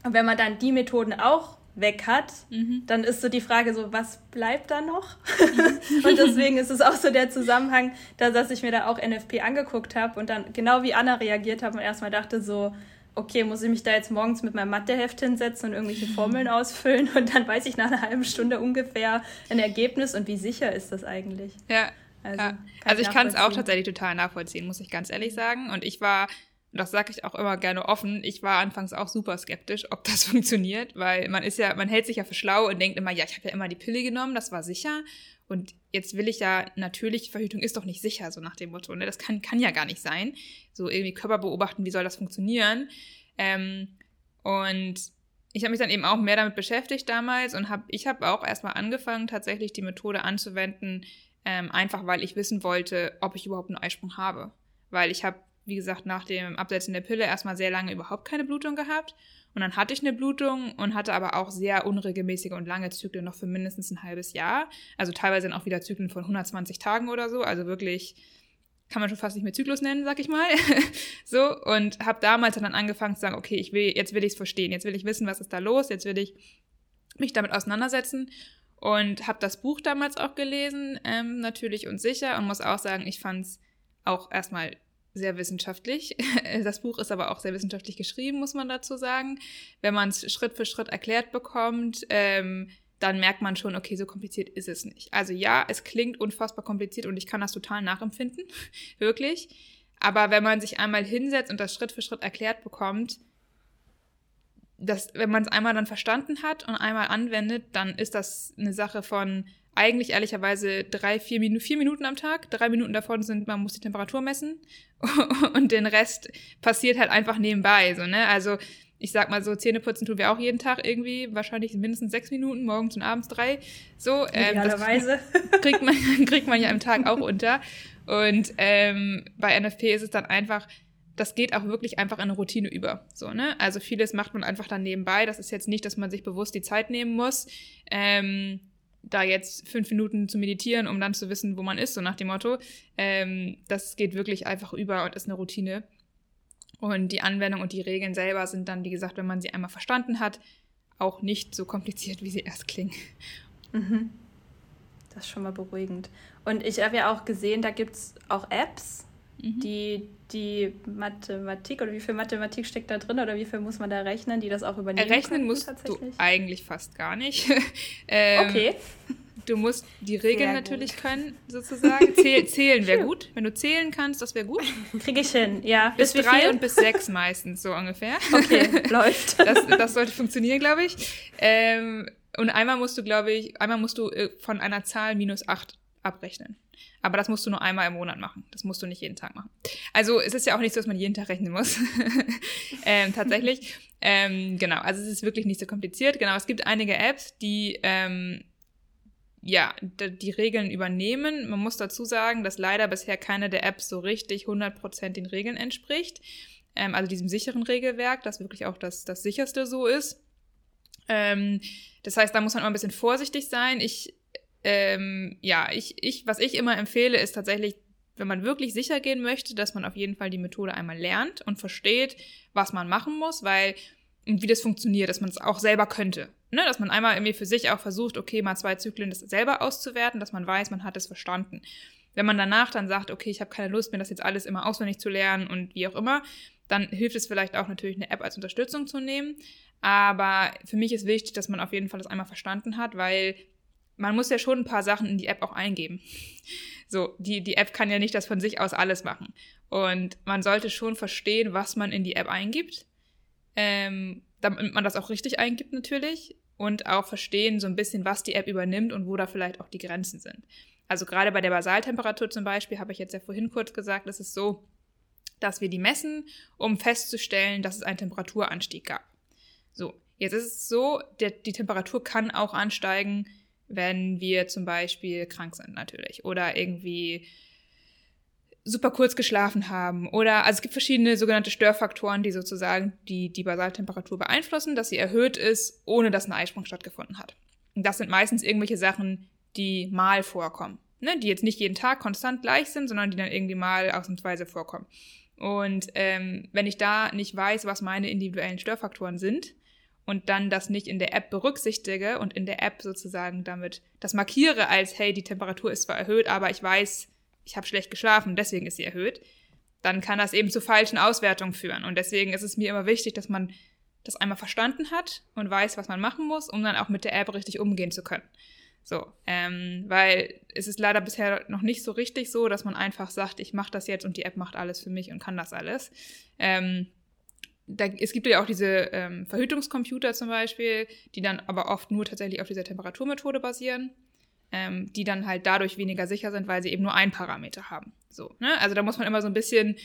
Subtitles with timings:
[0.04, 2.82] Und wenn man dann die Methoden auch weg hat, mhm.
[2.88, 5.18] dann ist so die Frage so, was bleibt da noch?
[6.04, 9.96] Und deswegen ist es auch so der Zusammenhang, dass ich mir da auch NFP angeguckt
[9.96, 12.76] habe und dann genau wie Anna reagiert habe und erstmal dachte so,
[13.16, 17.10] okay, muss ich mich da jetzt morgens mit meinem Matheheft hinsetzen und irgendwelche Formeln ausfüllen
[17.16, 20.92] und dann weiß ich nach einer halben Stunde ungefähr ein Ergebnis und wie sicher ist
[20.92, 21.54] das eigentlich?
[21.70, 21.92] Ja.
[22.24, 22.58] Also, ja.
[22.84, 25.70] also ich kann es auch tatsächlich total nachvollziehen, muss ich ganz ehrlich sagen.
[25.70, 26.28] Und ich war,
[26.74, 30.24] das sage ich auch immer gerne offen, ich war anfangs auch super skeptisch, ob das
[30.26, 33.26] funktioniert, weil man ist ja, man hält sich ja für schlau und denkt immer, ja,
[33.26, 35.02] ich habe ja immer die Pille genommen, das war sicher.
[35.48, 38.96] Und jetzt will ich ja, natürlich, Verhütung ist doch nicht sicher, so nach dem Motto.
[38.96, 39.06] Ne?
[39.06, 40.36] Das kann, kann ja gar nicht sein.
[40.74, 42.90] So irgendwie Körper beobachten, wie soll das funktionieren?
[43.38, 43.88] Ähm,
[44.44, 44.96] und
[45.54, 48.46] ich habe mich dann eben auch mehr damit beschäftigt damals und habe, ich habe auch
[48.46, 51.06] erstmal angefangen, tatsächlich die Methode anzuwenden,
[51.46, 54.52] ähm, einfach weil ich wissen wollte, ob ich überhaupt einen Eisprung habe.
[54.92, 58.44] Weil ich habe, wie gesagt, nach dem Absetzen der Pille erstmal sehr lange überhaupt keine
[58.44, 59.16] Blutung gehabt
[59.56, 63.26] und dann hatte ich eine Blutung und hatte aber auch sehr unregelmäßige und lange Zyklen
[63.26, 64.70] noch für mindestens ein halbes Jahr.
[64.98, 67.42] Also teilweise dann auch wieder Zyklen von 120 Tagen oder so.
[67.42, 68.16] Also wirklich
[68.90, 70.48] kann man schon fast nicht mehr Zyklus nennen, sag ich mal.
[71.26, 74.38] so und habe damals dann angefangen zu sagen, okay, ich will jetzt will ich es
[74.38, 76.34] verstehen, jetzt will ich wissen, was ist da los, jetzt will ich
[77.18, 78.30] mich damit auseinandersetzen
[78.76, 83.06] und habe das Buch damals auch gelesen, ähm, natürlich und sicher und muss auch sagen,
[83.06, 83.60] ich fand es
[84.06, 84.78] auch erstmal
[85.14, 86.16] sehr wissenschaftlich.
[86.64, 89.40] Das Buch ist aber auch sehr wissenschaftlich geschrieben, muss man dazu sagen.
[89.82, 92.70] Wenn man es Schritt für Schritt erklärt bekommt, ähm,
[93.00, 95.14] dann merkt man schon, okay, so kompliziert ist es nicht.
[95.14, 98.46] Also ja, es klingt unfassbar kompliziert und ich kann das total nachempfinden,
[99.00, 99.50] wirklich.
[100.00, 103.20] Aber wenn man sich einmal hinsetzt und das Schritt für Schritt erklärt bekommt,
[104.78, 108.74] dass, wenn man es einmal dann verstanden hat und einmal anwendet, dann ist das eine
[108.74, 109.46] Sache von
[109.80, 112.52] eigentlich ehrlicherweise drei, vier Minuten, vier Minuten am Tag.
[112.52, 114.60] Drei Minuten davon sind, man muss die Temperatur messen
[115.54, 116.30] und den Rest
[116.62, 117.96] passiert halt einfach nebenbei.
[117.96, 118.28] So, ne?
[118.28, 118.58] Also
[119.00, 122.30] ich sag mal so, Zähne putzen tun wir auch jeden Tag irgendwie, wahrscheinlich mindestens sechs
[122.30, 123.60] Minuten, morgens und abends drei.
[123.98, 125.20] So, ähm, Idealerweise.
[125.62, 127.62] kriegt man, kriegt man ja im Tag auch unter.
[128.06, 130.68] Und ähm, bei NFP ist es dann einfach,
[131.16, 133.06] das geht auch wirklich einfach in eine Routine über.
[133.14, 133.58] So, ne?
[133.60, 135.26] Also vieles macht man einfach dann nebenbei.
[135.26, 137.48] Das ist jetzt nicht, dass man sich bewusst die Zeit nehmen muss.
[137.90, 138.60] Ähm,
[139.04, 142.16] da jetzt fünf Minuten zu meditieren, um dann zu wissen, wo man ist, so nach
[142.16, 142.58] dem Motto.
[142.98, 145.84] Ähm, das geht wirklich einfach über und ist eine Routine.
[146.80, 149.70] Und die Anwendung und die Regeln selber sind dann, wie gesagt, wenn man sie einmal
[149.70, 150.40] verstanden hat,
[150.98, 152.94] auch nicht so kompliziert, wie sie erst klingen.
[153.72, 154.12] Mhm.
[155.14, 156.10] Das ist schon mal beruhigend.
[156.46, 159.06] Und ich habe ja auch gesehen, da gibt es auch Apps,
[159.42, 159.60] mhm.
[159.60, 163.90] die die Mathematik oder wie viel Mathematik steckt da drin oder wie viel muss man
[163.90, 165.10] da rechnen, die das auch übernehmen?
[165.10, 167.50] Rechnen musst du eigentlich fast gar nicht.
[168.08, 168.76] ähm, okay.
[169.46, 172.14] Du musst die Regeln natürlich können, sozusagen.
[172.14, 173.30] Zähl, zählen wäre gut.
[173.34, 174.64] Wenn du zählen kannst, das wäre gut.
[175.00, 175.94] Kriege ich hin, ja.
[175.98, 178.18] Bis, bis drei und bis sechs meistens, so ungefähr.
[178.32, 179.40] Okay, läuft.
[179.40, 180.96] Das, das sollte funktionieren, glaube ich.
[181.40, 185.48] Ähm, und einmal musst du, glaube ich, einmal musst du äh, von einer Zahl minus
[185.48, 186.56] acht abrechnen.
[187.02, 188.44] Aber das musst du nur einmal im Monat machen.
[188.52, 189.50] Das musst du nicht jeden Tag machen.
[189.94, 191.78] Also es ist ja auch nicht so, dass man jeden Tag rechnen muss.
[192.86, 193.76] ähm, tatsächlich.
[194.02, 196.20] Ähm, genau, also es ist wirklich nicht so kompliziert.
[196.20, 198.46] Genau, es gibt einige Apps, die ähm,
[199.42, 201.50] ja, die Regeln übernehmen.
[201.50, 205.58] Man muss dazu sagen, dass leider bisher keine der Apps so richtig 100% den Regeln
[205.58, 206.22] entspricht.
[206.76, 210.22] Ähm, also diesem sicheren Regelwerk, das wirklich auch das, das sicherste so ist.
[211.08, 211.62] Ähm,
[212.04, 213.82] das heißt, da muss man immer ein bisschen vorsichtig sein.
[213.82, 214.14] Ich
[214.64, 217.76] ähm, ja, ich, ich, was ich immer empfehle, ist tatsächlich,
[218.16, 221.42] wenn man wirklich sicher gehen möchte, dass man auf jeden Fall die Methode einmal lernt
[221.42, 222.18] und versteht,
[222.54, 223.76] was man machen muss, weil
[224.28, 226.30] und wie das funktioniert, dass man es auch selber könnte.
[226.52, 226.62] Ne?
[226.66, 230.20] Dass man einmal irgendwie für sich auch versucht, okay, mal zwei Zyklen das selber auszuwerten,
[230.20, 231.62] dass man weiß, man hat es verstanden.
[232.16, 234.66] Wenn man danach dann sagt, okay, ich habe keine Lust, mir das jetzt alles immer
[234.66, 236.22] auswendig zu lernen und wie auch immer,
[236.68, 239.36] dann hilft es vielleicht auch natürlich eine App als Unterstützung zu nehmen.
[239.82, 243.36] Aber für mich ist wichtig, dass man auf jeden Fall das einmal verstanden hat, weil
[244.00, 246.02] man muss ja schon ein paar Sachen in die App auch eingeben.
[246.88, 249.34] So, die, die App kann ja nicht das von sich aus alles machen.
[249.70, 252.88] Und man sollte schon verstehen, was man in die App eingibt
[253.60, 258.24] ähm, damit man das auch richtig eingibt natürlich und auch verstehen so ein bisschen, was
[258.24, 260.46] die App übernimmt und wo da vielleicht auch die Grenzen sind.
[260.88, 264.22] Also gerade bei der Basaltemperatur zum Beispiel, habe ich jetzt ja vorhin kurz gesagt, ist
[264.22, 264.64] es so,
[265.42, 266.26] dass wir die messen,
[266.58, 269.04] um festzustellen, dass es einen Temperaturanstieg gab.
[269.74, 273.28] So, jetzt ist es so, der, die Temperatur kann auch ansteigen,
[273.70, 277.26] wenn wir zum Beispiel krank sind natürlich oder irgendwie
[278.66, 283.44] super kurz geschlafen haben oder also es gibt verschiedene sogenannte Störfaktoren, die sozusagen die, die
[283.44, 287.36] Basaltemperatur beeinflussen, dass sie erhöht ist, ohne dass ein Eisprung stattgefunden hat.
[287.76, 290.80] Und das sind meistens irgendwelche Sachen, die mal vorkommen.
[291.00, 291.18] Ne?
[291.20, 294.86] Die jetzt nicht jeden Tag konstant gleich sind, sondern die dann irgendwie mal ausnahmsweise vorkommen.
[295.38, 299.54] Und ähm, wenn ich da nicht weiß, was meine individuellen Störfaktoren sind
[300.10, 304.16] und dann das nicht in der App berücksichtige und in der App sozusagen damit das
[304.16, 307.08] markiere als, hey, die Temperatur ist zwar erhöht, aber ich weiß,
[307.46, 309.22] ich habe schlecht geschlafen, deswegen ist sie erhöht,
[309.84, 311.86] dann kann das eben zu falschen Auswertungen führen.
[311.86, 313.52] Und deswegen ist es mir immer wichtig, dass man
[314.04, 317.14] das einmal verstanden hat und weiß, was man machen muss, um dann auch mit der
[317.14, 318.24] App richtig umgehen zu können.
[318.84, 323.12] So, ähm, weil es ist leider bisher noch nicht so richtig so, dass man einfach
[323.12, 325.54] sagt, ich mache das jetzt und die App macht alles für mich und kann das
[325.54, 325.92] alles.
[326.40, 326.88] Ähm,
[327.70, 332.06] da, es gibt ja auch diese ähm, Verhütungscomputer zum Beispiel, die dann aber oft nur
[332.06, 333.92] tatsächlich auf dieser Temperaturmethode basieren
[334.52, 337.94] ähm, die dann halt dadurch weniger sicher sind, weil sie eben nur einen Parameter haben.
[338.10, 338.60] So, ne?
[338.60, 339.76] Also da muss man immer so ein bisschen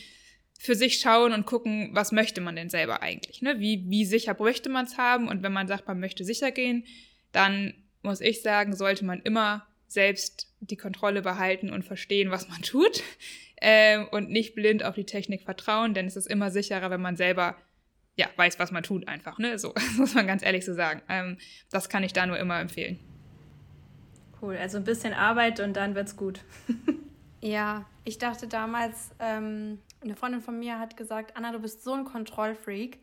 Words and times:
für 0.57 0.75
sich 0.75 0.99
schauen 0.99 1.33
und 1.33 1.45
gucken, 1.45 1.89
was 1.93 2.11
möchte 2.11 2.41
man 2.41 2.55
denn 2.55 2.69
selber 2.69 3.01
eigentlich? 3.01 3.41
Ne? 3.41 3.59
Wie, 3.59 3.83
wie 3.89 4.05
sicher 4.05 4.33
bräuchte 4.33 4.69
man 4.69 4.85
es 4.85 4.97
haben? 4.97 5.27
Und 5.27 5.43
wenn 5.43 5.53
man 5.53 5.67
sagt, 5.67 5.87
man 5.87 5.99
möchte 5.99 6.23
sicher 6.23 6.51
gehen, 6.51 6.85
dann 7.31 7.73
muss 8.03 8.21
ich 8.21 8.41
sagen, 8.41 8.75
sollte 8.75 9.03
man 9.05 9.21
immer 9.21 9.67
selbst 9.87 10.53
die 10.61 10.77
Kontrolle 10.77 11.21
behalten 11.21 11.69
und 11.69 11.83
verstehen, 11.83 12.31
was 12.31 12.47
man 12.47 12.61
tut 12.61 13.03
äh, 13.57 13.99
und 14.11 14.29
nicht 14.29 14.55
blind 14.55 14.83
auf 14.83 14.95
die 14.95 15.05
Technik 15.05 15.43
vertrauen, 15.43 15.93
denn 15.93 16.07
es 16.07 16.15
ist 16.15 16.27
immer 16.27 16.49
sicherer, 16.49 16.89
wenn 16.89 17.01
man 17.01 17.17
selber 17.17 17.57
ja 18.15 18.27
weiß, 18.35 18.59
was 18.59 18.71
man 18.71 18.83
tut 18.83 19.07
einfach. 19.07 19.37
Ne? 19.37 19.59
So 19.59 19.73
muss 19.97 20.13
man 20.13 20.27
ganz 20.27 20.43
ehrlich 20.43 20.65
so 20.65 20.73
sagen. 20.73 21.01
Ähm, 21.09 21.37
das 21.71 21.89
kann 21.89 22.03
ich 22.03 22.13
da 22.13 22.25
nur 22.25 22.37
immer 22.37 22.59
empfehlen. 22.59 22.99
Cool, 24.41 24.57
also 24.57 24.77
ein 24.77 24.83
bisschen 24.83 25.13
Arbeit 25.13 25.59
und 25.59 25.73
dann 25.75 25.95
wird's 25.95 26.17
gut. 26.17 26.41
ja, 27.41 27.85
ich 28.03 28.17
dachte 28.17 28.47
damals, 28.47 29.11
ähm, 29.19 29.79
eine 30.03 30.15
Freundin 30.15 30.41
von 30.41 30.59
mir 30.59 30.79
hat 30.79 30.97
gesagt, 30.97 31.35
Anna, 31.35 31.51
du 31.51 31.59
bist 31.59 31.83
so 31.83 31.93
ein 31.93 32.05
Kontrollfreak. 32.05 32.99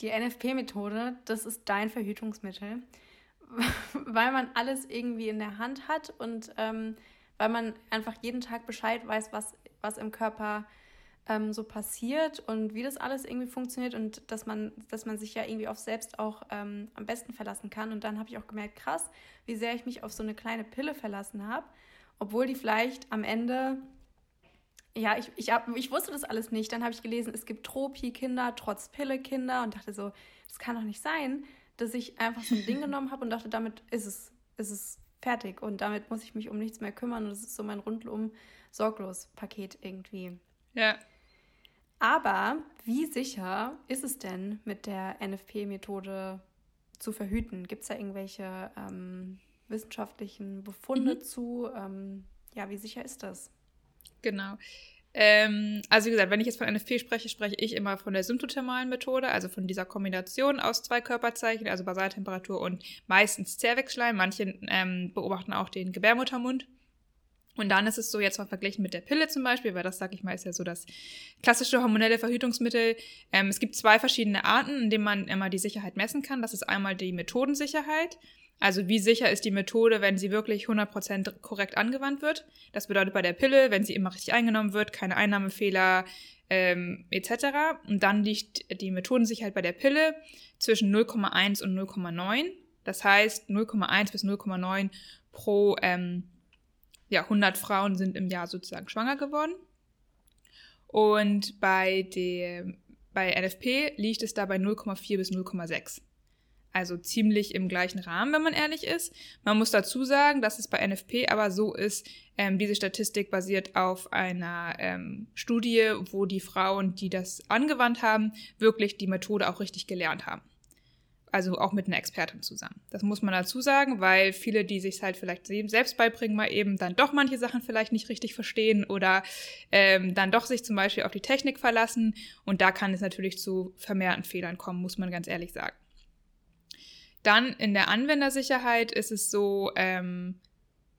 Die 0.00 0.08
NFP-Methode, 0.08 1.16
das 1.26 1.44
ist 1.44 1.62
dein 1.66 1.90
Verhütungsmittel, 1.90 2.78
weil 3.92 4.32
man 4.32 4.48
alles 4.54 4.86
irgendwie 4.86 5.28
in 5.28 5.38
der 5.38 5.58
Hand 5.58 5.88
hat 5.88 6.14
und 6.18 6.52
ähm, 6.56 6.96
weil 7.36 7.50
man 7.50 7.74
einfach 7.90 8.14
jeden 8.22 8.40
Tag 8.40 8.66
Bescheid 8.66 9.06
weiß, 9.06 9.32
was, 9.32 9.54
was 9.82 9.98
im 9.98 10.10
Körper 10.10 10.64
ähm, 11.30 11.52
so 11.52 11.62
passiert 11.62 12.40
und 12.40 12.74
wie 12.74 12.82
das 12.82 12.96
alles 12.96 13.24
irgendwie 13.24 13.46
funktioniert 13.46 13.94
und 13.94 14.28
dass 14.30 14.46
man, 14.46 14.72
dass 14.88 15.06
man 15.06 15.16
sich 15.16 15.34
ja 15.34 15.44
irgendwie 15.44 15.68
auf 15.68 15.78
selbst 15.78 16.18
auch 16.18 16.42
ähm, 16.50 16.90
am 16.94 17.06
besten 17.06 17.32
verlassen 17.32 17.70
kann. 17.70 17.92
Und 17.92 18.02
dann 18.02 18.18
habe 18.18 18.28
ich 18.28 18.36
auch 18.36 18.48
gemerkt, 18.48 18.76
krass, 18.76 19.08
wie 19.46 19.54
sehr 19.54 19.74
ich 19.74 19.86
mich 19.86 20.02
auf 20.02 20.12
so 20.12 20.24
eine 20.24 20.34
kleine 20.34 20.64
Pille 20.64 20.92
verlassen 20.92 21.46
habe, 21.46 21.64
obwohl 22.18 22.46
die 22.46 22.56
vielleicht 22.56 23.10
am 23.12 23.22
Ende 23.22 23.78
ja, 24.96 25.16
ich, 25.16 25.30
ich, 25.36 25.52
hab, 25.52 25.68
ich 25.76 25.92
wusste 25.92 26.10
das 26.10 26.24
alles 26.24 26.50
nicht. 26.50 26.72
Dann 26.72 26.82
habe 26.82 26.92
ich 26.92 27.00
gelesen, 27.00 27.32
es 27.32 27.46
gibt 27.46 27.64
Tropi-Kinder, 27.64 28.54
trotz 28.56 28.88
Pille-Kinder 28.88 29.62
und 29.62 29.76
dachte 29.76 29.92
so, 29.92 30.10
das 30.48 30.58
kann 30.58 30.74
doch 30.74 30.82
nicht 30.82 31.00
sein, 31.00 31.44
dass 31.76 31.94
ich 31.94 32.18
einfach 32.18 32.42
so 32.42 32.56
ein 32.56 32.66
Ding 32.66 32.80
genommen 32.82 33.12
habe 33.12 33.22
und 33.22 33.30
dachte, 33.30 33.48
damit 33.48 33.84
ist 33.92 34.06
es, 34.06 34.32
ist 34.56 34.70
es 34.72 34.98
fertig 35.22 35.62
und 35.62 35.80
damit 35.80 36.10
muss 36.10 36.24
ich 36.24 36.34
mich 36.34 36.48
um 36.48 36.58
nichts 36.58 36.80
mehr 36.80 36.90
kümmern 36.90 37.22
und 37.22 37.30
das 37.30 37.42
ist 37.42 37.54
so 37.54 37.62
mein 37.62 37.78
rundum 37.78 38.32
sorglos 38.72 39.28
Paket 39.36 39.78
irgendwie. 39.80 40.36
Ja. 40.74 40.98
Aber 42.00 42.56
wie 42.84 43.06
sicher 43.06 43.78
ist 43.86 44.04
es 44.04 44.18
denn 44.18 44.58
mit 44.64 44.86
der 44.86 45.16
NFP-Methode 45.20 46.40
zu 46.98 47.12
verhüten? 47.12 47.68
Gibt 47.68 47.82
es 47.82 47.88
da 47.88 47.94
irgendwelche 47.94 48.70
ähm, 48.76 49.38
wissenschaftlichen 49.68 50.64
Befunde 50.64 51.16
mhm. 51.16 51.20
zu? 51.20 51.68
Ähm, 51.76 52.24
ja, 52.54 52.70
wie 52.70 52.78
sicher 52.78 53.04
ist 53.04 53.22
das? 53.22 53.50
Genau. 54.22 54.56
Ähm, 55.12 55.82
also 55.90 56.06
wie 56.06 56.12
gesagt, 56.12 56.30
wenn 56.30 56.40
ich 56.40 56.46
jetzt 56.46 56.58
von 56.58 56.72
NFP 56.72 56.98
spreche, 56.98 57.28
spreche 57.28 57.56
ich 57.58 57.74
immer 57.74 57.98
von 57.98 58.14
der 58.14 58.24
symptothermalen 58.24 58.88
Methode, 58.88 59.28
also 59.28 59.48
von 59.48 59.66
dieser 59.66 59.84
Kombination 59.84 60.58
aus 60.58 60.82
zwei 60.82 61.02
Körperzeichen, 61.02 61.68
also 61.68 61.84
Basaltemperatur 61.84 62.60
und 62.60 62.82
meistens 63.08 63.58
Zervixschleim. 63.58 64.16
Manche 64.16 64.58
ähm, 64.68 65.12
beobachten 65.12 65.52
auch 65.52 65.68
den 65.68 65.92
Gebärmuttermund. 65.92 66.66
Und 67.56 67.68
dann 67.68 67.86
ist 67.86 67.98
es 67.98 68.10
so 68.10 68.20
jetzt 68.20 68.38
mal 68.38 68.46
verglichen 68.46 68.82
mit 68.82 68.94
der 68.94 69.00
Pille 69.00 69.28
zum 69.28 69.42
Beispiel, 69.42 69.74
weil 69.74 69.82
das, 69.82 69.98
sag 69.98 70.14
ich 70.14 70.22
mal, 70.22 70.34
ist 70.34 70.44
ja 70.44 70.52
so 70.52 70.64
das 70.64 70.86
klassische 71.42 71.82
hormonelle 71.82 72.18
Verhütungsmittel. 72.18 72.96
Ähm, 73.32 73.48
es 73.48 73.58
gibt 73.58 73.74
zwei 73.74 73.98
verschiedene 73.98 74.44
Arten, 74.44 74.82
in 74.82 74.90
denen 74.90 75.04
man 75.04 75.28
immer 75.28 75.50
die 75.50 75.58
Sicherheit 75.58 75.96
messen 75.96 76.22
kann. 76.22 76.42
Das 76.42 76.54
ist 76.54 76.68
einmal 76.68 76.94
die 76.94 77.12
Methodensicherheit. 77.12 78.18
Also 78.60 78.88
wie 78.88 78.98
sicher 78.98 79.30
ist 79.30 79.44
die 79.46 79.50
Methode, 79.50 80.02
wenn 80.02 80.18
sie 80.18 80.30
wirklich 80.30 80.66
100% 80.66 81.40
korrekt 81.40 81.78
angewandt 81.78 82.22
wird. 82.22 82.46
Das 82.72 82.88
bedeutet 82.88 83.14
bei 83.14 83.22
der 83.22 83.32
Pille, 83.32 83.70
wenn 83.70 83.84
sie 83.84 83.94
immer 83.94 84.12
richtig 84.14 84.34
eingenommen 84.34 84.74
wird, 84.74 84.92
keine 84.92 85.16
Einnahmefehler 85.16 86.04
ähm, 86.50 87.06
etc. 87.10 87.46
Und 87.88 88.02
dann 88.02 88.22
liegt 88.22 88.80
die 88.80 88.90
Methodensicherheit 88.90 89.54
bei 89.54 89.62
der 89.62 89.72
Pille 89.72 90.14
zwischen 90.58 90.94
0,1 90.94 91.62
und 91.62 91.74
0,9. 91.74 92.50
Das 92.84 93.02
heißt 93.02 93.48
0,1 93.48 94.12
bis 94.12 94.24
0,9 94.24 94.90
pro 95.32 95.76
ähm, 95.80 96.29
ja, 97.10 97.24
100 97.24 97.58
Frauen 97.58 97.96
sind 97.96 98.16
im 98.16 98.28
Jahr 98.28 98.46
sozusagen 98.46 98.88
schwanger 98.88 99.16
geworden. 99.16 99.52
Und 100.86 101.60
bei, 101.60 102.02
dem, 102.14 102.78
bei 103.12 103.30
NFP 103.32 103.94
liegt 103.96 104.22
es 104.22 104.32
da 104.32 104.46
bei 104.46 104.56
0,4 104.56 105.16
bis 105.18 105.30
0,6. 105.30 106.00
Also 106.72 106.96
ziemlich 106.96 107.54
im 107.56 107.68
gleichen 107.68 107.98
Rahmen, 107.98 108.32
wenn 108.32 108.42
man 108.42 108.52
ehrlich 108.52 108.86
ist. 108.86 109.12
Man 109.44 109.58
muss 109.58 109.72
dazu 109.72 110.04
sagen, 110.04 110.40
dass 110.40 110.60
es 110.60 110.68
bei 110.68 110.86
NFP 110.86 111.28
aber 111.28 111.50
so 111.50 111.74
ist, 111.74 112.08
ähm, 112.38 112.58
diese 112.58 112.76
Statistik 112.76 113.30
basiert 113.30 113.74
auf 113.74 114.12
einer 114.12 114.76
ähm, 114.78 115.26
Studie, 115.34 115.92
wo 116.12 116.26
die 116.26 116.38
Frauen, 116.38 116.94
die 116.94 117.10
das 117.10 117.42
angewandt 117.50 118.02
haben, 118.02 118.32
wirklich 118.58 118.96
die 118.98 119.08
Methode 119.08 119.48
auch 119.48 119.58
richtig 119.58 119.88
gelernt 119.88 120.26
haben 120.26 120.42
also 121.32 121.58
auch 121.58 121.72
mit 121.72 121.86
einer 121.86 121.96
Expertin 121.96 122.42
zusammen. 122.42 122.80
Das 122.90 123.02
muss 123.02 123.22
man 123.22 123.32
dazu 123.32 123.60
sagen, 123.60 124.00
weil 124.00 124.32
viele, 124.32 124.64
die 124.64 124.80
sich 124.80 125.02
halt 125.02 125.16
vielleicht 125.16 125.46
selbst 125.46 125.96
beibringen, 125.96 126.36
mal 126.36 126.50
eben 126.50 126.76
dann 126.76 126.96
doch 126.96 127.12
manche 127.12 127.38
Sachen 127.38 127.62
vielleicht 127.62 127.92
nicht 127.92 128.08
richtig 128.08 128.34
verstehen 128.34 128.84
oder 128.84 129.22
ähm, 129.72 130.14
dann 130.14 130.30
doch 130.30 130.46
sich 130.46 130.64
zum 130.64 130.76
Beispiel 130.76 131.04
auf 131.04 131.12
die 131.12 131.20
Technik 131.20 131.58
verlassen. 131.58 132.14
Und 132.44 132.60
da 132.60 132.72
kann 132.72 132.94
es 132.94 133.00
natürlich 133.00 133.38
zu 133.38 133.74
vermehrten 133.76 134.24
Fehlern 134.24 134.58
kommen, 134.58 134.80
muss 134.80 134.98
man 134.98 135.10
ganz 135.10 135.28
ehrlich 135.28 135.52
sagen. 135.52 135.76
Dann 137.22 137.52
in 137.54 137.74
der 137.74 137.88
Anwendersicherheit 137.88 138.92
ist 138.92 139.12
es 139.12 139.30
so, 139.30 139.72
ähm, 139.76 140.40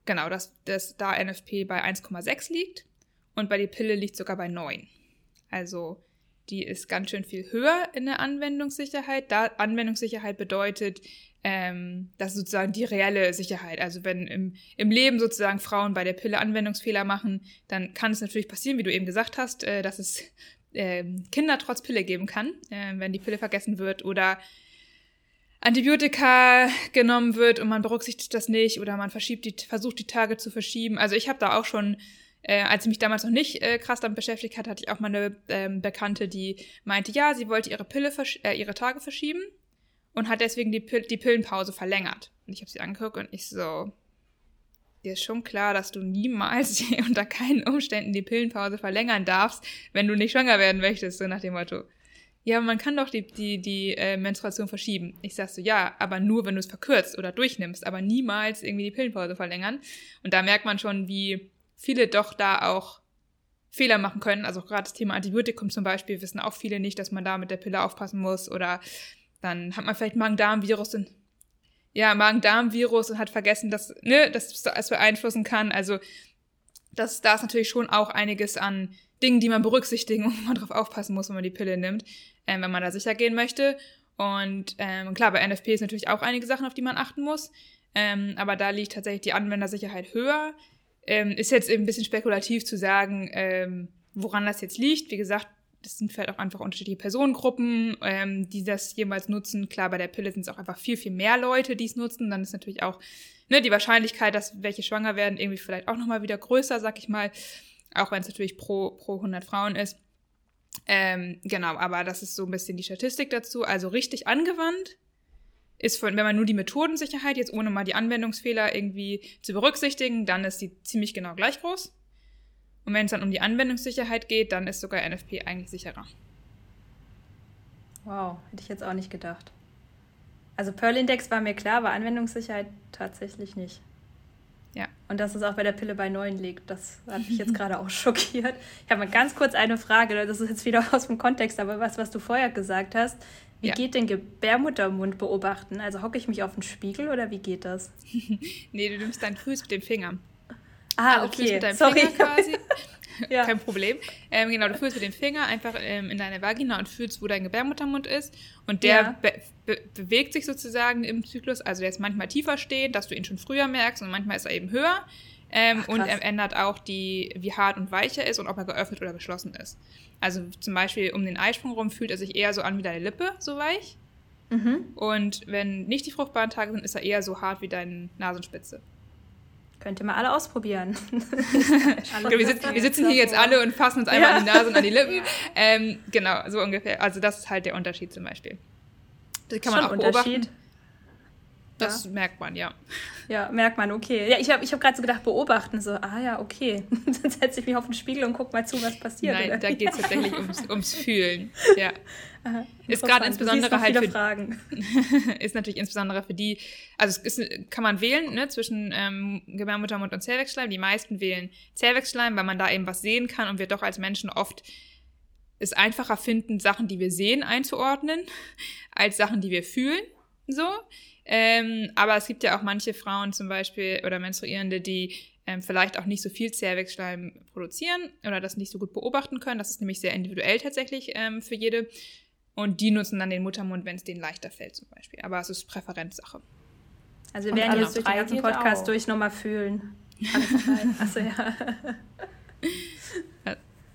genau, 0.04 0.28
dass, 0.28 0.52
dass 0.64 0.96
da 0.96 1.12
NFP 1.12 1.64
bei 1.64 1.82
1,6 1.82 2.52
liegt 2.52 2.84
und 3.34 3.48
bei 3.48 3.58
der 3.58 3.66
Pille 3.66 3.94
liegt 3.94 4.16
sogar 4.16 4.36
bei 4.36 4.48
9. 4.48 4.86
Also 5.50 6.02
die 6.52 6.62
ist 6.62 6.88
ganz 6.88 7.10
schön 7.10 7.24
viel 7.24 7.50
höher 7.50 7.88
in 7.94 8.04
der 8.04 8.20
Anwendungssicherheit. 8.20 9.32
Da 9.32 9.46
Anwendungssicherheit 9.56 10.36
bedeutet, 10.36 11.00
ähm, 11.42 12.10
das 12.18 12.32
ist 12.32 12.40
sozusagen 12.40 12.72
die 12.72 12.84
reelle 12.84 13.32
Sicherheit. 13.34 13.80
Also 13.80 14.04
wenn 14.04 14.26
im, 14.26 14.54
im 14.76 14.90
Leben 14.90 15.18
sozusagen 15.18 15.58
Frauen 15.58 15.94
bei 15.94 16.04
der 16.04 16.12
Pille 16.12 16.38
Anwendungsfehler 16.38 17.04
machen, 17.04 17.40
dann 17.68 17.94
kann 17.94 18.12
es 18.12 18.20
natürlich 18.20 18.48
passieren, 18.48 18.78
wie 18.78 18.84
du 18.84 18.92
eben 18.92 19.06
gesagt 19.06 19.38
hast, 19.38 19.64
äh, 19.64 19.82
dass 19.82 19.98
es 19.98 20.22
äh, 20.74 21.04
Kinder 21.32 21.58
trotz 21.58 21.82
Pille 21.82 22.04
geben 22.04 22.26
kann, 22.26 22.52
äh, 22.70 22.92
wenn 22.96 23.12
die 23.12 23.18
Pille 23.18 23.38
vergessen 23.38 23.78
wird 23.78 24.04
oder 24.04 24.38
Antibiotika 25.60 26.68
genommen 26.92 27.34
wird 27.34 27.60
und 27.60 27.68
man 27.68 27.82
berücksichtigt 27.82 28.34
das 28.34 28.48
nicht 28.48 28.80
oder 28.80 28.96
man 28.96 29.10
verschiebt 29.10 29.44
die, 29.44 29.54
versucht 29.66 29.98
die 29.98 30.06
Tage 30.06 30.36
zu 30.36 30.50
verschieben. 30.50 30.98
Also 30.98 31.16
ich 31.16 31.28
habe 31.28 31.38
da 31.38 31.58
auch 31.58 31.64
schon, 31.64 31.96
äh, 32.42 32.62
als 32.62 32.84
ich 32.84 32.88
mich 32.88 32.98
damals 32.98 33.24
noch 33.24 33.30
nicht 33.30 33.62
äh, 33.62 33.78
krass 33.78 34.00
damit 34.00 34.16
beschäftigt 34.16 34.56
hat, 34.58 34.68
hatte 34.68 34.84
ich 34.84 34.90
auch 34.90 35.00
mal 35.00 35.08
eine 35.08 35.36
ähm, 35.48 35.80
Bekannte, 35.80 36.28
die 36.28 36.56
meinte, 36.84 37.12
ja, 37.12 37.34
sie 37.34 37.48
wollte 37.48 37.70
ihre 37.70 37.84
Pille, 37.84 38.12
äh, 38.42 38.58
ihre 38.58 38.74
Tage 38.74 39.00
verschieben 39.00 39.42
und 40.14 40.28
hat 40.28 40.40
deswegen 40.40 40.72
die, 40.72 40.80
Pil 40.80 41.02
die 41.02 41.16
Pillenpause 41.16 41.72
verlängert. 41.72 42.32
Und 42.46 42.54
ich 42.54 42.60
habe 42.60 42.70
sie 42.70 42.80
angeguckt 42.80 43.16
und 43.16 43.28
ich 43.30 43.48
so, 43.48 43.92
dir 45.04 45.12
ist 45.12 45.22
schon 45.22 45.44
klar, 45.44 45.74
dass 45.74 45.92
du 45.92 46.00
niemals 46.00 46.82
unter 47.06 47.24
keinen 47.24 47.66
Umständen 47.66 48.12
die 48.12 48.22
Pillenpause 48.22 48.78
verlängern 48.78 49.24
darfst, 49.24 49.64
wenn 49.92 50.08
du 50.08 50.16
nicht 50.16 50.32
schwanger 50.32 50.58
werden 50.58 50.80
möchtest, 50.80 51.18
so 51.18 51.26
nach 51.26 51.40
dem 51.40 51.54
Motto 51.54 51.84
ja, 52.44 52.60
man 52.60 52.78
kann 52.78 52.96
doch 52.96 53.08
die, 53.08 53.26
die, 53.26 53.60
die 53.60 53.94
äh, 53.96 54.16
Menstruation 54.16 54.66
verschieben. 54.66 55.14
Ich 55.22 55.34
sag 55.34 55.48
so, 55.48 55.60
ja, 55.60 55.94
aber 55.98 56.18
nur, 56.18 56.44
wenn 56.44 56.56
du 56.56 56.58
es 56.58 56.66
verkürzt 56.66 57.16
oder 57.16 57.30
durchnimmst, 57.30 57.86
aber 57.86 58.02
niemals 58.02 58.62
irgendwie 58.62 58.84
die 58.84 58.90
Pillenpause 58.90 59.36
verlängern. 59.36 59.80
Und 60.24 60.32
da 60.34 60.42
merkt 60.42 60.64
man 60.64 60.78
schon, 60.78 61.06
wie 61.06 61.52
viele 61.82 62.06
doch 62.06 62.32
da 62.32 62.70
auch 62.70 63.00
Fehler 63.70 63.98
machen 63.98 64.20
können. 64.20 64.44
Also 64.44 64.62
gerade 64.62 64.84
das 64.84 64.92
Thema 64.92 65.14
Antibiotikum 65.14 65.68
zum 65.68 65.82
Beispiel 65.82 66.22
wissen 66.22 66.38
auch 66.38 66.54
viele 66.54 66.78
nicht, 66.78 66.98
dass 66.98 67.10
man 67.10 67.24
da 67.24 67.38
mit 67.38 67.50
der 67.50 67.56
Pille 67.56 67.82
aufpassen 67.82 68.20
muss. 68.20 68.50
Oder 68.50 68.80
dann 69.40 69.76
hat 69.76 69.84
man 69.84 69.94
vielleicht 69.96 70.14
Magen-Darm-Virus 70.14 70.94
und 70.94 71.10
ja, 71.92 72.14
Magen-Darm-Virus 72.14 73.10
und 73.10 73.18
hat 73.18 73.30
vergessen, 73.30 73.70
dass, 73.70 73.92
ne, 74.02 74.30
dass 74.30 74.62
das 74.62 74.88
beeinflussen 74.90 75.42
kann. 75.42 75.72
Also 75.72 75.98
das, 76.92 77.20
da 77.20 77.34
ist 77.34 77.42
natürlich 77.42 77.68
schon 77.68 77.90
auch 77.90 78.10
einiges 78.10 78.56
an 78.56 78.94
Dingen, 79.20 79.40
die 79.40 79.48
man 79.48 79.62
berücksichtigen 79.62 80.24
und 80.26 80.44
man 80.44 80.54
drauf 80.54 80.70
aufpassen 80.70 81.14
muss, 81.14 81.30
wenn 81.30 81.34
man 81.34 81.44
die 81.44 81.50
Pille 81.50 81.76
nimmt, 81.76 82.04
ähm, 82.46 82.62
wenn 82.62 82.70
man 82.70 82.82
da 82.82 82.92
sicher 82.92 83.16
gehen 83.16 83.34
möchte. 83.34 83.76
Und 84.16 84.76
ähm, 84.78 85.14
klar, 85.14 85.32
bei 85.32 85.44
NFP 85.44 85.74
ist 85.74 85.80
natürlich 85.80 86.08
auch 86.08 86.22
einige 86.22 86.46
Sachen, 86.46 86.64
auf 86.64 86.74
die 86.74 86.82
man 86.82 86.96
achten 86.96 87.22
muss. 87.22 87.50
Ähm, 87.94 88.34
aber 88.36 88.54
da 88.54 88.70
liegt 88.70 88.92
tatsächlich 88.92 89.22
die 89.22 89.32
Anwendersicherheit 89.32 90.14
höher. 90.14 90.54
Ähm, 91.06 91.32
ist 91.32 91.50
jetzt 91.50 91.70
ein 91.70 91.86
bisschen 91.86 92.04
spekulativ 92.04 92.64
zu 92.64 92.76
sagen, 92.76 93.30
ähm, 93.32 93.88
woran 94.14 94.46
das 94.46 94.60
jetzt 94.60 94.78
liegt. 94.78 95.10
Wie 95.10 95.16
gesagt, 95.16 95.48
das 95.82 95.98
sind 95.98 96.12
vielleicht 96.12 96.30
auch 96.30 96.38
einfach 96.38 96.60
unterschiedliche 96.60 96.98
Personengruppen, 96.98 97.96
ähm, 98.02 98.48
die 98.48 98.62
das 98.62 98.94
jemals 98.94 99.28
nutzen. 99.28 99.68
Klar, 99.68 99.90
bei 99.90 99.98
der 99.98 100.06
Pille 100.06 100.30
sind 100.30 100.42
es 100.42 100.48
auch 100.48 100.58
einfach 100.58 100.78
viel, 100.78 100.96
viel 100.96 101.10
mehr 101.10 101.38
Leute, 101.38 101.74
die 101.74 101.86
es 101.86 101.96
nutzen. 101.96 102.30
Dann 102.30 102.42
ist 102.42 102.52
natürlich 102.52 102.84
auch 102.84 103.00
ne, 103.48 103.60
die 103.60 103.70
Wahrscheinlichkeit, 103.72 104.34
dass 104.34 104.62
welche 104.62 104.84
schwanger 104.84 105.16
werden, 105.16 105.38
irgendwie 105.38 105.58
vielleicht 105.58 105.88
auch 105.88 105.96
nochmal 105.96 106.22
wieder 106.22 106.38
größer, 106.38 106.78
sag 106.78 106.98
ich 106.98 107.08
mal 107.08 107.32
auch 107.94 108.10
wenn 108.10 108.20
es 108.20 108.28
natürlich 108.28 108.56
pro, 108.56 108.92
pro 108.92 109.16
100 109.16 109.44
Frauen 109.44 109.76
ist. 109.76 109.96
Ähm, 110.86 111.40
genau, 111.44 111.76
aber 111.76 112.04
das 112.04 112.22
ist 112.22 112.34
so 112.34 112.44
ein 112.44 112.50
bisschen 112.50 112.76
die 112.76 112.82
Statistik 112.82 113.30
dazu. 113.30 113.62
Also 113.62 113.88
richtig 113.88 114.26
angewandt 114.26 114.96
ist, 115.82 115.98
von, 115.98 116.16
wenn 116.16 116.24
man 116.24 116.36
nur 116.36 116.46
die 116.46 116.54
Methodensicherheit, 116.54 117.36
jetzt 117.36 117.52
ohne 117.52 117.68
mal 117.68 117.84
die 117.84 117.94
Anwendungsfehler 117.94 118.74
irgendwie 118.74 119.20
zu 119.42 119.52
berücksichtigen, 119.52 120.24
dann 120.24 120.44
ist 120.44 120.60
sie 120.60 120.80
ziemlich 120.82 121.12
genau 121.12 121.34
gleich 121.34 121.60
groß. 121.60 121.94
Und 122.84 122.94
wenn 122.94 123.06
es 123.06 123.10
dann 123.10 123.22
um 123.22 123.30
die 123.30 123.40
Anwendungssicherheit 123.40 124.28
geht, 124.28 124.52
dann 124.52 124.66
ist 124.66 124.80
sogar 124.80 125.06
NFP 125.06 125.42
eigentlich 125.44 125.70
sicherer. 125.70 126.06
Wow, 128.04 128.38
hätte 128.50 128.62
ich 128.62 128.68
jetzt 128.68 128.82
auch 128.82 128.94
nicht 128.94 129.10
gedacht. 129.10 129.52
Also 130.56 130.72
Pearl-Index 130.72 131.30
war 131.30 131.40
mir 131.40 131.54
klar, 131.54 131.78
aber 131.78 131.90
Anwendungssicherheit 131.90 132.66
tatsächlich 132.92 133.56
nicht. 133.56 133.80
Ja. 134.74 134.86
Und 135.08 135.20
dass 135.20 135.34
es 135.34 135.42
auch 135.42 135.54
bei 135.54 135.62
der 135.62 135.72
Pille 135.72 135.94
bei 135.94 136.08
9 136.08 136.38
liegt, 136.38 136.70
das 136.70 136.98
hat 137.06 137.18
mich 137.18 137.38
jetzt 137.38 137.54
gerade 137.54 137.78
auch 137.78 137.90
schockiert. 137.90 138.54
Ich 138.84 138.90
habe 138.90 139.00
mal 139.00 139.10
ganz 139.10 139.34
kurz 139.34 139.54
eine 139.54 139.76
Frage, 139.76 140.26
das 140.26 140.40
ist 140.40 140.48
jetzt 140.48 140.64
wieder 140.64 140.84
aus 140.92 141.08
dem 141.08 141.18
Kontext, 141.18 141.60
aber 141.60 141.80
was, 141.80 141.98
was 141.98 142.10
du 142.10 142.18
vorher 142.18 142.50
gesagt 142.50 142.94
hast. 142.94 143.16
Wie 143.62 143.68
ja. 143.68 143.74
geht 143.74 143.94
denn 143.94 144.08
Gebärmuttermund 144.08 145.18
beobachten? 145.18 145.80
Also 145.80 146.02
hocke 146.02 146.18
ich 146.18 146.26
mich 146.26 146.42
auf 146.42 146.54
den 146.54 146.62
Spiegel 146.62 147.08
oder 147.08 147.30
wie 147.30 147.38
geht 147.38 147.64
das? 147.64 147.92
nee, 148.72 148.88
du 148.88 148.98
nimmst 148.98 149.22
deinen 149.22 149.36
Fuß 149.36 149.62
mit 149.62 149.70
dem 149.70 149.82
Finger. 149.82 150.18
Ah, 150.96 151.20
also 151.20 151.26
okay. 151.26 151.54
Mit 151.54 151.62
deinem 151.62 151.76
Sorry. 151.76 152.00
Finger 152.00 152.10
quasi. 152.10 152.56
ja. 153.30 153.44
Kein 153.44 153.60
Problem. 153.60 153.98
Ähm, 154.32 154.50
genau, 154.50 154.66
du 154.66 154.74
fühlst 154.74 154.96
mit 154.96 155.04
dem 155.04 155.12
Finger 155.12 155.46
einfach 155.46 155.76
ähm, 155.78 156.10
in 156.10 156.18
deine 156.18 156.42
Vagina 156.42 156.76
und 156.76 156.88
fühlst, 156.88 157.22
wo 157.22 157.28
dein 157.28 157.44
Gebärmuttermund 157.44 158.08
ist. 158.08 158.34
Und 158.66 158.82
der 158.82 158.94
ja. 158.94 159.18
be 159.22 159.32
be 159.64 159.80
bewegt 159.94 160.32
sich 160.32 160.44
sozusagen 160.44 161.04
im 161.04 161.24
Zyklus. 161.24 161.60
Also 161.60 161.82
der 161.82 161.90
ist 161.90 162.00
manchmal 162.00 162.26
tiefer 162.26 162.58
stehend, 162.58 162.96
dass 162.96 163.06
du 163.06 163.14
ihn 163.14 163.24
schon 163.24 163.38
früher 163.38 163.68
merkst 163.68 164.02
und 164.02 164.10
manchmal 164.10 164.38
ist 164.38 164.44
er 164.44 164.52
eben 164.52 164.70
höher. 164.70 165.06
Ähm, 165.52 165.80
Ach, 165.82 165.88
und 165.88 166.00
er 166.00 166.24
ändert 166.24 166.56
auch 166.56 166.78
die, 166.78 167.34
wie 167.38 167.52
hart 167.52 167.76
und 167.76 167.92
weich 167.92 168.16
er 168.16 168.26
ist 168.26 168.38
und 168.38 168.46
ob 168.48 168.56
er 168.56 168.64
geöffnet 168.64 169.02
oder 169.02 169.12
geschlossen 169.12 169.54
ist. 169.54 169.78
Also 170.20 170.42
zum 170.60 170.74
Beispiel 170.74 171.12
um 171.12 171.24
den 171.24 171.36
Eisprung 171.36 171.72
rum 171.72 171.90
fühlt 171.90 172.10
er 172.10 172.16
sich 172.16 172.36
eher 172.36 172.54
so 172.54 172.62
an 172.62 172.78
wie 172.78 172.82
deine 172.82 173.00
Lippe, 173.00 173.32
so 173.38 173.56
weich. 173.56 173.98
Mhm. 174.50 174.92
Und 174.94 175.42
wenn 175.46 175.86
nicht 175.86 176.06
die 176.06 176.10
fruchtbaren 176.10 176.50
Tage 176.50 176.72
sind, 176.72 176.84
ist 176.84 176.94
er 176.94 177.02
eher 177.02 177.22
so 177.22 177.40
hart 177.40 177.60
wie 177.60 177.68
deine 177.68 178.08
Nasenspitze. 178.18 178.80
Könnt 179.80 180.00
ihr 180.00 180.06
mal 180.06 180.14
alle 180.14 180.32
ausprobieren. 180.32 180.96
alle 182.14 182.38
wir, 182.38 182.46
sitzen, 182.46 182.72
wir, 182.72 182.80
sitzen, 182.80 183.08
hier 183.08 183.16
jetzt 183.16 183.34
alle 183.34 183.60
und 183.62 183.74
fassen 183.74 184.00
uns 184.00 184.08
einmal 184.08 184.30
ja. 184.30 184.36
an 184.36 184.44
die 184.44 184.50
Nase 184.50 184.68
und 184.68 184.76
an 184.76 184.82
die 184.84 184.90
Lippen. 184.90 185.22
Ähm, 185.56 185.98
genau, 186.12 186.48
so 186.48 186.60
ungefähr. 186.60 187.02
Also 187.02 187.18
das 187.18 187.40
ist 187.40 187.50
halt 187.50 187.66
der 187.66 187.74
Unterschied 187.74 188.12
zum 188.12 188.22
Beispiel. 188.22 188.58
Das 189.48 189.60
kann 189.60 189.72
man 189.72 189.82
Schon 189.82 189.90
auch 189.90 190.02
beobachten. 190.02 190.48
Das 191.82 192.04
ja. 192.04 192.10
merkt 192.10 192.40
man, 192.40 192.56
ja. 192.56 192.74
Ja, 193.28 193.50
merkt 193.50 193.76
man, 193.76 193.92
okay. 193.92 194.28
Ja, 194.28 194.38
ich 194.38 194.50
habe 194.50 194.64
ich 194.64 194.72
hab 194.72 194.80
gerade 194.80 194.96
so 194.96 195.02
gedacht, 195.02 195.22
beobachten, 195.22 195.80
so, 195.80 195.92
ah 195.92 196.20
ja, 196.20 196.40
okay. 196.40 196.84
Dann 196.90 197.30
setze 197.30 197.60
ich 197.60 197.66
mich 197.66 197.76
auf 197.76 197.84
den 197.84 197.94
Spiegel 197.94 198.24
und 198.24 198.32
guck 198.32 198.52
mal 198.52 198.66
zu, 198.66 198.82
was 198.82 198.98
passiert. 198.98 199.34
Nein, 199.34 199.48
oder? 199.48 199.58
da 199.58 199.70
geht 199.70 199.90
es 199.90 199.96
tatsächlich 199.96 200.32
ums, 200.32 200.62
ums 200.70 200.94
Fühlen. 200.94 201.50
Ja. 201.76 201.92
Aha, 202.44 202.66
ist 202.88 203.04
gerade 203.04 203.26
insbesondere 203.26 203.80
halt 203.80 203.96
für, 203.96 204.10
Fragen. 204.10 204.60
ist 205.38 205.54
natürlich 205.54 205.78
insbesondere 205.78 206.24
für 206.24 206.34
die, 206.34 206.58
also 206.98 207.20
es 207.24 207.38
ist, 207.38 207.70
kann 207.70 207.84
man 207.84 208.00
wählen, 208.00 208.34
ne, 208.34 208.48
zwischen 208.48 208.92
ähm, 208.94 209.42
Gebärmuttermund 209.46 210.12
und 210.12 210.22
Zellwechsschleim. 210.22 210.68
Die 210.68 210.78
meisten 210.78 211.20
wählen 211.20 211.50
Zellwechsschleim, 211.74 212.36
weil 212.36 212.44
man 212.44 212.58
da 212.58 212.70
eben 212.70 212.86
was 212.86 213.00
sehen 213.00 213.28
kann 213.28 213.48
und 213.48 213.58
wir 213.58 213.68
doch 213.68 213.82
als 213.82 213.98
Menschen 213.98 214.28
oft 214.28 214.64
es 215.62 215.72
einfacher 215.72 216.16
finden, 216.16 216.58
Sachen, 216.58 216.88
die 216.88 216.98
wir 216.98 217.12
sehen, 217.12 217.42
einzuordnen, 217.42 218.20
als 218.90 219.16
Sachen, 219.16 219.40
die 219.40 219.50
wir 219.50 219.62
fühlen. 219.62 220.02
So. 220.48 220.66
Ähm, 221.24 221.90
aber 221.94 222.16
es 222.16 222.26
gibt 222.26 222.42
ja 222.42 222.58
auch 222.58 222.62
manche 222.62 222.94
Frauen 222.94 223.32
zum 223.32 223.48
Beispiel 223.48 224.02
oder 224.04 224.18
Menstruierende, 224.18 224.80
die 224.80 225.14
ähm, 225.46 225.62
vielleicht 225.62 225.98
auch 225.98 226.06
nicht 226.06 226.22
so 226.22 226.30
viel 226.30 226.52
Zervixschleim 226.52 227.32
produzieren 227.52 228.10
oder 228.26 228.40
das 228.40 228.56
nicht 228.56 228.70
so 228.70 228.78
gut 228.78 228.92
beobachten 228.92 229.40
können. 229.40 229.58
Das 229.58 229.70
ist 229.70 229.80
nämlich 229.80 230.00
sehr 230.00 230.14
individuell 230.14 230.58
tatsächlich 230.58 231.12
ähm, 231.14 231.42
für 231.42 231.54
jede. 231.54 231.88
Und 232.54 232.80
die 232.80 232.90
nutzen 232.90 233.18
dann 233.18 233.30
den 233.30 233.42
Muttermund, 233.42 233.84
wenn 233.84 233.96
es 233.96 234.04
denen 234.04 234.20
leichter 234.20 234.50
fällt 234.50 234.76
zum 234.76 234.88
Beispiel. 234.88 235.20
Aber 235.22 235.40
es 235.40 235.48
ist 235.48 235.66
Präferenzsache. 235.66 236.42
Also 237.32 237.48
wir 237.48 237.56
werden 237.56 237.80
jetzt 237.80 237.96
durch 237.96 238.04
den 238.04 238.14
ganzen 238.14 238.42
Podcast 238.42 238.82
auch. 238.82 238.86
durch 238.86 239.06
nochmal 239.06 239.30
fühlen. 239.30 239.96
Achso, 240.98 241.20
ja. 241.20 241.56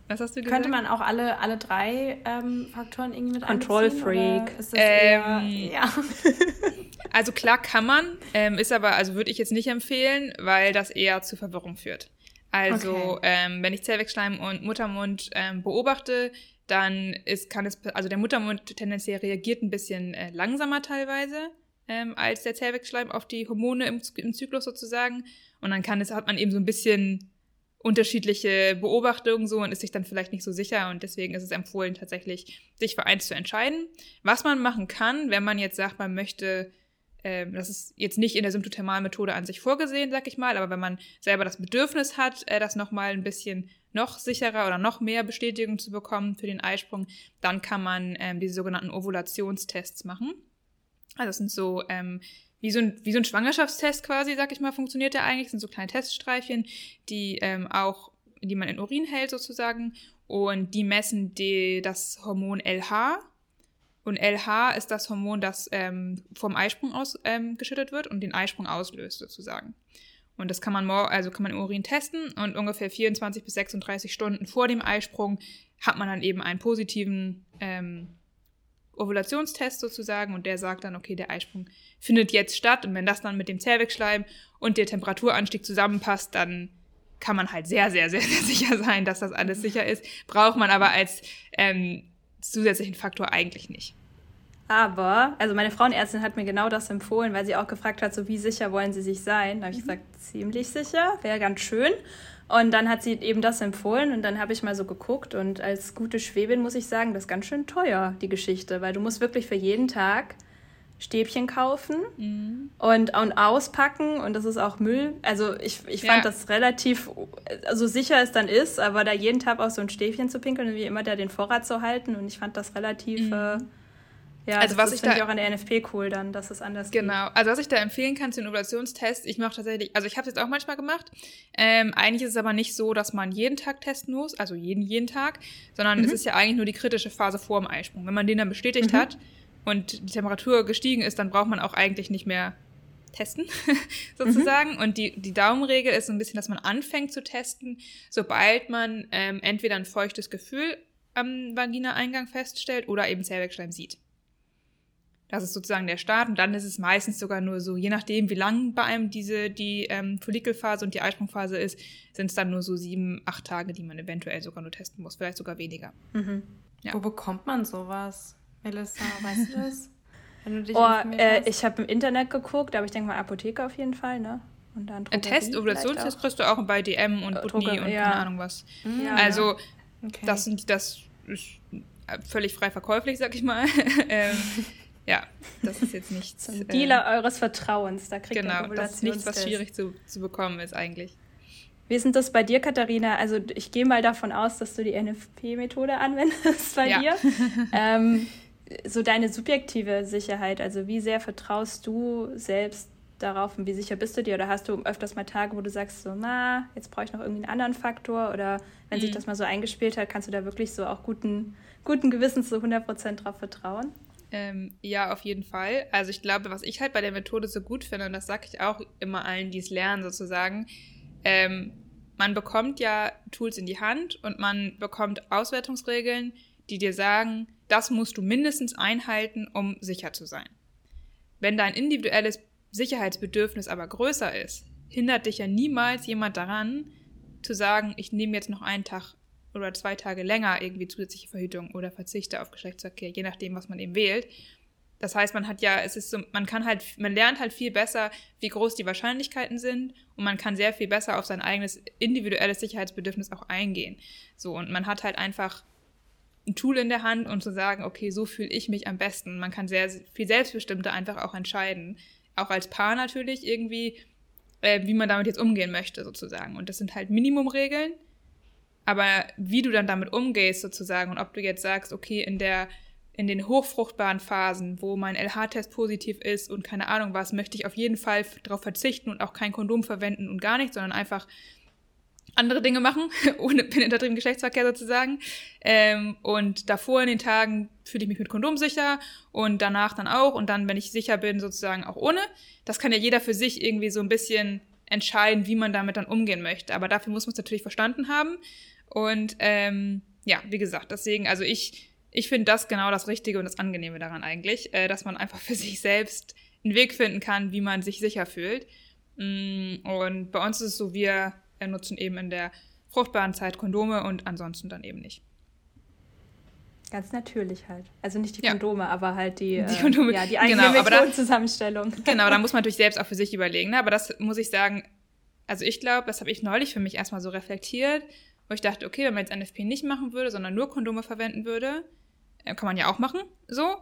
Was 0.07 0.21
hast 0.21 0.35
du 0.35 0.41
gesagt? 0.41 0.63
Könnte 0.63 0.69
man 0.69 0.85
auch 0.85 1.01
alle, 1.01 1.39
alle 1.39 1.57
drei 1.57 2.21
ähm, 2.25 2.67
Faktoren 2.73 3.13
irgendwie 3.13 3.39
mit 3.39 3.47
Control 3.47 3.91
Freak. 3.91 4.51
Ähm, 4.73 5.71
ja. 5.71 5.93
Also 7.11 7.31
klar 7.31 7.59
kann 7.59 7.85
man, 7.85 8.05
ähm, 8.33 8.59
ist 8.59 8.71
aber, 8.71 8.95
also 8.95 9.15
würde 9.15 9.31
ich 9.31 9.37
jetzt 9.37 9.51
nicht 9.51 9.67
empfehlen, 9.67 10.33
weil 10.39 10.73
das 10.73 10.89
eher 10.89 11.21
zu 11.21 11.35
Verwirrung 11.35 11.75
führt. 11.75 12.11
Also 12.51 12.95
okay. 12.95 13.19
ähm, 13.23 13.63
wenn 13.63 13.73
ich 13.73 13.83
Zellwechsschleim 13.83 14.39
und 14.39 14.63
Muttermund 14.63 15.29
ähm, 15.33 15.63
beobachte, 15.63 16.31
dann 16.67 17.13
ist, 17.25 17.49
kann 17.49 17.65
es, 17.65 17.83
also 17.93 18.09
der 18.09 18.17
Muttermund 18.17 18.65
tendenziell 18.75 19.19
reagiert 19.19 19.63
ein 19.63 19.69
bisschen 19.69 20.13
äh, 20.13 20.29
langsamer 20.31 20.81
teilweise 20.81 21.49
ähm, 21.87 22.13
als 22.17 22.43
der 22.43 22.55
Zellwechsschleim 22.55 23.11
auf 23.11 23.25
die 23.25 23.47
Hormone 23.47 23.85
im, 23.85 24.01
im 24.15 24.33
Zyklus 24.33 24.65
sozusagen. 24.65 25.23
Und 25.61 25.71
dann 25.71 25.81
kann 25.81 26.01
es, 26.01 26.11
hat 26.11 26.27
man 26.27 26.37
eben 26.37 26.51
so 26.51 26.57
ein 26.57 26.65
bisschen 26.65 27.31
unterschiedliche 27.87 28.77
Beobachtungen 28.79 29.47
so 29.47 29.59
und 29.59 29.71
ist 29.71 29.81
sich 29.81 29.91
dann 29.91 30.03
vielleicht 30.03 30.33
nicht 30.33 30.43
so 30.43 30.51
sicher 30.51 30.89
und 30.89 31.03
deswegen 31.03 31.33
ist 31.33 31.43
es 31.43 31.51
empfohlen, 31.51 31.93
tatsächlich 31.93 32.61
sich 32.75 32.95
für 32.95 33.05
eins 33.05 33.27
zu 33.27 33.33
entscheiden. 33.33 33.87
Was 34.23 34.43
man 34.43 34.59
machen 34.59 34.87
kann, 34.87 35.29
wenn 35.29 35.43
man 35.43 35.57
jetzt 35.57 35.77
sagt, 35.77 35.97
man 35.97 36.13
möchte, 36.13 36.71
äh, 37.23 37.47
das 37.49 37.69
ist 37.69 37.93
jetzt 37.95 38.17
nicht 38.17 38.35
in 38.35 38.43
der 38.43 38.51
Symptothermalmethode 38.51 39.33
an 39.33 39.45
sich 39.45 39.61
vorgesehen, 39.61 40.11
sag 40.11 40.27
ich 40.27 40.37
mal, 40.37 40.57
aber 40.57 40.69
wenn 40.69 40.81
man 40.81 40.99
selber 41.21 41.45
das 41.45 41.57
Bedürfnis 41.57 42.17
hat, 42.17 42.43
äh, 42.47 42.59
das 42.59 42.75
nochmal 42.75 43.13
ein 43.13 43.23
bisschen 43.23 43.69
noch 43.93 44.19
sicherer 44.19 44.67
oder 44.67 44.77
noch 44.77 44.99
mehr 44.99 45.23
Bestätigung 45.23 45.79
zu 45.79 45.89
bekommen 45.89 46.35
für 46.35 46.45
den 46.45 46.59
Eisprung, 46.59 47.07
dann 47.39 47.61
kann 47.61 47.81
man 47.81 48.17
ähm, 48.19 48.41
diese 48.41 48.55
sogenannten 48.55 48.91
Ovulationstests 48.91 50.03
machen. 50.03 50.33
Also 51.15 51.29
das 51.29 51.37
sind 51.37 51.51
so 51.51 51.83
ähm, 51.87 52.19
wie 52.59 52.71
so, 52.71 52.79
ein, 52.79 52.99
wie 53.03 53.11
so 53.11 53.19
ein 53.19 53.25
Schwangerschaftstest 53.25 54.03
quasi, 54.03 54.35
sag 54.35 54.51
ich 54.51 54.59
mal, 54.59 54.71
funktioniert 54.71 55.13
der 55.13 55.23
eigentlich. 55.23 55.47
Das 55.47 55.51
sind 55.51 55.59
so 55.59 55.67
kleine 55.67 55.87
Teststreifchen, 55.87 56.65
die 57.09 57.37
ähm, 57.41 57.67
auch, 57.67 58.11
die 58.41 58.55
man 58.55 58.67
in 58.67 58.79
Urin 58.79 59.05
hält 59.05 59.29
sozusagen. 59.29 59.93
und 60.27 60.73
die 60.73 60.83
messen 60.83 61.33
die, 61.33 61.81
das 61.81 62.19
Hormon 62.23 62.59
LH. 62.59 63.19
Und 64.03 64.17
LH 64.17 64.71
ist 64.77 64.87
das 64.87 65.09
Hormon, 65.09 65.41
das 65.41 65.67
ähm, 65.71 66.23
vom 66.33 66.55
Eisprung 66.55 66.93
aus 66.93 67.19
ähm, 67.23 67.57
geschüttet 67.57 67.91
wird 67.91 68.07
und 68.07 68.21
den 68.21 68.33
Eisprung 68.33 68.65
auslöst 68.65 69.19
sozusagen. 69.19 69.75
Und 70.37 70.49
das 70.49 70.61
kann 70.61 70.71
man, 70.71 70.89
also 70.89 71.31
kann 71.31 71.43
man 71.43 71.51
im 71.51 71.59
Urin 71.59 71.83
testen 71.83 72.31
und 72.33 72.55
ungefähr 72.55 72.89
24 72.89 73.43
bis 73.43 73.55
36 73.55 74.13
Stunden 74.13 74.45
vor 74.45 74.67
dem 74.67 74.81
Eisprung 74.81 75.39
hat 75.81 75.97
man 75.97 76.07
dann 76.07 76.21
eben 76.21 76.41
einen 76.41 76.59
positiven 76.59 77.45
ähm, 77.59 78.17
Ovulationstest 78.97 79.79
sozusagen 79.79 80.33
und 80.33 80.45
der 80.45 80.57
sagt 80.57 80.83
dann, 80.83 80.95
okay, 80.95 81.15
der 81.15 81.29
Eisprung 81.29 81.69
findet 81.99 82.31
jetzt 82.31 82.57
statt 82.57 82.85
und 82.85 82.93
wenn 82.93 83.05
das 83.05 83.21
dann 83.21 83.37
mit 83.37 83.49
dem 83.49 83.59
Zervixschleim 83.59 84.25
und 84.59 84.77
der 84.77 84.85
Temperaturanstieg 84.85 85.65
zusammenpasst, 85.65 86.33
dann 86.35 86.69
kann 87.19 87.35
man 87.35 87.51
halt 87.51 87.67
sehr, 87.67 87.91
sehr, 87.91 88.09
sehr, 88.09 88.21
sehr 88.21 88.43
sicher 88.43 88.77
sein, 88.77 89.05
dass 89.05 89.19
das 89.19 89.31
alles 89.31 89.61
sicher 89.61 89.85
ist. 89.85 90.03
Braucht 90.27 90.57
man 90.57 90.69
aber 90.69 90.91
als 90.91 91.21
ähm, 91.57 92.03
zusätzlichen 92.41 92.95
Faktor 92.95 93.31
eigentlich 93.31 93.69
nicht. 93.69 93.95
Aber, 94.69 95.35
also 95.39 95.55
meine 95.55 95.71
Frauenärztin 95.71 96.21
hat 96.21 96.35
mir 96.35 96.43
genau 96.43 96.67
das 96.67 96.89
empfohlen, 96.89 97.33
weil 97.33 97.45
sie 97.45 97.55
auch 97.55 97.67
gefragt 97.67 98.01
hat, 98.01 98.13
so 98.13 98.27
wie 98.27 98.37
sicher 98.37 98.71
wollen 98.71 98.91
sie 98.91 99.01
sich 99.01 99.21
sein. 99.21 99.61
Da 99.61 99.67
habe 99.67 99.75
ich 99.75 99.83
mhm. 99.83 99.87
gesagt, 99.87 100.21
ziemlich 100.21 100.67
sicher, 100.67 101.17
wäre 101.21 101.39
ganz 101.39 101.61
schön. 101.61 101.93
Und 102.49 102.71
dann 102.71 102.87
hat 102.87 103.03
sie 103.03 103.13
eben 103.13 103.41
das 103.41 103.59
empfohlen 103.59 104.13
und 104.13 104.21
dann 104.21 104.39
habe 104.39 104.53
ich 104.53 104.63
mal 104.63 104.73
so 104.73 104.85
geguckt 104.85 105.35
und 105.35 105.59
als 105.59 105.95
gute 105.95 106.17
Schwäbin 106.17 106.61
muss 106.61 106.75
ich 106.75 106.87
sagen, 106.87 107.13
das 107.13 107.23
ist 107.23 107.27
ganz 107.27 107.45
schön 107.45 107.67
teuer, 107.67 108.15
die 108.21 108.29
Geschichte, 108.29 108.79
weil 108.79 108.93
du 108.93 109.01
musst 109.01 109.19
wirklich 109.19 109.47
für 109.47 109.55
jeden 109.55 109.89
Tag 109.89 110.35
Stäbchen 110.97 111.45
kaufen 111.45 111.97
mhm. 112.15 112.69
und, 112.79 113.15
und 113.15 113.33
auspacken 113.33 114.21
und 114.21 114.33
das 114.33 114.45
ist 114.45 114.57
auch 114.57 114.79
Müll. 114.79 115.13
Also 115.23 115.59
ich, 115.59 115.81
ich 115.87 116.01
fand 116.01 116.23
ja. 116.23 116.31
das 116.31 116.47
relativ, 116.47 117.11
also 117.67 117.85
sicher 117.85 118.21
es 118.23 118.31
dann 118.31 118.47
ist, 118.47 118.79
aber 118.79 119.03
da 119.03 119.11
jeden 119.11 119.39
Tag 119.39 119.59
auch 119.59 119.69
so 119.69 119.81
ein 119.81 119.89
Stäbchen 119.89 120.29
zu 120.29 120.39
pinkeln 120.39 120.69
und 120.69 120.75
wie 120.75 120.83
immer 120.83 121.03
da 121.03 121.17
den 121.17 121.29
Vorrat 121.29 121.67
zu 121.67 121.81
halten 121.81 122.15
und 122.15 122.27
ich 122.27 122.39
fand 122.39 122.55
das 122.55 122.75
relativ... 122.75 123.27
Mhm. 123.27 123.33
Äh, 123.33 123.57
ja, 124.47 124.59
also 124.59 124.77
was 124.77 124.89
das 124.89 124.95
ich 124.95 125.01
finde 125.01 125.17
ich 125.17 125.23
auch 125.23 125.27
an 125.27 125.37
der 125.37 125.49
NFP 125.49 125.93
cool 125.93 126.09
dann, 126.09 126.31
dass 126.31 126.49
es 126.51 126.61
anders 126.61 126.89
Genau, 126.89 127.27
geht. 127.27 127.37
also 127.37 127.51
was 127.51 127.59
ich 127.59 127.67
da 127.67 127.77
empfehlen 127.77 128.15
kann 128.15 128.31
zu 128.31 128.41
den 128.41 128.47
Ovulationstests, 128.47 129.25
ich 129.25 129.37
mache 129.37 129.55
tatsächlich, 129.55 129.95
also 129.95 130.07
ich 130.07 130.17
habe 130.17 130.21
es 130.21 130.35
jetzt 130.35 130.43
auch 130.43 130.47
manchmal 130.47 130.75
gemacht. 130.75 131.11
Ähm, 131.57 131.93
eigentlich 131.95 132.23
ist 132.23 132.31
es 132.31 132.37
aber 132.37 132.53
nicht 132.53 132.75
so, 132.75 132.93
dass 132.93 133.13
man 133.13 133.31
jeden 133.31 133.57
Tag 133.57 133.81
testen 133.81 134.13
muss, 134.13 134.39
also 134.39 134.55
jeden 134.55 134.81
jeden 134.81 135.07
Tag, 135.07 135.39
sondern 135.75 135.99
mhm. 135.99 136.05
es 136.05 136.11
ist 136.11 136.25
ja 136.25 136.33
eigentlich 136.33 136.57
nur 136.57 136.65
die 136.65 136.73
kritische 136.73 137.09
Phase 137.09 137.37
vor 137.37 137.59
dem 137.59 137.67
Eisprung. 137.67 138.07
Wenn 138.07 138.13
man 138.13 138.25
den 138.25 138.37
dann 138.37 138.49
bestätigt 138.49 138.93
mhm. 138.93 138.97
hat, 138.97 139.17
und 139.67 139.91
die 139.91 140.13
Temperatur 140.13 140.65
gestiegen 140.65 141.01
ist, 141.01 141.19
dann 141.19 141.29
braucht 141.29 141.49
man 141.49 141.59
auch 141.59 141.73
eigentlich 141.73 142.09
nicht 142.09 142.25
mehr 142.25 142.55
testen, 143.11 143.47
sozusagen. 144.17 144.75
Mhm. 144.75 144.77
Und 144.77 144.97
die, 144.97 145.19
die 145.19 145.33
Daumenregel 145.33 145.91
ist 145.91 146.07
so 146.07 146.13
ein 146.13 146.17
bisschen, 146.17 146.37
dass 146.37 146.47
man 146.47 146.57
anfängt 146.57 147.11
zu 147.11 147.21
testen, 147.21 147.77
sobald 148.09 148.69
man 148.69 149.07
ähm, 149.11 149.41
entweder 149.41 149.75
ein 149.75 149.83
feuchtes 149.83 150.29
Gefühl 150.29 150.77
am 151.15 151.57
Vagina-Eingang 151.57 152.27
feststellt 152.27 152.87
oder 152.87 153.09
eben 153.09 153.25
Zellwegschleim 153.25 153.73
sieht. 153.73 153.97
Das 155.29 155.43
ist 155.43 155.53
sozusagen 155.53 155.87
der 155.87 155.97
Start 155.97 156.29
und 156.29 156.39
dann 156.39 156.53
ist 156.53 156.63
es 156.63 156.79
meistens 156.79 157.19
sogar 157.19 157.41
nur 157.41 157.59
so, 157.59 157.75
je 157.75 157.89
nachdem, 157.89 158.29
wie 158.29 158.35
lang 158.35 158.73
bei 158.73 158.83
einem 158.83 159.09
diese 159.09 159.49
die 159.49 159.85
ähm, 159.89 160.19
Follikelphase 160.19 160.85
und 160.85 160.93
die 160.93 161.01
Eisprungphase 161.01 161.57
ist, 161.57 161.79
sind 162.13 162.27
es 162.27 162.35
dann 162.35 162.49
nur 162.49 162.61
so 162.61 162.77
sieben, 162.77 163.21
acht 163.25 163.45
Tage, 163.45 163.73
die 163.73 163.83
man 163.83 163.99
eventuell 163.99 164.41
sogar 164.41 164.61
nur 164.61 164.71
testen 164.71 165.03
muss, 165.03 165.17
vielleicht 165.17 165.37
sogar 165.37 165.57
weniger. 165.57 165.91
Mhm. 166.13 166.43
Ja. 166.83 166.93
Wo 166.93 166.99
bekommt 166.99 167.45
man 167.45 167.65
sowas? 167.65 168.35
Melissa, 168.63 169.03
weißt 169.21 169.53
du 169.53 169.57
das? 169.57 169.89
oh, 170.73 171.17
äh, 171.17 171.47
ich 171.49 171.65
habe 171.65 171.83
im 171.83 171.89
Internet 171.89 172.29
geguckt, 172.29 172.75
aber 172.75 172.85
ich 172.85 172.91
denke 172.91 173.07
mal 173.07 173.17
Apotheke 173.17 173.65
auf 173.65 173.77
jeden 173.77 173.93
Fall, 173.93 174.19
ne? 174.19 174.39
Und 174.75 174.87
dann 174.87 175.05
Ein 175.09 175.21
Test, 175.21 175.55
Ovulationstest 175.55 176.19
kriegst 176.19 176.39
du 176.39 176.49
auch 176.49 176.61
bei 176.63 176.81
DM 176.81 177.23
und 177.23 177.41
Butni 177.41 177.79
und 177.79 177.89
ja. 177.89 178.03
keine 178.03 178.15
Ahnung 178.15 178.37
was. 178.37 178.63
Hm, 178.83 179.05
ja, 179.05 179.15
also, 179.15 179.57
okay. 180.05 180.25
das 180.25 180.45
sind 180.45 180.69
das 180.69 180.99
ist 181.25 181.59
völlig 182.27 182.53
frei 182.53 182.69
verkäuflich, 182.69 183.17
sag 183.17 183.33
ich 183.35 183.43
mal. 183.43 183.65
ja, 185.07 185.25
das 185.63 185.81
ist 185.81 185.93
jetzt 185.93 186.11
nichts. 186.11 186.51
Dealer 186.71 187.05
äh, 187.05 187.17
eures 187.17 187.37
Vertrauens, 187.39 188.09
da 188.09 188.19
kriegt 188.19 188.41
Genau, 188.41 188.67
das 188.67 188.95
ist 188.95 189.03
nichts, 189.03 189.25
was 189.25 189.41
schwierig 189.41 189.73
zu, 189.73 189.93
zu 190.05 190.19
bekommen 190.19 190.59
ist 190.59 190.75
eigentlich. 190.75 191.15
Wie 191.87 191.95
ist 191.95 192.03
denn 192.03 192.11
das 192.11 192.33
bei 192.33 192.43
dir, 192.43 192.59
Katharina? 192.59 193.15
Also 193.15 193.39
ich 193.55 193.71
gehe 193.71 193.85
mal 193.85 194.01
davon 194.01 194.33
aus, 194.33 194.57
dass 194.57 194.75
du 194.75 194.83
die 194.83 195.01
NFP-Methode 195.01 195.97
anwendest 195.97 196.75
bei 196.75 196.89
ja. 196.89 196.99
dir. 196.99 197.15
ähm, 197.71 198.27
so 198.85 199.01
deine 199.01 199.29
subjektive 199.29 200.03
Sicherheit, 200.03 200.59
also 200.59 200.87
wie 200.87 200.99
sehr 200.99 201.21
vertraust 201.21 201.87
du 201.87 202.27
selbst 202.35 202.89
darauf 203.19 203.57
und 203.57 203.65
wie 203.65 203.73
sicher 203.73 203.95
bist 203.95 204.17
du 204.17 204.23
dir? 204.23 204.35
Oder 204.35 204.49
hast 204.49 204.67
du 204.67 204.81
öfters 204.83 205.15
mal 205.15 205.23
Tage, 205.23 205.55
wo 205.55 205.61
du 205.61 205.69
sagst, 205.69 206.03
so, 206.03 206.13
na, 206.13 206.67
jetzt 206.75 206.91
brauche 206.91 207.05
ich 207.05 207.13
noch 207.13 207.21
irgendwie 207.21 207.43
einen 207.43 207.51
anderen 207.51 207.73
Faktor? 207.73 208.31
Oder 208.33 208.59
wenn 208.89 208.99
mhm. 208.99 209.03
sich 209.03 209.11
das 209.11 209.25
mal 209.25 209.35
so 209.35 209.45
eingespielt 209.45 209.95
hat, 209.95 210.09
kannst 210.09 210.27
du 210.27 210.33
da 210.33 210.43
wirklich 210.43 210.73
so 210.73 210.85
auch 210.85 211.03
guten, 211.03 211.55
guten 211.85 212.11
Gewissens 212.11 212.49
zu 212.49 212.57
100% 212.57 213.15
drauf 213.15 213.37
vertrauen? 213.37 213.93
Ähm, 214.31 214.77
ja, 214.81 215.13
auf 215.13 215.21
jeden 215.21 215.43
Fall. 215.43 215.87
Also 215.91 216.09
ich 216.11 216.21
glaube, 216.21 216.49
was 216.49 216.63
ich 216.63 216.81
halt 216.81 216.93
bei 216.93 217.01
der 217.01 217.11
Methode 217.11 217.47
so 217.47 217.61
gut 217.61 217.83
finde, 217.83 218.07
und 218.07 218.13
das 218.13 218.27
sage 218.27 218.47
ich 218.51 218.59
auch 218.59 218.81
immer 218.99 219.25
allen, 219.25 219.51
die 219.51 219.59
es 219.59 219.69
lernen 219.69 220.03
sozusagen, 220.03 220.67
ähm, 221.23 221.73
man 222.17 222.33
bekommt 222.33 222.79
ja 222.79 223.11
Tools 223.31 223.57
in 223.57 223.65
die 223.65 223.79
Hand 223.79 224.21
und 224.23 224.39
man 224.39 224.77
bekommt 224.79 225.31
Auswertungsregeln, 225.31 226.33
die 226.69 226.77
dir 226.77 226.93
sagen, 226.93 227.47
das 227.67 227.91
musst 227.91 228.17
du 228.17 228.21
mindestens 228.21 228.77
einhalten, 228.77 229.47
um 229.53 229.77
sicher 229.81 230.13
zu 230.13 230.25
sein. 230.25 230.49
Wenn 231.39 231.57
dein 231.57 231.73
individuelles 231.73 232.39
Sicherheitsbedürfnis 232.71 233.67
aber 233.67 233.87
größer 233.87 234.41
ist, 234.41 234.65
hindert 234.89 235.25
dich 235.25 235.37
ja 235.37 235.47
niemals 235.47 236.07
jemand 236.07 236.37
daran, 236.37 236.91
zu 237.43 237.53
sagen, 237.53 237.93
ich 237.97 238.11
nehme 238.11 238.35
jetzt 238.35 238.49
noch 238.49 238.61
einen 238.61 238.83
Tag 238.83 239.13
oder 239.53 239.73
zwei 239.73 239.95
Tage 239.95 240.23
länger 240.23 240.61
irgendwie 240.61 240.87
zusätzliche 240.87 241.27
Verhütung 241.27 241.71
oder 241.71 241.91
verzichte 241.91 242.41
auf 242.41 242.51
Geschlechtsverkehr, 242.51 243.09
je 243.09 243.23
nachdem, 243.23 243.55
was 243.55 243.69
man 243.69 243.79
eben 243.79 243.95
wählt. 243.95 244.27
Das 244.99 245.13
heißt, 245.13 245.33
man 245.33 245.47
hat 245.47 245.61
ja, 245.61 245.79
es 245.81 245.95
ist 245.95 246.09
so, 246.09 246.19
man 246.31 246.45
kann 246.45 246.65
halt, 246.65 246.83
man 246.97 247.13
lernt 247.13 247.39
halt 247.39 247.53
viel 247.53 247.71
besser, 247.71 248.09
wie 248.39 248.49
groß 248.49 248.75
die 248.75 248.85
Wahrscheinlichkeiten 248.85 249.59
sind 249.59 249.93
und 250.15 250.23
man 250.23 250.37
kann 250.37 250.55
sehr 250.55 250.73
viel 250.73 250.87
besser 250.87 251.19
auf 251.19 251.25
sein 251.25 251.41
eigenes 251.41 251.81
individuelles 251.99 252.59
Sicherheitsbedürfnis 252.59 253.31
auch 253.31 253.43
eingehen. 253.43 253.97
So, 254.35 254.55
und 254.55 254.71
man 254.71 254.87
hat 254.87 255.03
halt 255.03 255.17
einfach 255.17 255.63
ein 256.47 256.55
Tool 256.55 256.77
in 256.77 256.89
der 256.89 257.03
Hand 257.03 257.27
und 257.27 257.43
zu 257.43 257.51
sagen, 257.51 257.83
okay, 257.83 258.09
so 258.09 258.25
fühle 258.25 258.49
ich 258.49 258.69
mich 258.69 258.87
am 258.87 258.97
besten. 258.97 259.37
Man 259.37 259.51
kann 259.51 259.67
sehr 259.67 259.89
viel 259.89 260.27
selbstbestimmter 260.27 260.93
einfach 260.93 261.23
auch 261.23 261.35
entscheiden. 261.35 261.97
Auch 262.35 262.49
als 262.49 262.69
Paar 262.69 262.95
natürlich 262.95 263.45
irgendwie, 263.45 263.97
äh, 264.61 264.85
wie 264.87 264.93
man 264.93 265.09
damit 265.09 265.27
jetzt 265.27 265.39
umgehen 265.39 265.71
möchte, 265.71 266.03
sozusagen. 266.03 266.55
Und 266.55 266.69
das 266.69 266.77
sind 266.77 266.95
halt 266.95 267.09
Minimumregeln. 267.09 267.93
Aber 268.87 269.25
wie 269.35 269.61
du 269.61 269.69
dann 269.69 269.85
damit 269.85 270.13
umgehst, 270.13 270.61
sozusagen, 270.61 271.11
und 271.11 271.17
ob 271.17 271.33
du 271.33 271.41
jetzt 271.41 271.61
sagst, 271.61 271.91
okay, 271.91 272.23
in 272.23 272.37
der 272.37 272.69
in 273.11 273.27
den 273.27 273.47
hochfruchtbaren 273.47 274.19
Phasen, 274.19 274.79
wo 274.79 274.95
mein 274.95 275.15
LH-Test 275.15 275.71
positiv 275.71 276.21
ist 276.21 276.51
und 276.51 276.63
keine 276.63 276.87
Ahnung 276.87 277.15
was, 277.15 277.33
möchte 277.33 277.57
ich 277.57 277.65
auf 277.65 277.75
jeden 277.75 277.97
Fall 277.97 278.23
darauf 278.43 278.61
verzichten 278.61 279.09
und 279.09 279.21
auch 279.21 279.33
kein 279.33 279.51
Kondom 279.51 279.83
verwenden 279.83 280.29
und 280.29 280.39
gar 280.39 280.59
nichts, 280.59 280.75
sondern 280.75 280.91
einfach 280.91 281.27
andere 282.35 282.61
Dinge 282.61 282.79
machen, 282.79 283.09
ohne 283.39 283.63
penetrativen 283.63 284.15
Geschlechtsverkehr 284.15 284.65
sozusagen. 284.67 285.19
Ähm, 285.61 286.15
und 286.21 286.69
davor 286.69 287.01
in 287.01 287.07
den 287.07 287.19
Tagen 287.19 287.69
fühle 287.83 288.03
ich 288.03 288.07
mich 288.07 288.19
mit 288.19 288.29
Kondom 288.29 288.55
sicher 288.55 288.99
und 289.31 289.63
danach 289.63 289.93
dann 289.93 290.07
auch. 290.07 290.35
Und 290.35 290.47
dann, 290.49 290.69
wenn 290.69 290.77
ich 290.77 290.91
sicher 290.91 291.17
bin, 291.17 291.39
sozusagen 291.39 291.83
auch 291.83 291.95
ohne. 291.97 292.19
Das 292.63 292.79
kann 292.79 292.91
ja 292.91 292.99
jeder 292.99 293.19
für 293.19 293.33
sich 293.33 293.63
irgendwie 293.63 293.89
so 293.89 293.99
ein 293.99 294.09
bisschen 294.09 294.61
entscheiden, 294.89 295.45
wie 295.47 295.55
man 295.55 295.73
damit 295.73 295.97
dann 295.97 296.05
umgehen 296.05 296.41
möchte. 296.41 296.73
Aber 296.73 296.87
dafür 296.87 297.11
muss 297.13 297.25
man 297.25 297.33
es 297.33 297.37
natürlich 297.37 297.61
verstanden 297.61 298.07
haben. 298.07 298.37
Und 298.89 299.35
ähm, 299.39 300.01
ja, 300.25 300.41
wie 300.49 300.57
gesagt, 300.57 300.91
deswegen, 300.91 301.27
also 301.27 301.43
ich, 301.43 301.89
ich 302.11 302.29
finde 302.29 302.45
das 302.45 302.67
genau 302.67 302.91
das 302.91 303.07
Richtige 303.07 303.39
und 303.39 303.45
das 303.45 303.59
Angenehme 303.59 303.99
daran 303.99 304.23
eigentlich, 304.23 304.73
äh, 304.73 304.87
dass 304.87 305.05
man 305.05 305.17
einfach 305.17 305.39
für 305.41 305.55
sich 305.55 305.79
selbst 305.81 306.35
einen 306.63 306.75
Weg 306.75 306.93
finden 306.93 307.19
kann, 307.19 307.51
wie 307.51 307.61
man 307.61 307.81
sich 307.81 307.99
sicher 307.99 308.25
fühlt. 308.25 308.67
Mm, 309.17 309.75
und 309.83 310.31
bei 310.31 310.45
uns 310.45 310.61
ist 310.61 310.71
es 310.73 310.77
so, 310.77 310.93
wir 310.93 311.33
nutzen 311.65 311.97
eben 311.97 312.17
in 312.17 312.29
der 312.29 312.51
fruchtbaren 312.89 313.33
Zeit 313.33 313.57
Kondome 313.57 314.03
und 314.03 314.27
ansonsten 314.27 314.69
dann 314.69 314.83
eben 314.83 314.99
nicht. 314.99 315.21
Ganz 316.89 317.11
natürlich 317.11 317.67
halt. 317.67 317.85
Also 318.01 318.17
nicht 318.17 318.37
die 318.37 318.47
Kondome, 318.47 318.83
ja. 318.83 318.89
aber 318.89 319.15
halt 319.15 319.41
die, 319.41 319.63
die, 319.69 319.81
Kondome, 319.81 320.11
äh, 320.11 320.15
ja, 320.15 320.25
die 320.25 320.39
eigene 320.39 320.61
genau, 320.61 320.83
Methodenzusammenstellung. 320.83 321.93
Genau, 322.05 322.29
da 322.29 322.37
muss 322.39 322.53
man 322.53 322.59
natürlich 322.59 322.77
selbst 322.77 322.99
auch 322.99 323.05
für 323.05 323.15
sich 323.15 323.33
überlegen. 323.33 323.71
Ne? 323.71 323.79
Aber 323.79 323.91
das 323.91 324.17
muss 324.19 324.37
ich 324.37 324.49
sagen, 324.49 324.83
also 325.47 325.65
ich 325.65 325.81
glaube, 325.81 326.07
das 326.07 326.21
habe 326.21 326.31
ich 326.31 326.43
neulich 326.43 326.73
für 326.73 326.79
mich 326.79 326.95
erstmal 326.95 327.19
so 327.19 327.29
reflektiert, 327.29 328.03
wo 328.47 328.53
ich 328.53 328.61
dachte, 328.61 328.85
okay, 328.85 329.03
wenn 329.03 329.13
man 329.13 329.25
jetzt 329.25 329.35
NFP 329.35 329.65
nicht 329.65 329.83
machen 329.83 330.13
würde, 330.13 330.31
sondern 330.31 330.55
nur 330.55 330.69
Kondome 330.69 331.03
verwenden 331.03 331.43
würde, 331.43 331.83
äh, 332.45 332.55
kann 332.55 332.67
man 332.67 332.77
ja 332.77 332.89
auch 332.89 332.99
machen, 332.99 333.21
so. 333.47 333.77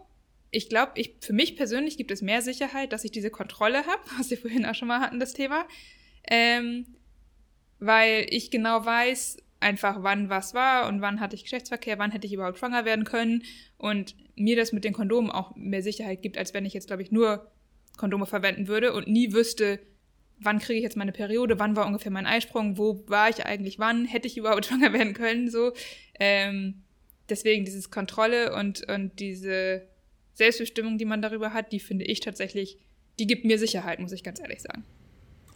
Ich 0.51 0.69
glaube, 0.69 0.93
ich, 0.95 1.17
für 1.19 1.33
mich 1.33 1.57
persönlich 1.57 1.97
gibt 1.97 2.11
es 2.11 2.21
mehr 2.21 2.41
Sicherheit, 2.41 2.93
dass 2.93 3.03
ich 3.03 3.11
diese 3.11 3.29
Kontrolle 3.29 3.85
habe, 3.85 4.01
was 4.17 4.29
wir 4.29 4.37
vorhin 4.37 4.65
auch 4.65 4.75
schon 4.75 4.87
mal 4.87 5.01
hatten, 5.01 5.19
das 5.19 5.33
Thema. 5.33 5.65
Ähm, 6.27 6.85
weil 7.79 8.25
ich 8.29 8.51
genau 8.51 8.85
weiß, 8.85 9.37
einfach 9.65 10.03
wann 10.03 10.29
was 10.29 10.53
war 10.53 10.87
und 10.87 11.01
wann 11.01 11.19
hatte 11.19 11.35
ich 11.35 11.41
Geschlechtsverkehr, 11.41 11.97
wann 11.97 12.11
hätte 12.11 12.27
ich 12.27 12.33
überhaupt 12.33 12.59
schwanger 12.59 12.85
werden 12.85 13.03
können 13.03 13.41
und 13.79 14.15
mir 14.35 14.55
das 14.55 14.71
mit 14.71 14.83
den 14.83 14.93
Kondomen 14.93 15.31
auch 15.31 15.55
mehr 15.55 15.81
Sicherheit 15.81 16.21
gibt, 16.21 16.37
als 16.37 16.53
wenn 16.53 16.65
ich 16.65 16.73
jetzt, 16.73 16.85
glaube 16.85 17.01
ich, 17.01 17.11
nur 17.11 17.51
Kondome 17.97 18.27
verwenden 18.27 18.67
würde 18.67 18.93
und 18.93 19.07
nie 19.07 19.33
wüsste, 19.33 19.79
wann 20.39 20.59
kriege 20.59 20.77
ich 20.77 20.83
jetzt 20.83 20.97
meine 20.97 21.11
Periode, 21.11 21.57
wann 21.57 21.75
war 21.75 21.87
ungefähr 21.87 22.11
mein 22.11 22.27
Eisprung, 22.27 22.77
wo 22.77 23.03
war 23.07 23.27
ich 23.29 23.43
eigentlich 23.47 23.79
wann, 23.79 24.05
hätte 24.05 24.27
ich 24.27 24.37
überhaupt 24.37 24.65
schwanger 24.67 24.93
werden 24.93 25.15
können, 25.15 25.49
so. 25.49 25.73
Ähm, 26.19 26.83
deswegen 27.27 27.65
dieses 27.65 27.89
Kontrolle 27.89 28.53
und, 28.53 28.87
und 28.87 29.19
diese 29.19 29.87
Selbstbestimmung, 30.33 30.99
die 30.99 31.05
man 31.05 31.23
darüber 31.23 31.53
hat, 31.53 31.71
die 31.71 31.79
finde 31.79 32.05
ich 32.05 32.19
tatsächlich, 32.19 32.77
die 33.17 33.25
gibt 33.25 33.45
mir 33.45 33.57
Sicherheit, 33.57 33.99
muss 33.99 34.11
ich 34.11 34.23
ganz 34.23 34.39
ehrlich 34.39 34.61
sagen. 34.61 34.83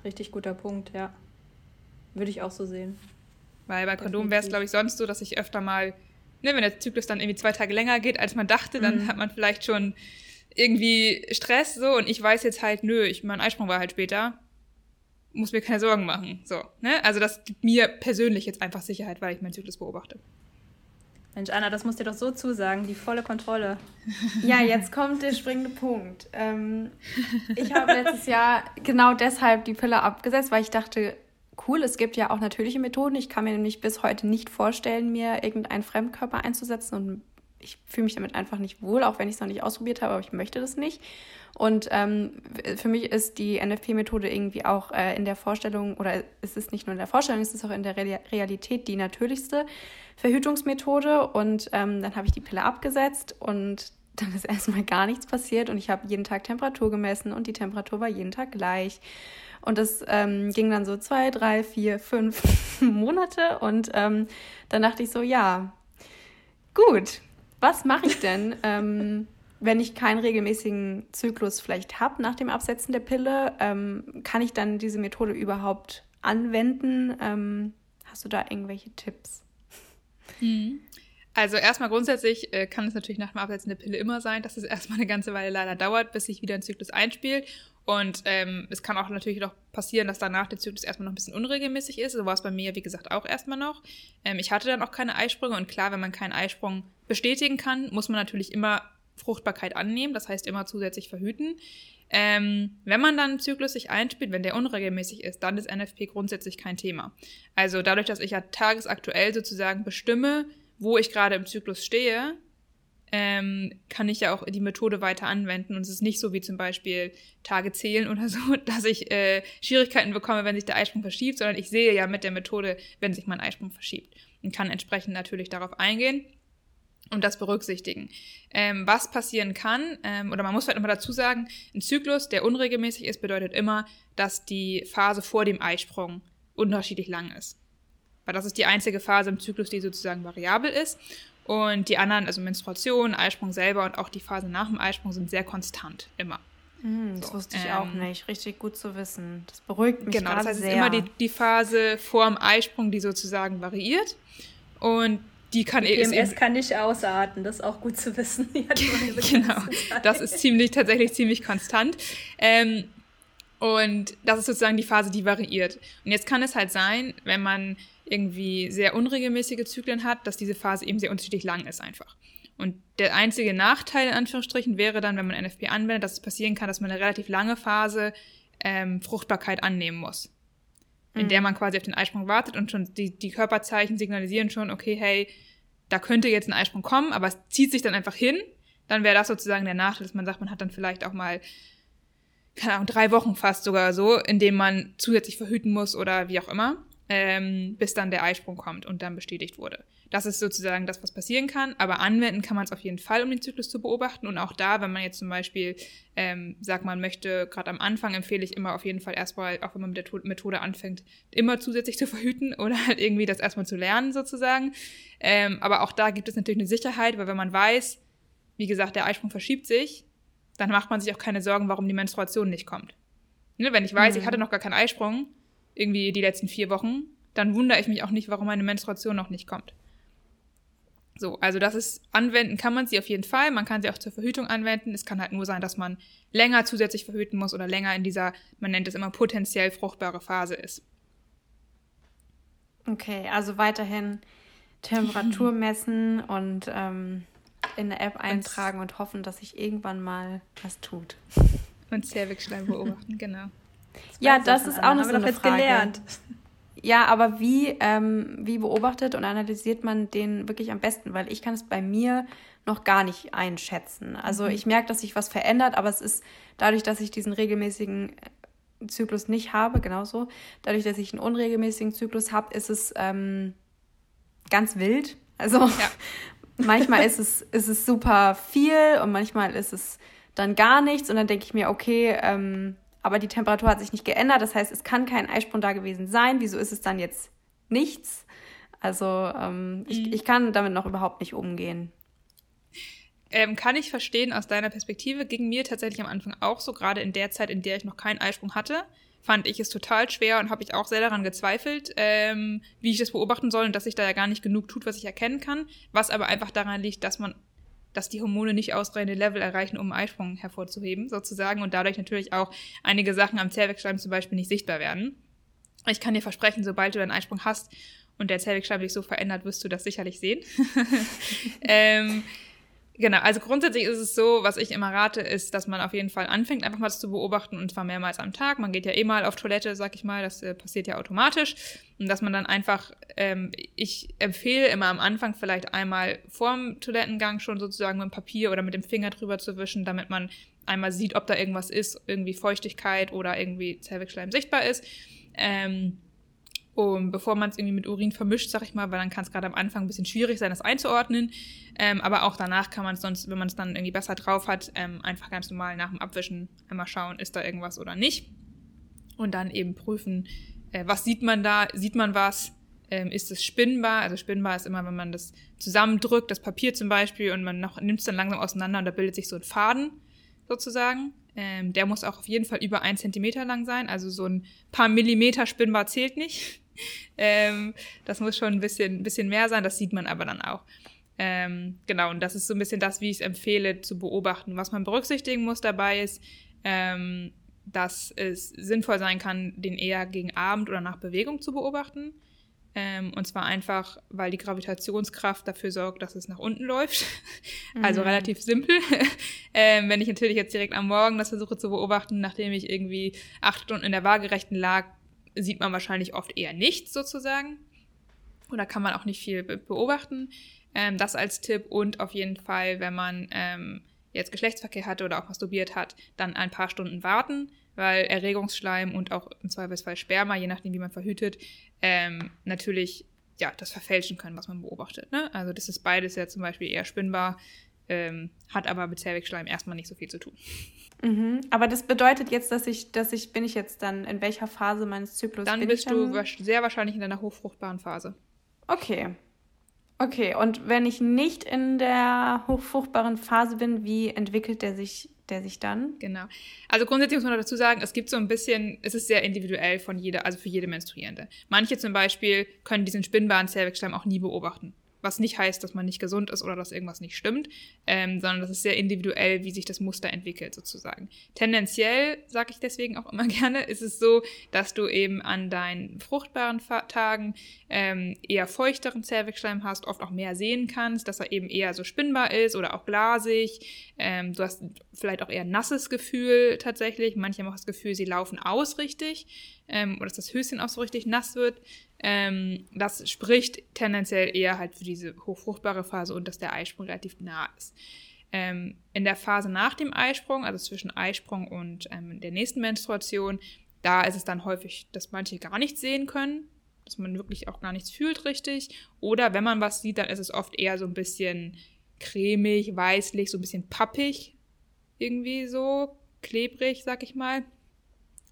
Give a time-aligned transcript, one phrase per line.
[0.03, 1.13] Richtig guter Punkt, ja.
[2.15, 2.97] Würde ich auch so sehen.
[3.69, 5.93] Weil bei Kondom wäre es, glaube ich, sonst so, dass ich öfter mal,
[6.41, 9.07] ne, wenn der Zyklus dann irgendwie zwei Tage länger geht, als man dachte, dann mhm.
[9.07, 9.93] hat man vielleicht schon
[10.55, 14.39] irgendwie Stress so und ich weiß jetzt halt, nö, ich, mein Eisprung war halt später,
[15.33, 16.41] muss mir keine Sorgen machen.
[16.45, 17.05] So, ne?
[17.05, 20.19] Also das gibt mir persönlich jetzt einfach Sicherheit, weil ich meinen Zyklus beobachte.
[21.35, 23.77] Mensch, Anna, das musst du dir doch so zusagen, die volle Kontrolle.
[24.41, 26.27] Ja, jetzt kommt der springende Punkt.
[26.33, 26.89] Ähm,
[27.55, 31.15] ich habe letztes Jahr genau deshalb die Pille abgesetzt, weil ich dachte,
[31.67, 33.15] cool, es gibt ja auch natürliche Methoden.
[33.15, 37.21] Ich kann mir nämlich bis heute nicht vorstellen, mir irgendeinen Fremdkörper einzusetzen und
[37.59, 40.13] ich fühle mich damit einfach nicht wohl, auch wenn ich es noch nicht ausprobiert habe,
[40.13, 41.01] aber ich möchte das nicht.
[41.55, 42.41] Und ähm,
[42.77, 46.87] für mich ist die NFP-Methode irgendwie auch äh, in der Vorstellung, oder es ist nicht
[46.87, 49.65] nur in der Vorstellung, es ist auch in der Realität die natürlichste
[50.15, 51.27] Verhütungsmethode.
[51.27, 55.69] Und ähm, dann habe ich die Pille abgesetzt und dann ist erstmal gar nichts passiert
[55.69, 58.99] und ich habe jeden Tag Temperatur gemessen und die Temperatur war jeden Tag gleich.
[59.61, 62.41] Und das ähm, ging dann so zwei, drei, vier, fünf
[62.81, 64.27] Monate und ähm,
[64.69, 65.73] dann dachte ich so, ja,
[66.73, 67.21] gut,
[67.59, 69.27] was mache ich denn, ähm,
[69.59, 73.53] wenn ich keinen regelmäßigen Zyklus vielleicht habe nach dem Absetzen der Pille?
[73.59, 77.15] Ähm, kann ich dann diese Methode überhaupt anwenden?
[77.19, 77.73] Ähm,
[78.05, 79.41] hast du da irgendwelche Tipps?
[80.39, 80.79] Mhm.
[81.33, 84.57] Also erstmal grundsätzlich äh, kann es natürlich nach dem Absetzen der Pille immer sein, dass
[84.57, 87.45] es erstmal eine ganze Weile leider dauert, bis sich wieder ein Zyklus einspielt.
[87.85, 91.15] Und ähm, es kann auch natürlich noch passieren, dass danach der Zyklus erstmal noch ein
[91.15, 92.13] bisschen unregelmäßig ist.
[92.13, 93.81] So war es bei mir, wie gesagt, auch erstmal noch.
[94.23, 97.89] Ähm, ich hatte dann auch keine Eisprünge und klar, wenn man keinen Eisprung bestätigen kann,
[97.91, 98.83] muss man natürlich immer
[99.15, 101.55] Fruchtbarkeit annehmen, das heißt immer zusätzlich verhüten.
[102.11, 106.57] Ähm, wenn man dann Zyklus sich einspielt, wenn der unregelmäßig ist, dann ist NFP grundsätzlich
[106.57, 107.11] kein Thema.
[107.55, 110.45] Also dadurch, dass ich ja tagesaktuell sozusagen bestimme,
[110.79, 112.37] wo ich gerade im Zyklus stehe,
[113.11, 115.75] ähm, kann ich ja auch die Methode weiter anwenden.
[115.75, 117.11] Und es ist nicht so wie zum Beispiel
[117.43, 121.57] Tage zählen oder so, dass ich äh, Schwierigkeiten bekomme, wenn sich der Eisprung verschiebt, sondern
[121.57, 124.15] ich sehe ja mit der Methode, wenn sich mein Eisprung verschiebt.
[124.41, 126.25] Und kann entsprechend natürlich darauf eingehen
[127.11, 128.09] und das berücksichtigen.
[128.51, 132.45] Ähm, was passieren kann, ähm, oder man muss halt immer dazu sagen, ein Zyklus, der
[132.45, 136.21] unregelmäßig ist, bedeutet immer, dass die Phase vor dem Eisprung
[136.53, 137.59] unterschiedlich lang ist.
[138.29, 140.99] Weil das ist die einzige Phase im Zyklus, die sozusagen variabel ist.
[141.45, 145.31] Und die anderen, also Menstruation, Eisprung selber und auch die Phase nach dem Eisprung sind
[145.31, 146.39] sehr konstant, immer.
[146.83, 148.27] Mm, das so, wusste ich ähm, auch nicht.
[148.27, 149.45] Richtig gut zu wissen.
[149.47, 150.67] Das beruhigt mich Genau, das heißt, sehr.
[150.67, 154.15] es ist immer die, die Phase vor dem Eisprung, die sozusagen variiert.
[154.79, 155.21] Und
[155.53, 158.47] die kann die PMS eben, kann nicht ausarten, das ist auch gut zu wissen.
[158.53, 159.63] genau,
[160.03, 161.97] das ist ziemlich, tatsächlich ziemlich konstant.
[162.37, 162.83] Ähm,
[163.59, 165.79] und das ist sozusagen die Phase, die variiert.
[166.05, 170.55] Und jetzt kann es halt sein, wenn man irgendwie sehr unregelmäßige Zyklen hat, dass diese
[170.55, 172.15] Phase eben sehr unterschiedlich lang ist einfach.
[172.57, 176.55] Und der einzige Nachteil in Anführungsstrichen wäre dann, wenn man NFP anwendet, dass es passieren
[176.55, 178.13] kann, dass man eine relativ lange Phase
[178.63, 180.29] ähm, Fruchtbarkeit annehmen muss.
[181.13, 181.29] In mhm.
[181.29, 184.95] der man quasi auf den Eisprung wartet und schon die, die Körperzeichen signalisieren schon, okay,
[184.95, 185.27] hey,
[185.87, 188.37] da könnte jetzt ein Eisprung kommen, aber es zieht sich dann einfach hin.
[188.87, 191.41] Dann wäre das sozusagen der Nachteil, dass man sagt, man hat dann vielleicht auch mal,
[192.55, 196.39] keine Ahnung, drei Wochen fast sogar so, in dem man zusätzlich verhüten muss oder wie
[196.39, 196.77] auch immer
[197.09, 199.83] ähm, bis dann der Eisprung kommt und dann bestätigt wurde.
[200.11, 203.23] Das ist sozusagen das, was passieren kann, aber anwenden kann man es auf jeden Fall,
[203.23, 204.27] um den Zyklus zu beobachten.
[204.27, 205.75] Und auch da, wenn man jetzt zum Beispiel
[206.15, 209.73] ähm, sagt, man möchte, gerade am Anfang empfehle ich immer auf jeden Fall erstmal, auch
[209.73, 213.65] wenn man mit der Methode anfängt, immer zusätzlich zu verhüten oder halt irgendwie das erstmal
[213.65, 214.73] zu lernen sozusagen.
[215.19, 217.99] Ähm, aber auch da gibt es natürlich eine Sicherheit, weil wenn man weiß,
[218.57, 220.05] wie gesagt, der Eisprung verschiebt sich,
[220.59, 222.93] dann macht man sich auch keine Sorgen, warum die Menstruation nicht kommt.
[223.57, 224.21] Ne, wenn ich weiß, mhm.
[224.21, 225.27] ich hatte noch gar keinen Eisprung,
[225.73, 227.03] irgendwie die letzten vier Wochen,
[227.33, 229.73] dann wundere ich mich auch nicht, warum meine Menstruation noch nicht kommt.
[231.17, 233.51] So, also das ist, anwenden kann man sie auf jeden Fall.
[233.51, 234.93] Man kann sie auch zur Verhütung anwenden.
[234.93, 235.97] Es kann halt nur sein, dass man
[236.31, 240.55] länger zusätzlich verhüten muss oder länger in dieser, man nennt es immer potenziell fruchtbare Phase
[240.55, 240.81] ist.
[242.87, 244.19] Okay, also weiterhin
[244.81, 247.25] Temperatur messen und ähm,
[247.75, 251.15] in eine App eintragen und hoffen, dass sich irgendwann mal was tut.
[251.91, 253.45] Und Cervixschleim beobachten, genau.
[253.93, 255.55] Das ja, das ist auch noch so eine Frage.
[255.55, 256.01] gelernt.
[256.81, 261.13] Ja, aber wie, ähm, wie beobachtet und analysiert man den wirklich am besten?
[261.13, 262.25] Weil ich kann es bei mir
[262.65, 264.15] noch gar nicht einschätzen.
[264.15, 264.51] Also mhm.
[264.51, 266.23] ich merke, dass sich was verändert, aber es ist
[266.57, 268.13] dadurch, dass ich diesen regelmäßigen
[268.81, 270.29] äh, Zyklus nicht habe, genauso,
[270.61, 273.53] dadurch, dass ich einen unregelmäßigen Zyklus habe, ist es ähm,
[274.49, 275.17] ganz wild.
[275.37, 275.91] Also ja.
[276.59, 279.97] manchmal ist es, ist es super viel und manchmal ist es
[280.35, 283.91] dann gar nichts und dann denke ich mir, okay, ähm, aber die Temperatur hat sich
[283.91, 284.41] nicht geändert.
[284.41, 286.41] Das heißt, es kann kein Eisprung da gewesen sein.
[286.41, 287.31] Wieso ist es dann jetzt
[287.69, 288.25] nichts?
[288.79, 289.85] Also ähm, mhm.
[289.87, 291.91] ich, ich kann damit noch überhaupt nicht umgehen.
[293.31, 295.25] Ähm, kann ich verstehen aus deiner Perspektive.
[295.25, 297.97] Ging mir tatsächlich am Anfang auch so, gerade in der Zeit, in der ich noch
[297.97, 298.83] keinen Eisprung hatte,
[299.21, 302.97] fand ich es total schwer und habe ich auch sehr daran gezweifelt, ähm, wie ich
[302.97, 305.39] das beobachten soll und dass sich da ja gar nicht genug tut, was ich erkennen
[305.39, 305.67] kann.
[305.91, 307.35] Was aber einfach daran liegt, dass man,
[307.93, 312.33] dass die Hormone nicht ausreichende Level erreichen, um einen Eisprung hervorzuheben, sozusagen, und dadurch natürlich
[312.33, 312.51] auch
[312.83, 315.21] einige Sachen am Zellwechselschleim zum Beispiel nicht sichtbar werden.
[315.87, 317.71] Ich kann dir versprechen, sobald du deinen Eisprung hast
[318.17, 320.41] und der Zellwechselschleim sich so verändert, wirst du das sicherlich sehen.
[321.61, 322.23] ähm,
[323.01, 326.09] Genau, also grundsätzlich ist es so, was ich immer rate, ist, dass man auf jeden
[326.09, 328.59] Fall anfängt, einfach mal zu beobachten und zwar mehrmals am Tag.
[328.59, 331.55] Man geht ja eh mal auf Toilette, sag ich mal, das äh, passiert ja automatisch.
[331.97, 337.39] Und dass man dann einfach, ähm, ich empfehle immer am Anfang vielleicht einmal vorm Toilettengang
[337.39, 340.29] schon sozusagen mit dem Papier oder mit dem Finger drüber zu wischen, damit man
[340.65, 344.83] einmal sieht, ob da irgendwas ist, irgendwie Feuchtigkeit oder irgendwie Zellwechselschleim sichtbar ist.
[345.35, 345.99] Ähm,
[346.79, 349.31] um, bevor man es irgendwie mit Urin vermischt, sag ich mal, weil dann kann es
[349.31, 351.31] gerade am Anfang ein bisschen schwierig sein, das einzuordnen.
[351.77, 354.47] Ähm, aber auch danach kann man es sonst, wenn man es dann irgendwie besser drauf
[354.47, 358.31] hat, ähm, einfach ganz normal nach dem Abwischen einmal schauen, ist da irgendwas oder nicht.
[359.17, 360.27] Und dann eben prüfen,
[360.71, 362.53] äh, was sieht man da, sieht man was,
[362.89, 364.01] ähm, ist es spinnbar?
[364.01, 367.99] Also spinnbar ist immer, wenn man das zusammendrückt, das Papier zum Beispiel, und man nimmt
[367.99, 369.91] es dann langsam auseinander und da bildet sich so ein Faden
[370.47, 371.13] sozusagen.
[371.35, 373.87] Ähm, der muss auch auf jeden Fall über ein Zentimeter lang sein.
[373.89, 376.61] Also so ein paar Millimeter spinnbar zählt nicht.
[377.17, 377.73] Ähm,
[378.05, 380.63] das muss schon ein bisschen, bisschen mehr sein, das sieht man aber dann auch.
[381.17, 384.55] Ähm, genau, und das ist so ein bisschen das, wie ich es empfehle zu beobachten.
[384.55, 386.23] Was man berücksichtigen muss dabei ist,
[386.63, 387.33] ähm,
[387.65, 392.13] dass es sinnvoll sein kann, den eher gegen Abend oder nach Bewegung zu beobachten.
[392.75, 397.03] Ähm, und zwar einfach, weil die Gravitationskraft dafür sorgt, dass es nach unten läuft.
[397.81, 398.07] also mhm.
[398.07, 398.75] relativ simpel.
[399.53, 403.13] ähm, wenn ich natürlich jetzt direkt am Morgen das versuche zu beobachten, nachdem ich irgendwie
[403.41, 404.85] acht Stunden in der Waagerechten lag,
[405.35, 407.57] sieht man wahrscheinlich oft eher nichts sozusagen.
[408.51, 410.29] Oder kann man auch nicht viel be beobachten.
[410.73, 411.67] Ähm, das als Tipp.
[411.69, 413.81] Und auf jeden Fall, wenn man ähm,
[414.13, 419.11] jetzt Geschlechtsverkehr hatte oder auch masturbiert hat, dann ein paar Stunden warten, weil Erregungsschleim und
[419.11, 421.37] auch im Zweifelsfall Sperma, je nachdem, wie man verhütet,
[421.81, 423.05] ähm, natürlich
[423.39, 425.11] ja, das verfälschen können, was man beobachtet.
[425.11, 425.33] Ne?
[425.33, 427.39] Also das ist beides ja zum Beispiel eher spinnbar,
[427.89, 430.33] ähm, hat aber mit Zervixschleim erstmal nicht so viel zu tun.
[431.01, 431.41] Mhm.
[431.49, 434.85] Aber das bedeutet jetzt, dass ich, dass ich, bin ich jetzt dann in welcher Phase
[434.85, 435.45] meines Zyklus?
[435.45, 436.11] Dann bist dann?
[436.11, 438.15] du sehr wahrscheinlich in deiner hochfruchtbaren Phase.
[438.67, 439.15] Okay.
[439.97, 445.41] Okay, und wenn ich nicht in der hochfruchtbaren Phase bin, wie entwickelt der sich, der
[445.41, 445.99] sich dann?
[445.99, 446.23] Genau.
[446.69, 449.79] Also grundsätzlich muss man dazu sagen, es gibt so ein bisschen, es ist sehr individuell
[449.79, 451.27] von jeder, also für jede Menstruierende.
[451.49, 455.85] Manche zum Beispiel können diesen spinnbaren Zervixschleim auch nie beobachten was nicht heißt, dass man
[455.85, 457.49] nicht gesund ist oder dass irgendwas nicht stimmt,
[457.87, 461.09] ähm, sondern das ist sehr individuell, wie sich das Muster entwickelt sozusagen.
[461.35, 464.21] Tendenziell, sage ich deswegen auch immer gerne, ist es so,
[464.51, 467.35] dass du eben an deinen fruchtbaren Tagen
[467.69, 471.83] ähm, eher feuchteren Zervixschleim hast, oft auch mehr sehen kannst, dass er eben eher so
[471.83, 473.93] spinnbar ist oder auch glasig.
[473.97, 477.15] Ähm, du hast vielleicht auch eher nasses Gefühl tatsächlich.
[477.15, 479.27] Manche haben auch das Gefühl, sie laufen aus richtig
[479.69, 481.61] ähm, oder dass das Höschen auch so richtig nass wird.
[482.01, 487.19] Ähm, das spricht tendenziell eher halt für diese hochfruchtbare Phase und dass der Eisprung relativ
[487.19, 487.75] nah ist.
[488.31, 493.39] Ähm, in der Phase nach dem Eisprung, also zwischen Eisprung und ähm, der nächsten Menstruation,
[493.81, 496.47] da ist es dann häufig, dass manche gar nichts sehen können,
[496.85, 498.69] dass man wirklich auch gar nichts fühlt richtig.
[498.99, 501.57] Oder wenn man was sieht, dann ist es oft eher so ein bisschen
[501.99, 504.35] cremig, weißlich, so ein bisschen pappig,
[504.99, 507.43] irgendwie so, klebrig, sag ich mal.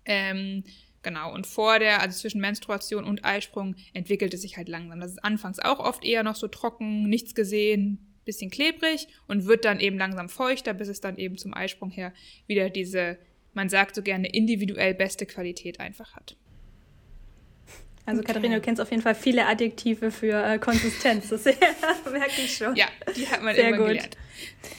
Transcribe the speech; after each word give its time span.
Ähm, 0.05 0.63
Genau, 1.03 1.33
und 1.33 1.47
vor 1.47 1.79
der, 1.79 2.01
also 2.01 2.19
zwischen 2.19 2.41
Menstruation 2.41 3.03
und 3.03 3.23
Eisprung, 3.23 3.75
entwickelt 3.93 4.33
es 4.33 4.41
sich 4.41 4.57
halt 4.57 4.67
langsam. 4.67 4.99
Das 4.99 5.11
ist 5.11 5.23
anfangs 5.23 5.59
auch 5.59 5.79
oft 5.79 6.03
eher 6.03 6.23
noch 6.23 6.35
so 6.35 6.47
trocken, 6.47 7.07
nichts 7.07 7.35
gesehen, 7.35 8.07
bisschen 8.25 8.51
klebrig 8.51 9.07
und 9.27 9.45
wird 9.45 9.65
dann 9.65 9.79
eben 9.79 9.97
langsam 9.97 10.29
feuchter, 10.29 10.73
bis 10.73 10.89
es 10.89 11.01
dann 11.01 11.17
eben 11.17 11.37
zum 11.37 11.53
Eisprung 11.53 11.89
her 11.89 12.13
wieder 12.45 12.69
diese, 12.69 13.17
man 13.53 13.69
sagt 13.69 13.95
so 13.95 14.03
gerne, 14.03 14.27
individuell 14.27 14.93
beste 14.93 15.25
Qualität 15.25 15.79
einfach 15.79 16.15
hat. 16.15 16.35
Also 18.05 18.21
okay. 18.21 18.27
Katharina, 18.27 18.55
du 18.55 18.61
kennst 18.61 18.81
auf 18.81 18.89
jeden 18.89 19.03
Fall 19.03 19.15
viele 19.15 19.45
Adjektive 19.47 20.11
für 20.11 20.41
äh, 20.41 20.59
Konsistenz. 20.59 21.27
Das 21.27 21.43
merke 22.11 22.41
ich 22.41 22.55
schon. 22.55 22.73
Ja, 22.75 22.87
die 23.15 23.27
hat 23.27 23.43
man 23.43 23.53
Sehr 23.53 23.67
immer 23.67 23.77
gut. 23.77 23.87
gelernt. 23.87 24.17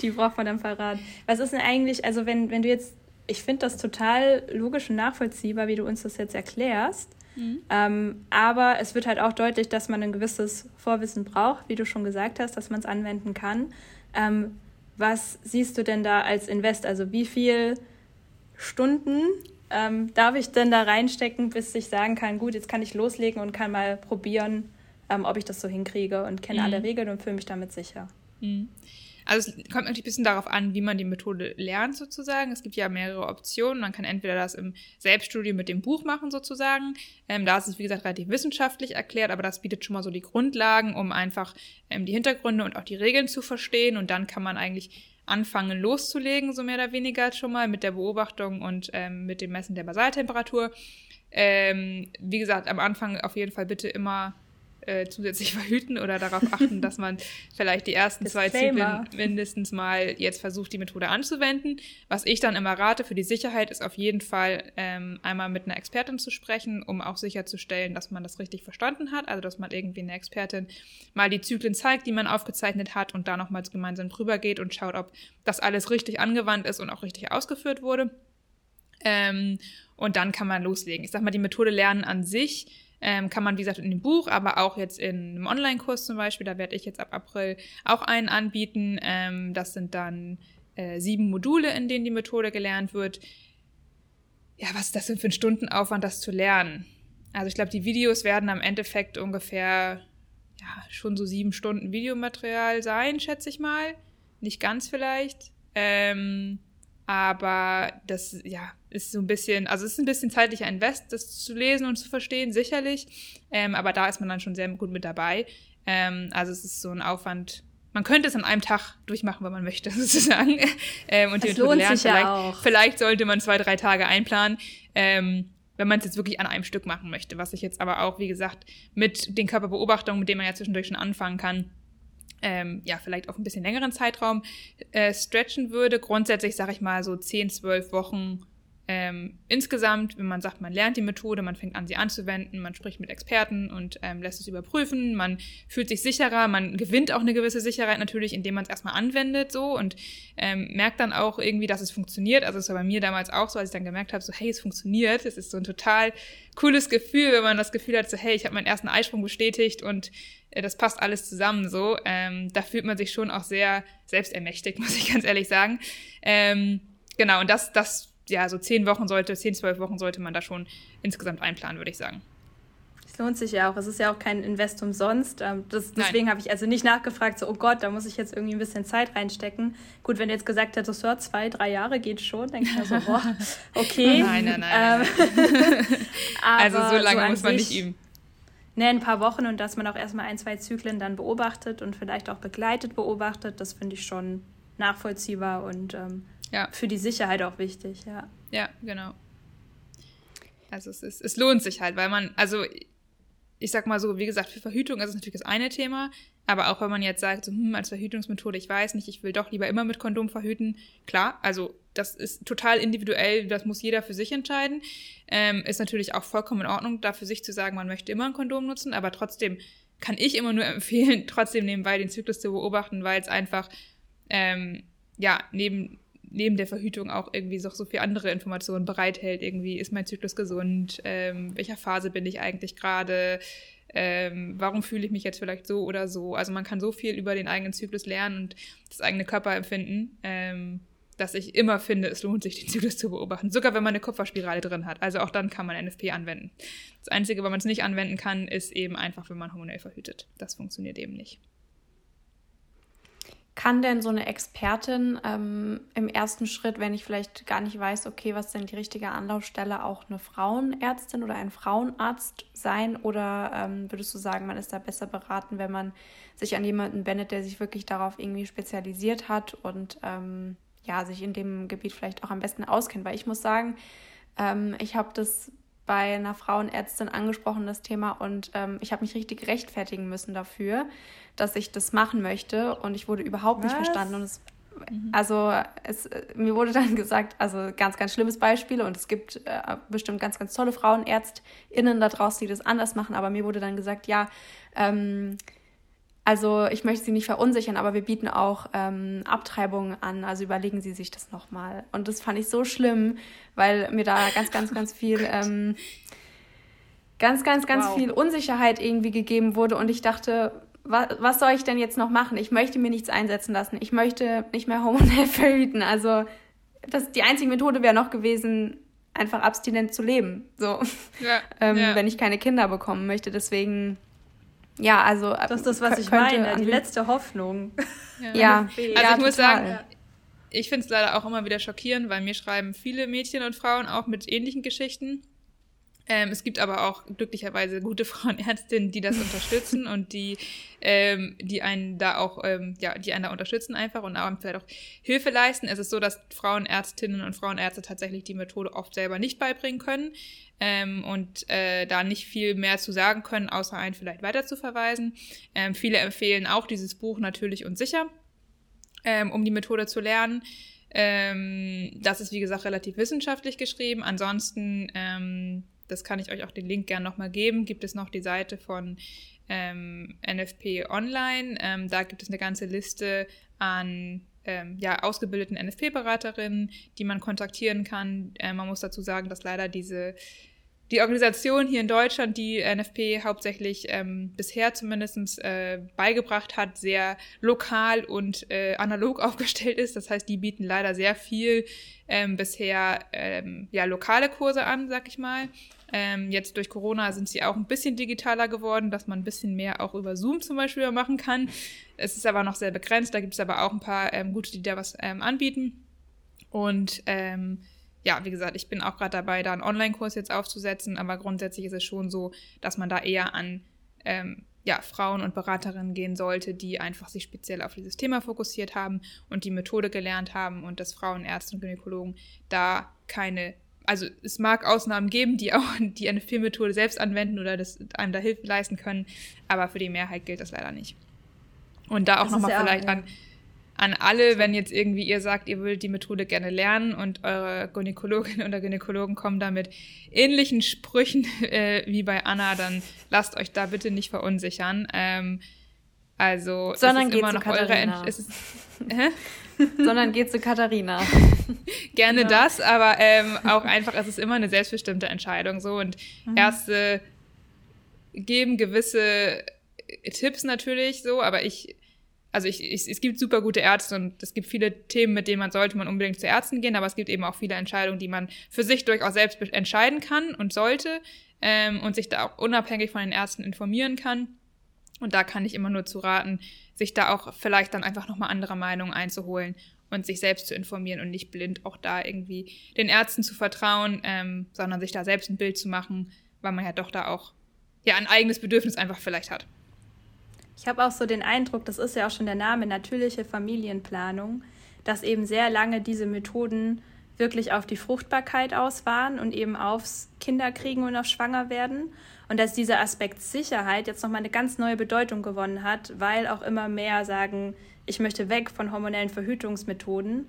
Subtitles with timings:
[0.01, 0.99] Die braucht man dann parat.
[1.27, 2.95] Was ist denn eigentlich, also wenn, wenn du jetzt
[3.29, 7.11] ich finde das total logisch und nachvollziehbar, wie du uns das jetzt erklärst.
[7.37, 7.59] Mhm.
[7.71, 11.87] Ähm, aber es wird halt auch deutlich, dass man ein gewisses Vorwissen braucht, wie du
[11.87, 13.73] schon gesagt hast, dass man es anwenden kann.
[14.15, 14.57] Ähm,
[14.97, 16.85] was siehst du denn da als Invest?
[16.85, 17.75] Also wie viel
[18.57, 19.23] Stunden
[19.71, 23.41] ähm, darf ich denn da reinstecken, bis ich sagen kann, gut, jetzt kann ich loslegen
[23.41, 24.71] und kann mal probieren,
[25.09, 26.65] ähm, ob ich das so hinkriege und kenne mhm.
[26.65, 28.09] alle Regeln und fühle mich damit sicher.
[28.41, 28.69] Mhm.
[29.29, 32.51] Also es kommt natürlich ein bisschen darauf an, wie man die Methode lernt sozusagen.
[32.51, 33.79] Es gibt ja mehrere Optionen.
[33.79, 36.95] Man kann entweder das im Selbststudium mit dem Buch machen sozusagen.
[37.29, 40.11] Ähm, da ist es, wie gesagt, relativ wissenschaftlich erklärt, aber das bietet schon mal so
[40.11, 41.55] die Grundlagen, um einfach
[41.91, 43.99] ähm, die Hintergründe und auch die Regeln zu verstehen.
[43.99, 47.93] Und dann kann man eigentlich anfangen loszulegen, so mehr oder weniger schon mal mit der
[47.93, 50.73] Beobachtung und ähm, mit dem Messen der Basaltemperatur.
[51.31, 54.35] Ähm, wie gesagt, am Anfang auf jeden Fall bitte immer
[54.89, 57.19] äh, zusätzlich verhüten oder darauf achten, dass man
[57.55, 61.79] vielleicht die ersten zwei Zyklen mindestens mal jetzt versucht, die Methode anzuwenden.
[62.09, 65.67] Was ich dann immer rate für die Sicherheit ist auf jeden Fall ähm, einmal mit
[65.67, 69.29] einer Expertin zu sprechen, um auch sicherzustellen, dass man das richtig verstanden hat.
[69.29, 70.67] Also dass man irgendwie eine Expertin
[71.13, 74.75] mal die Zyklen zeigt, die man aufgezeichnet hat und da nochmals gemeinsam drüber geht und
[74.75, 75.13] schaut, ob
[75.45, 78.11] das alles richtig angewandt ist und auch richtig ausgeführt wurde.
[79.05, 79.59] Ähm,
[79.97, 81.05] und dann kann man loslegen.
[81.05, 82.67] Ich sag mal, die Methode Lernen an sich
[83.01, 86.17] ähm, kann man, wie gesagt, in dem Buch, aber auch jetzt in einem Online-Kurs zum
[86.17, 88.99] Beispiel, da werde ich jetzt ab April auch einen anbieten.
[89.03, 90.39] Ähm, das sind dann
[90.75, 93.21] äh, sieben Module, in denen die Methode gelernt wird.
[94.57, 96.87] Ja, was ist das denn für ein Stundenaufwand, das zu lernen?
[97.33, 100.01] Also ich glaube, die Videos werden am Endeffekt ungefähr
[100.61, 103.95] ja, schon so sieben Stunden Videomaterial sein, schätze ich mal.
[104.41, 105.53] Nicht ganz vielleicht.
[105.75, 106.59] Ähm,
[107.09, 111.43] aber das, ja, ist so ein bisschen, also es ist ein bisschen zeitlicher Invest, das
[111.43, 113.41] zu lesen und zu verstehen, sicherlich.
[113.51, 115.47] Ähm, aber da ist man dann schon sehr gut mit dabei.
[115.87, 117.65] Ähm, also es ist so ein Aufwand.
[117.95, 120.59] Man könnte es an einem Tag durchmachen, wenn man möchte, sozusagen.
[121.09, 121.97] ähm, und das die lohnt lernen.
[121.97, 122.63] sich vielleicht, ja auch.
[122.63, 124.59] vielleicht sollte man zwei, drei Tage einplanen.
[124.95, 125.49] Ähm,
[125.79, 128.19] wenn man es jetzt wirklich an einem Stück machen möchte, was ich jetzt aber auch,
[128.19, 131.71] wie gesagt, mit den Körperbeobachtungen, mit denen man ja zwischendurch schon anfangen kann,
[132.43, 134.43] ähm, ja, vielleicht auf ein bisschen längeren Zeitraum
[134.93, 135.99] äh, stretchen würde.
[135.99, 138.43] Grundsätzlich sage ich mal so 10, 12 Wochen
[138.91, 142.75] ähm, insgesamt, wenn man sagt, man lernt die Methode, man fängt an, sie anzuwenden, man
[142.75, 145.37] spricht mit Experten und ähm, lässt es überprüfen, man
[145.69, 149.53] fühlt sich sicherer, man gewinnt auch eine gewisse Sicherheit natürlich, indem man es erstmal anwendet
[149.53, 149.95] so und
[150.39, 152.45] ähm, merkt dann auch irgendwie, dass es funktioniert.
[152.45, 154.49] Also es war bei mir damals auch so, als ich dann gemerkt habe, so hey,
[154.49, 155.27] es funktioniert.
[155.27, 156.15] Es ist so ein total
[156.55, 159.83] cooles Gefühl, wenn man das Gefühl hat, so hey, ich habe meinen ersten Eisprung bestätigt
[159.83, 160.11] und
[160.51, 161.99] äh, das passt alles zusammen so.
[162.07, 165.79] Ähm, da fühlt man sich schon auch sehr selbstermächtigt, muss ich ganz ehrlich sagen.
[166.23, 166.81] Ähm,
[167.19, 170.43] genau, und das, das ja, so zehn Wochen sollte, zehn, zwölf Wochen sollte man da
[170.43, 170.67] schon
[171.03, 172.23] insgesamt einplanen, würde ich sagen.
[173.11, 173.77] Es lohnt sich ja auch.
[173.77, 175.41] Es ist ja auch kein Invest umsonst.
[175.41, 178.35] Ähm, das, deswegen habe ich also nicht nachgefragt, so, oh Gott, da muss ich jetzt
[178.35, 179.77] irgendwie ein bisschen Zeit reinstecken.
[180.03, 182.85] Gut, wenn du jetzt gesagt hättest, so, zwei, drei Jahre geht schon, denke ich mir
[182.85, 183.23] so, boah,
[183.75, 184.23] okay.
[184.23, 185.07] Nein, nein, nein.
[185.19, 185.87] Ähm,
[186.43, 187.95] also so lange so muss man nicht üben.
[188.77, 191.97] Ne, ein paar Wochen und dass man auch erstmal ein, zwei Zyklen dann beobachtet und
[191.97, 194.45] vielleicht auch begleitet beobachtet, das finde ich schon
[194.77, 196.69] nachvollziehbar und ähm, ja.
[196.73, 198.29] Für die Sicherheit auch wichtig, ja.
[198.51, 199.15] Ja, genau.
[200.71, 202.65] Also es, ist, es lohnt sich halt, weil man, also
[203.59, 206.11] ich sag mal so, wie gesagt, für Verhütung ist es natürlich das eine Thema,
[206.47, 209.33] aber auch wenn man jetzt sagt, so, hm, als Verhütungsmethode, ich weiß nicht, ich will
[209.33, 210.77] doch lieber immer mit Kondom verhüten,
[211.07, 214.83] klar, also das ist total individuell, das muss jeder für sich entscheiden.
[215.27, 218.27] Ähm, ist natürlich auch vollkommen in Ordnung, da für sich zu sagen, man möchte immer
[218.27, 219.59] ein Kondom nutzen, aber trotzdem
[220.01, 223.69] kann ich immer nur empfehlen, trotzdem nebenbei den Zyklus zu beobachten, weil es einfach,
[224.31, 224.85] ähm,
[225.19, 225.99] ja, neben
[226.31, 229.43] neben der Verhütung auch irgendwie so, so viel andere Informationen bereithält.
[229.43, 233.41] Irgendwie ist mein Zyklus gesund, ähm, welcher Phase bin ich eigentlich gerade,
[233.95, 236.35] ähm, warum fühle ich mich jetzt vielleicht so oder so.
[236.35, 238.57] Also man kann so viel über den eigenen Zyklus lernen und
[238.89, 240.81] das eigene Körperempfinden, ähm,
[241.17, 243.51] dass ich immer finde, es lohnt sich, den Zyklus zu beobachten.
[243.51, 245.03] Sogar wenn man eine Kupferspirale drin hat.
[245.03, 246.51] Also auch dann kann man NFP anwenden.
[247.01, 250.29] Das Einzige, wo man es nicht anwenden kann, ist eben einfach, wenn man hormonell verhütet.
[250.39, 251.41] Das funktioniert eben nicht.
[253.59, 258.07] Kann denn so eine Expertin ähm, im ersten Schritt, wenn ich vielleicht gar nicht weiß,
[258.07, 262.95] okay, was denn die richtige Anlaufstelle, auch eine Frauenärztin oder ein Frauenarzt sein?
[262.95, 265.93] Oder ähm, würdest du sagen, man ist da besser beraten, wenn man
[266.37, 271.21] sich an jemanden wendet, der sich wirklich darauf irgendwie spezialisiert hat und ähm, ja, sich
[271.21, 273.05] in dem Gebiet vielleicht auch am besten auskennt?
[273.05, 273.75] Weil ich muss sagen,
[274.39, 275.51] ähm, ich habe das
[275.89, 280.87] bei einer Frauenärztin angesprochen, das Thema, und ähm, ich habe mich richtig rechtfertigen müssen dafür,
[281.35, 282.77] dass ich das machen möchte.
[282.77, 283.73] Und ich wurde überhaupt Was?
[283.73, 284.15] nicht verstanden.
[284.15, 284.41] Und es
[284.91, 285.09] mhm.
[285.13, 288.83] also es, mir wurde dann gesagt, also ganz, ganz schlimmes Beispiel.
[288.83, 293.17] Und es gibt äh, bestimmt ganz, ganz tolle FrauenärztInnen da draußen, die das anders machen,
[293.17, 294.29] aber mir wurde dann gesagt, ja,
[294.77, 295.39] ähm,
[296.29, 300.83] also ich möchte Sie nicht verunsichern, aber wir bieten auch ähm, Abtreibungen an, also überlegen
[300.83, 301.85] Sie sich das nochmal.
[301.91, 303.17] Und das fand ich so schlimm,
[303.55, 305.75] weil mir da ganz, ganz, ganz viel, ähm,
[307.19, 307.95] ganz, ganz, ganz wow.
[307.97, 310.53] viel Unsicherheit irgendwie gegeben wurde und ich dachte,
[310.85, 312.37] was, was soll ich denn jetzt noch machen?
[312.37, 313.79] Ich möchte mir nichts einsetzen lassen.
[313.81, 315.83] Ich möchte nicht mehr hormonell verhüten.
[315.83, 316.25] Also
[316.87, 318.77] das, die einzige Methode wäre noch gewesen,
[319.15, 320.47] einfach abstinent zu leben.
[320.59, 320.79] So,
[321.21, 321.95] ja, ähm, ja.
[321.95, 323.31] wenn ich keine Kinder bekommen möchte.
[323.31, 323.97] Deswegen,
[324.79, 325.35] ja, also.
[325.35, 327.73] Das ist das, was ich meine, die letzte Hoffnung.
[328.21, 328.59] Ja, ja.
[328.97, 329.67] also ich muss total.
[329.67, 329.79] sagen,
[330.51, 333.87] ich finde es leider auch immer wieder schockierend, weil mir schreiben viele Mädchen und Frauen
[333.87, 335.23] auch mit ähnlichen Geschichten
[336.09, 340.39] Ähm, es gibt aber auch glücklicherweise gute Frauenärztinnen, die das unterstützen und die,
[340.81, 344.57] ähm, die einen da auch, ähm, ja, die einen da unterstützen einfach und auch vielleicht
[344.57, 344.69] auch
[345.03, 345.67] Hilfe leisten.
[345.67, 350.13] Es ist so, dass Frauenärztinnen und Frauenärzte tatsächlich die Methode oft selber nicht beibringen können
[350.61, 354.57] ähm, und äh, da nicht viel mehr zu sagen können, außer einen vielleicht weiter zu
[354.57, 355.15] verweisen.
[355.55, 358.07] Ähm, viele empfehlen auch dieses Buch natürlich und sicher,
[359.05, 360.43] ähm, um die Methode zu lernen.
[360.91, 364.03] Ähm, das ist, wie gesagt, relativ wissenschaftlich geschrieben.
[364.03, 368.11] Ansonsten, ähm, das kann ich euch auch den Link gerne nochmal geben, gibt es noch
[368.11, 368.97] die Seite von
[369.49, 371.57] ähm, NFP Online.
[371.61, 373.27] Ähm, da gibt es eine ganze Liste
[373.59, 378.33] an ähm, ja, ausgebildeten NFP-Beraterinnen, die man kontaktieren kann.
[378.39, 380.15] Äh, man muss dazu sagen, dass leider diese
[380.91, 387.19] die Organisation hier in Deutschland, die NFP hauptsächlich ähm, bisher zumindest äh, beigebracht hat, sehr
[387.41, 389.97] lokal und äh, analog aufgestellt ist.
[389.97, 391.67] Das heißt, die bieten leider sehr viel
[392.09, 395.49] ähm, bisher ähm, ja, lokale Kurse an, sag ich mal.
[395.93, 399.55] Ähm, jetzt durch Corona sind sie auch ein bisschen digitaler geworden, dass man ein bisschen
[399.55, 401.49] mehr auch über Zoom zum Beispiel machen kann.
[401.97, 403.15] Es ist aber noch sehr begrenzt.
[403.15, 405.85] Da gibt es aber auch ein paar ähm, gute, die da was ähm, anbieten.
[406.51, 407.63] Und ähm,
[408.05, 411.67] ja, wie gesagt, ich bin auch gerade dabei, da einen Online-Kurs jetzt aufzusetzen, aber grundsätzlich
[411.67, 413.63] ist es schon so, dass man da eher an
[414.05, 418.75] ähm, ja, Frauen und Beraterinnen gehen sollte, die einfach sich speziell auf dieses Thema fokussiert
[418.75, 422.17] haben und die Methode gelernt haben und dass Frauenärzte und Gynäkologen
[422.49, 423.55] da keine,
[423.89, 428.19] also es mag Ausnahmen geben, die auch die NFP-Methode selbst anwenden oder das einem da
[428.19, 429.07] Hilfe leisten können,
[429.49, 430.97] aber für die Mehrheit gilt das leider nicht.
[431.89, 433.05] Und da auch nochmal ja vielleicht auch, an
[433.79, 437.71] an alle, wenn jetzt irgendwie ihr sagt, ihr würdet die Methode gerne lernen und eure
[437.73, 439.71] Gynäkologin oder Gynäkologen kommen da mit
[440.11, 444.89] ähnlichen Sprüchen äh, wie bei Anna, dann lasst euch da bitte nicht verunsichern.
[444.93, 445.41] Ähm,
[446.19, 448.13] also Sondern es ist immer noch eure?
[449.77, 451.03] Sondern geht zu Katharina.
[451.95, 452.29] Gerne ja.
[452.29, 455.97] das, aber ähm, auch einfach, es ist immer eine selbstbestimmte Entscheidung so und
[456.27, 456.37] mhm.
[456.37, 457.01] erste
[458.13, 459.45] geben gewisse
[460.13, 461.77] Tipps natürlich so, aber ich
[462.31, 465.39] also ich, ich, es gibt super gute Ärzte und es gibt viele Themen, mit denen
[465.39, 468.09] man sollte man unbedingt zu Ärzten gehen, aber es gibt eben auch viele Entscheidungen, die
[468.09, 471.01] man für sich durchaus selbst entscheiden kann und sollte
[471.41, 474.29] ähm, und sich da auch unabhängig von den Ärzten informieren kann.
[475.01, 476.41] Und da kann ich immer nur zu raten,
[476.75, 479.55] sich da auch vielleicht dann einfach nochmal andere Meinungen einzuholen
[479.91, 484.01] und sich selbst zu informieren und nicht blind auch da irgendwie den Ärzten zu vertrauen,
[484.05, 487.33] ähm, sondern sich da selbst ein Bild zu machen, weil man ja doch da auch
[487.85, 489.47] ja ein eigenes Bedürfnis einfach vielleicht hat.
[490.57, 494.43] Ich habe auch so den Eindruck, das ist ja auch schon der Name, natürliche Familienplanung,
[494.85, 496.83] dass eben sehr lange diese Methoden
[497.19, 501.93] wirklich auf die Fruchtbarkeit aus waren und eben aufs Kinderkriegen und auf Schwangerwerden.
[502.29, 506.43] Und dass dieser Aspekt Sicherheit jetzt nochmal eine ganz neue Bedeutung gewonnen hat, weil auch
[506.43, 507.55] immer mehr sagen,
[507.87, 510.29] ich möchte weg von hormonellen Verhütungsmethoden.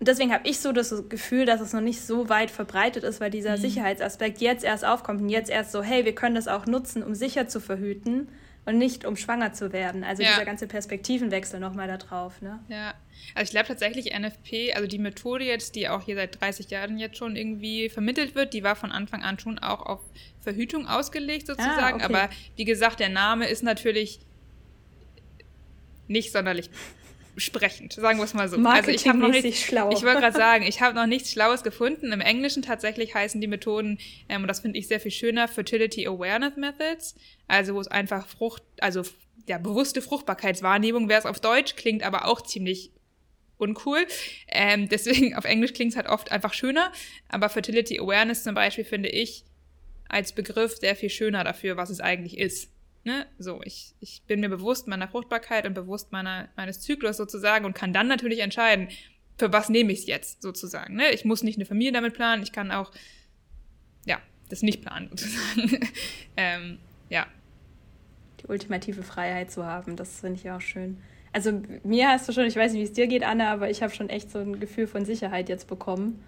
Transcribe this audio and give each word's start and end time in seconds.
Und 0.00 0.08
deswegen 0.08 0.32
habe 0.32 0.48
ich 0.48 0.58
so 0.58 0.72
das 0.72 1.08
Gefühl, 1.08 1.46
dass 1.46 1.60
es 1.60 1.72
noch 1.72 1.80
nicht 1.80 2.00
so 2.00 2.28
weit 2.28 2.50
verbreitet 2.50 3.04
ist, 3.04 3.20
weil 3.20 3.30
dieser 3.30 3.56
mhm. 3.56 3.60
Sicherheitsaspekt 3.60 4.40
jetzt 4.40 4.64
erst 4.64 4.84
aufkommt 4.84 5.20
und 5.20 5.28
jetzt 5.28 5.48
erst 5.48 5.70
so, 5.70 5.82
hey, 5.82 6.04
wir 6.04 6.14
können 6.14 6.34
das 6.34 6.48
auch 6.48 6.66
nutzen, 6.66 7.04
um 7.04 7.14
sicher 7.14 7.46
zu 7.46 7.60
verhüten 7.60 8.28
und 8.64 8.78
nicht 8.78 9.04
um 9.04 9.14
schwanger 9.16 9.52
zu 9.52 9.72
werden. 9.72 10.02
Also 10.02 10.24
ja. 10.24 10.30
dieser 10.30 10.44
ganze 10.44 10.66
Perspektivenwechsel 10.66 11.60
nochmal 11.60 11.86
da 11.86 11.98
drauf. 11.98 12.42
Ne? 12.42 12.58
Ja, 12.68 12.94
also 13.34 13.44
ich 13.44 13.50
glaube 13.50 13.68
tatsächlich 13.68 14.12
NFP, 14.18 14.74
also 14.74 14.86
die 14.86 14.98
Methode 14.98 15.44
jetzt, 15.44 15.74
die 15.74 15.88
auch 15.88 16.04
hier 16.04 16.16
seit 16.16 16.40
30 16.40 16.70
Jahren 16.70 16.98
jetzt 16.98 17.16
schon 17.16 17.36
irgendwie 17.36 17.88
vermittelt 17.88 18.34
wird, 18.34 18.54
die 18.54 18.62
war 18.62 18.76
von 18.76 18.92
Anfang 18.92 19.22
an 19.22 19.38
schon 19.38 19.58
auch 19.58 19.84
auf 19.86 20.00
Verhütung 20.40 20.86
ausgelegt 20.86 21.46
sozusagen. 21.46 22.02
Ah, 22.02 22.04
okay. 22.04 22.04
Aber 22.04 22.30
wie 22.56 22.64
gesagt, 22.64 23.00
der 23.00 23.08
Name 23.08 23.48
ist 23.48 23.62
natürlich 23.62 24.20
nicht 26.08 26.32
sonderlich 26.32 26.70
sprechend, 27.36 27.94
sagen 27.94 28.18
wir 28.18 28.24
es 28.24 28.34
mal 28.34 28.48
so. 28.48 28.58
Also 28.58 28.90
ich 28.90 29.08
habe 29.08 29.18
noch 29.18 29.28
nicht, 29.28 29.64
schlau. 29.64 29.90
ich 29.90 30.02
wollte 30.02 30.20
gerade 30.20 30.36
sagen, 30.36 30.64
ich 30.64 30.80
habe 30.80 30.94
noch 30.94 31.06
nichts 31.06 31.32
Schlaues 31.32 31.62
gefunden. 31.62 32.12
Im 32.12 32.20
Englischen 32.20 32.62
tatsächlich 32.62 33.14
heißen 33.14 33.40
die 33.40 33.46
Methoden, 33.46 33.98
ähm, 34.28 34.42
und 34.42 34.48
das 34.48 34.60
finde 34.60 34.78
ich 34.78 34.88
sehr 34.88 35.00
viel 35.00 35.10
schöner, 35.10 35.48
Fertility 35.48 36.06
Awareness 36.06 36.56
Methods, 36.56 37.14
also 37.48 37.74
wo 37.74 37.80
es 37.80 37.88
einfach 37.88 38.26
Frucht, 38.26 38.62
also 38.80 39.02
ja, 39.46 39.58
bewusste 39.58 40.02
Fruchtbarkeitswahrnehmung 40.02 41.08
wäre 41.08 41.20
es 41.20 41.26
auf 41.26 41.40
Deutsch, 41.40 41.74
klingt 41.76 42.02
aber 42.02 42.26
auch 42.26 42.42
ziemlich 42.42 42.90
uncool. 43.58 44.06
Ähm, 44.48 44.88
deswegen 44.88 45.34
auf 45.34 45.44
Englisch 45.44 45.72
klingt 45.72 45.92
es 45.92 45.96
halt 45.96 46.08
oft 46.08 46.32
einfach 46.32 46.54
schöner, 46.54 46.92
aber 47.28 47.48
Fertility 47.48 48.00
Awareness 48.00 48.42
zum 48.42 48.54
Beispiel 48.54 48.84
finde 48.84 49.08
ich 49.08 49.44
als 50.08 50.32
Begriff 50.32 50.76
sehr 50.76 50.94
viel 50.94 51.10
schöner 51.10 51.42
dafür, 51.42 51.76
was 51.76 51.90
es 51.90 52.00
eigentlich 52.00 52.38
ist. 52.38 52.70
Ne? 53.04 53.26
So, 53.38 53.60
ich, 53.64 53.94
ich 53.98 54.22
bin 54.26 54.40
mir 54.40 54.48
bewusst 54.48 54.86
meiner 54.86 55.08
Fruchtbarkeit 55.08 55.66
und 55.66 55.74
bewusst 55.74 56.12
meiner, 56.12 56.48
meines 56.54 56.80
Zyklus 56.80 57.16
sozusagen 57.16 57.64
und 57.64 57.74
kann 57.74 57.92
dann 57.92 58.06
natürlich 58.06 58.40
entscheiden, 58.40 58.88
für 59.38 59.52
was 59.52 59.68
nehme 59.68 59.90
ich 59.92 60.00
es 60.00 60.06
jetzt 60.06 60.42
sozusagen. 60.42 60.94
Ne? 60.94 61.10
Ich 61.10 61.24
muss 61.24 61.42
nicht 61.42 61.56
eine 61.56 61.64
Familie 61.64 61.92
damit 61.92 62.14
planen, 62.14 62.42
ich 62.42 62.52
kann 62.52 62.70
auch, 62.70 62.92
ja, 64.04 64.20
das 64.48 64.62
nicht 64.62 64.82
planen 64.82 65.08
sozusagen. 65.10 65.88
ähm, 66.36 66.78
ja. 67.08 67.26
Die 68.40 68.46
ultimative 68.46 69.02
Freiheit 69.02 69.50
zu 69.50 69.64
haben, 69.64 69.96
das 69.96 70.20
finde 70.20 70.38
ich 70.38 70.50
auch 70.50 70.60
schön. 70.60 71.02
Also 71.32 71.62
mir 71.82 72.08
hast 72.08 72.28
du 72.28 72.32
schon, 72.32 72.44
ich 72.44 72.56
weiß 72.56 72.72
nicht, 72.72 72.80
wie 72.80 72.84
es 72.84 72.92
dir 72.92 73.06
geht, 73.06 73.24
Anna, 73.24 73.52
aber 73.52 73.70
ich 73.70 73.82
habe 73.82 73.94
schon 73.94 74.08
echt 74.10 74.30
so 74.30 74.38
ein 74.38 74.60
Gefühl 74.60 74.86
von 74.86 75.04
Sicherheit 75.04 75.48
jetzt 75.48 75.66
bekommen. 75.66 76.22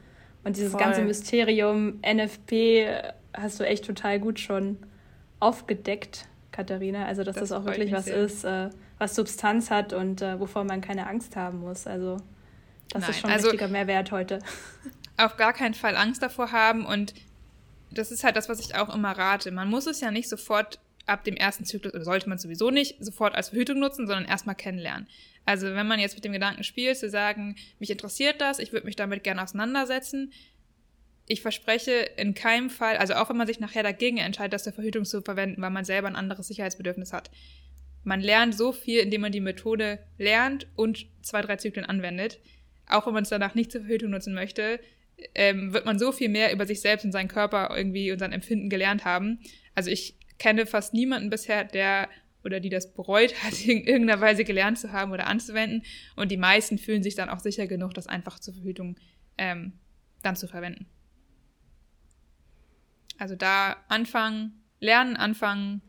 Und 0.44 0.57
dieses 0.57 0.72
Voll. 0.72 0.80
ganze 0.80 1.02
Mysterium 1.02 2.00
NFP 2.00 2.86
hast 3.32 3.61
du 3.61 3.64
echt 3.64 3.84
total 3.84 4.20
gut 4.20 4.38
schon 4.38 4.78
aufgedeckt. 5.40 6.26
Katharina. 6.55 7.07
Also, 7.07 7.24
dass 7.24 7.34
das, 7.34 7.48
das 7.48 7.52
auch 7.52 7.64
wirklich 7.64 7.92
was 7.92 8.05
sehr. 8.05 8.16
ist, 8.16 8.44
äh, 8.44 8.70
was 8.98 9.14
Substanz 9.16 9.70
hat 9.70 9.92
und 9.92 10.22
äh, 10.22 10.38
wovor 10.38 10.64
man 10.64 10.80
keine 10.80 11.07
Angst 11.09 11.36
haben 11.36 11.59
muss. 11.59 11.86
Also, 11.86 12.18
das 12.90 13.02
Nein, 13.02 13.11
ist 13.11 13.18
schon 13.18 13.30
ein 13.30 13.36
also, 13.36 13.46
wichtiger 13.48 13.68
Mehrwert 13.68 14.12
heute. 14.12 14.38
Auf 15.16 15.36
gar 15.36 15.52
keinen 15.52 15.74
Fall 15.74 15.96
Angst 15.96 16.22
davor 16.22 16.52
haben 16.52 16.86
und 16.86 17.14
das 17.90 18.11
ist 18.11 18.24
halt 18.24 18.36
das, 18.36 18.48
was 18.48 18.61
ich 18.61 18.74
auch 18.74 18.92
immer 18.94 19.12
rate. 19.12 19.50
Man 19.52 19.68
muss 19.68 19.86
es 19.86 20.00
ja 20.00 20.11
nicht 20.11 20.28
sofort 20.28 20.80
ab 21.07 21.24
dem 21.24 21.36
ersten 21.36 21.64
Zyklus, 21.64 21.94
oder 21.94 22.05
sollte 22.05 22.28
man 22.28 22.38
sowieso 22.38 22.70
nicht 22.70 23.02
sofort 23.05 23.34
als 23.34 23.50
Verhütung 23.50 23.78
nutzen, 23.78 24.07
sondern 24.07 24.24
erstmal 24.24 24.55
kennenlernen. 24.55 25.07
Also 25.44 25.66
wenn 25.74 25.86
man 25.86 26.00
jetzt 26.00 26.14
mit 26.14 26.24
dem 26.24 26.32
Gedanken 26.32 26.64
spielt, 26.64 26.96
zu 26.96 27.11
sagen, 27.11 27.57
mich 27.78 27.90
interessiert 27.90 28.40
das, 28.40 28.59
ich 28.59 28.72
würde 28.72 28.86
mich 28.86 28.96
damit 28.96 29.22
gerne 29.22 29.42
auseinandersetzen, 29.42 30.32
ich 31.26 31.40
verspreche 31.40 31.92
in 32.16 32.34
keinem 32.34 32.70
Fall, 32.70 32.96
also 32.96 33.14
auch 33.14 33.30
wenn 33.30 33.36
man 33.36 33.46
sich 33.46 33.61
nachher 33.61 33.82
dagegen 33.82 34.18
entscheidet, 34.18 34.52
das 34.52 34.64
zur 34.64 34.72
Verhütung 34.72 35.05
zu 35.05 35.22
verwenden, 35.22 35.61
weil 35.62 35.70
man 35.70 35.84
selber 35.84 36.09
ein 36.09 36.16
anderes 36.16 36.48
Sicherheitsbedürfnis 36.48 37.12
hat. 37.12 37.30
Man 38.02 38.20
lernt 38.20 38.55
so 38.55 38.72
viel, 38.72 39.00
indem 39.00 39.22
man 39.22 39.32
die 39.32 39.40
Methode 39.40 39.98
lernt 40.18 40.66
und 40.76 41.07
zwei, 41.22 41.40
drei 41.40 41.57
Zyklen 41.57 41.86
anwendet. 41.86 42.40
Auch 42.86 43.07
wenn 43.07 43.14
man 43.14 43.22
es 43.22 43.30
danach 43.30 43.55
nicht 43.55 43.72
zur 43.72 43.80
Verhütung 43.80 44.11
nutzen 44.11 44.34
möchte, 44.34 44.78
ähm, 45.34 45.72
wird 45.72 45.86
man 45.86 45.98
so 45.98 46.12
viel 46.12 46.28
mehr 46.28 46.52
über 46.52 46.66
sich 46.66 46.82
selbst 46.82 47.05
und 47.05 47.12
seinen 47.12 47.28
Körper 47.28 47.74
irgendwie 47.74 48.12
und 48.12 48.18
sein 48.18 48.32
Empfinden 48.32 48.68
gelernt 48.68 49.07
haben. 49.07 49.40
Also 49.74 49.90
ich 49.90 50.16
kenne 50.39 50.66
fast 50.66 50.95
niemanden 50.95 51.30
bisher, 51.30 51.64
der 51.64 52.09
oder 52.45 52.61
die 52.61 52.68
das 52.68 52.93
bereut 52.93 53.35
hat, 53.43 53.64
in 53.64 53.85
irgendeiner 53.85 54.20
Weise 54.20 54.45
gelernt 54.45 54.78
zu 54.78 54.93
haben 54.93 55.12
oder 55.12 55.26
anzuwenden. 55.26 55.82
Und 56.16 56.30
die 56.30 56.37
meisten 56.37 56.78
fühlen 56.78 57.03
sich 57.03 57.14
dann 57.14 57.30
auch 57.30 57.41
sicher 57.41 57.66
genug, 57.66 57.95
das 57.95 58.07
einfach 58.07 58.39
zur 58.39 58.55
Verhütung 58.55 58.97
ähm, 59.39 59.72
dann 60.22 60.37
zu 60.37 60.47
verwenden. 60.47 60.87
Also 63.18 63.37
da 63.37 63.76
anfangen, 63.89 64.62
lernen, 64.80 65.16
anfangen, 65.16 65.80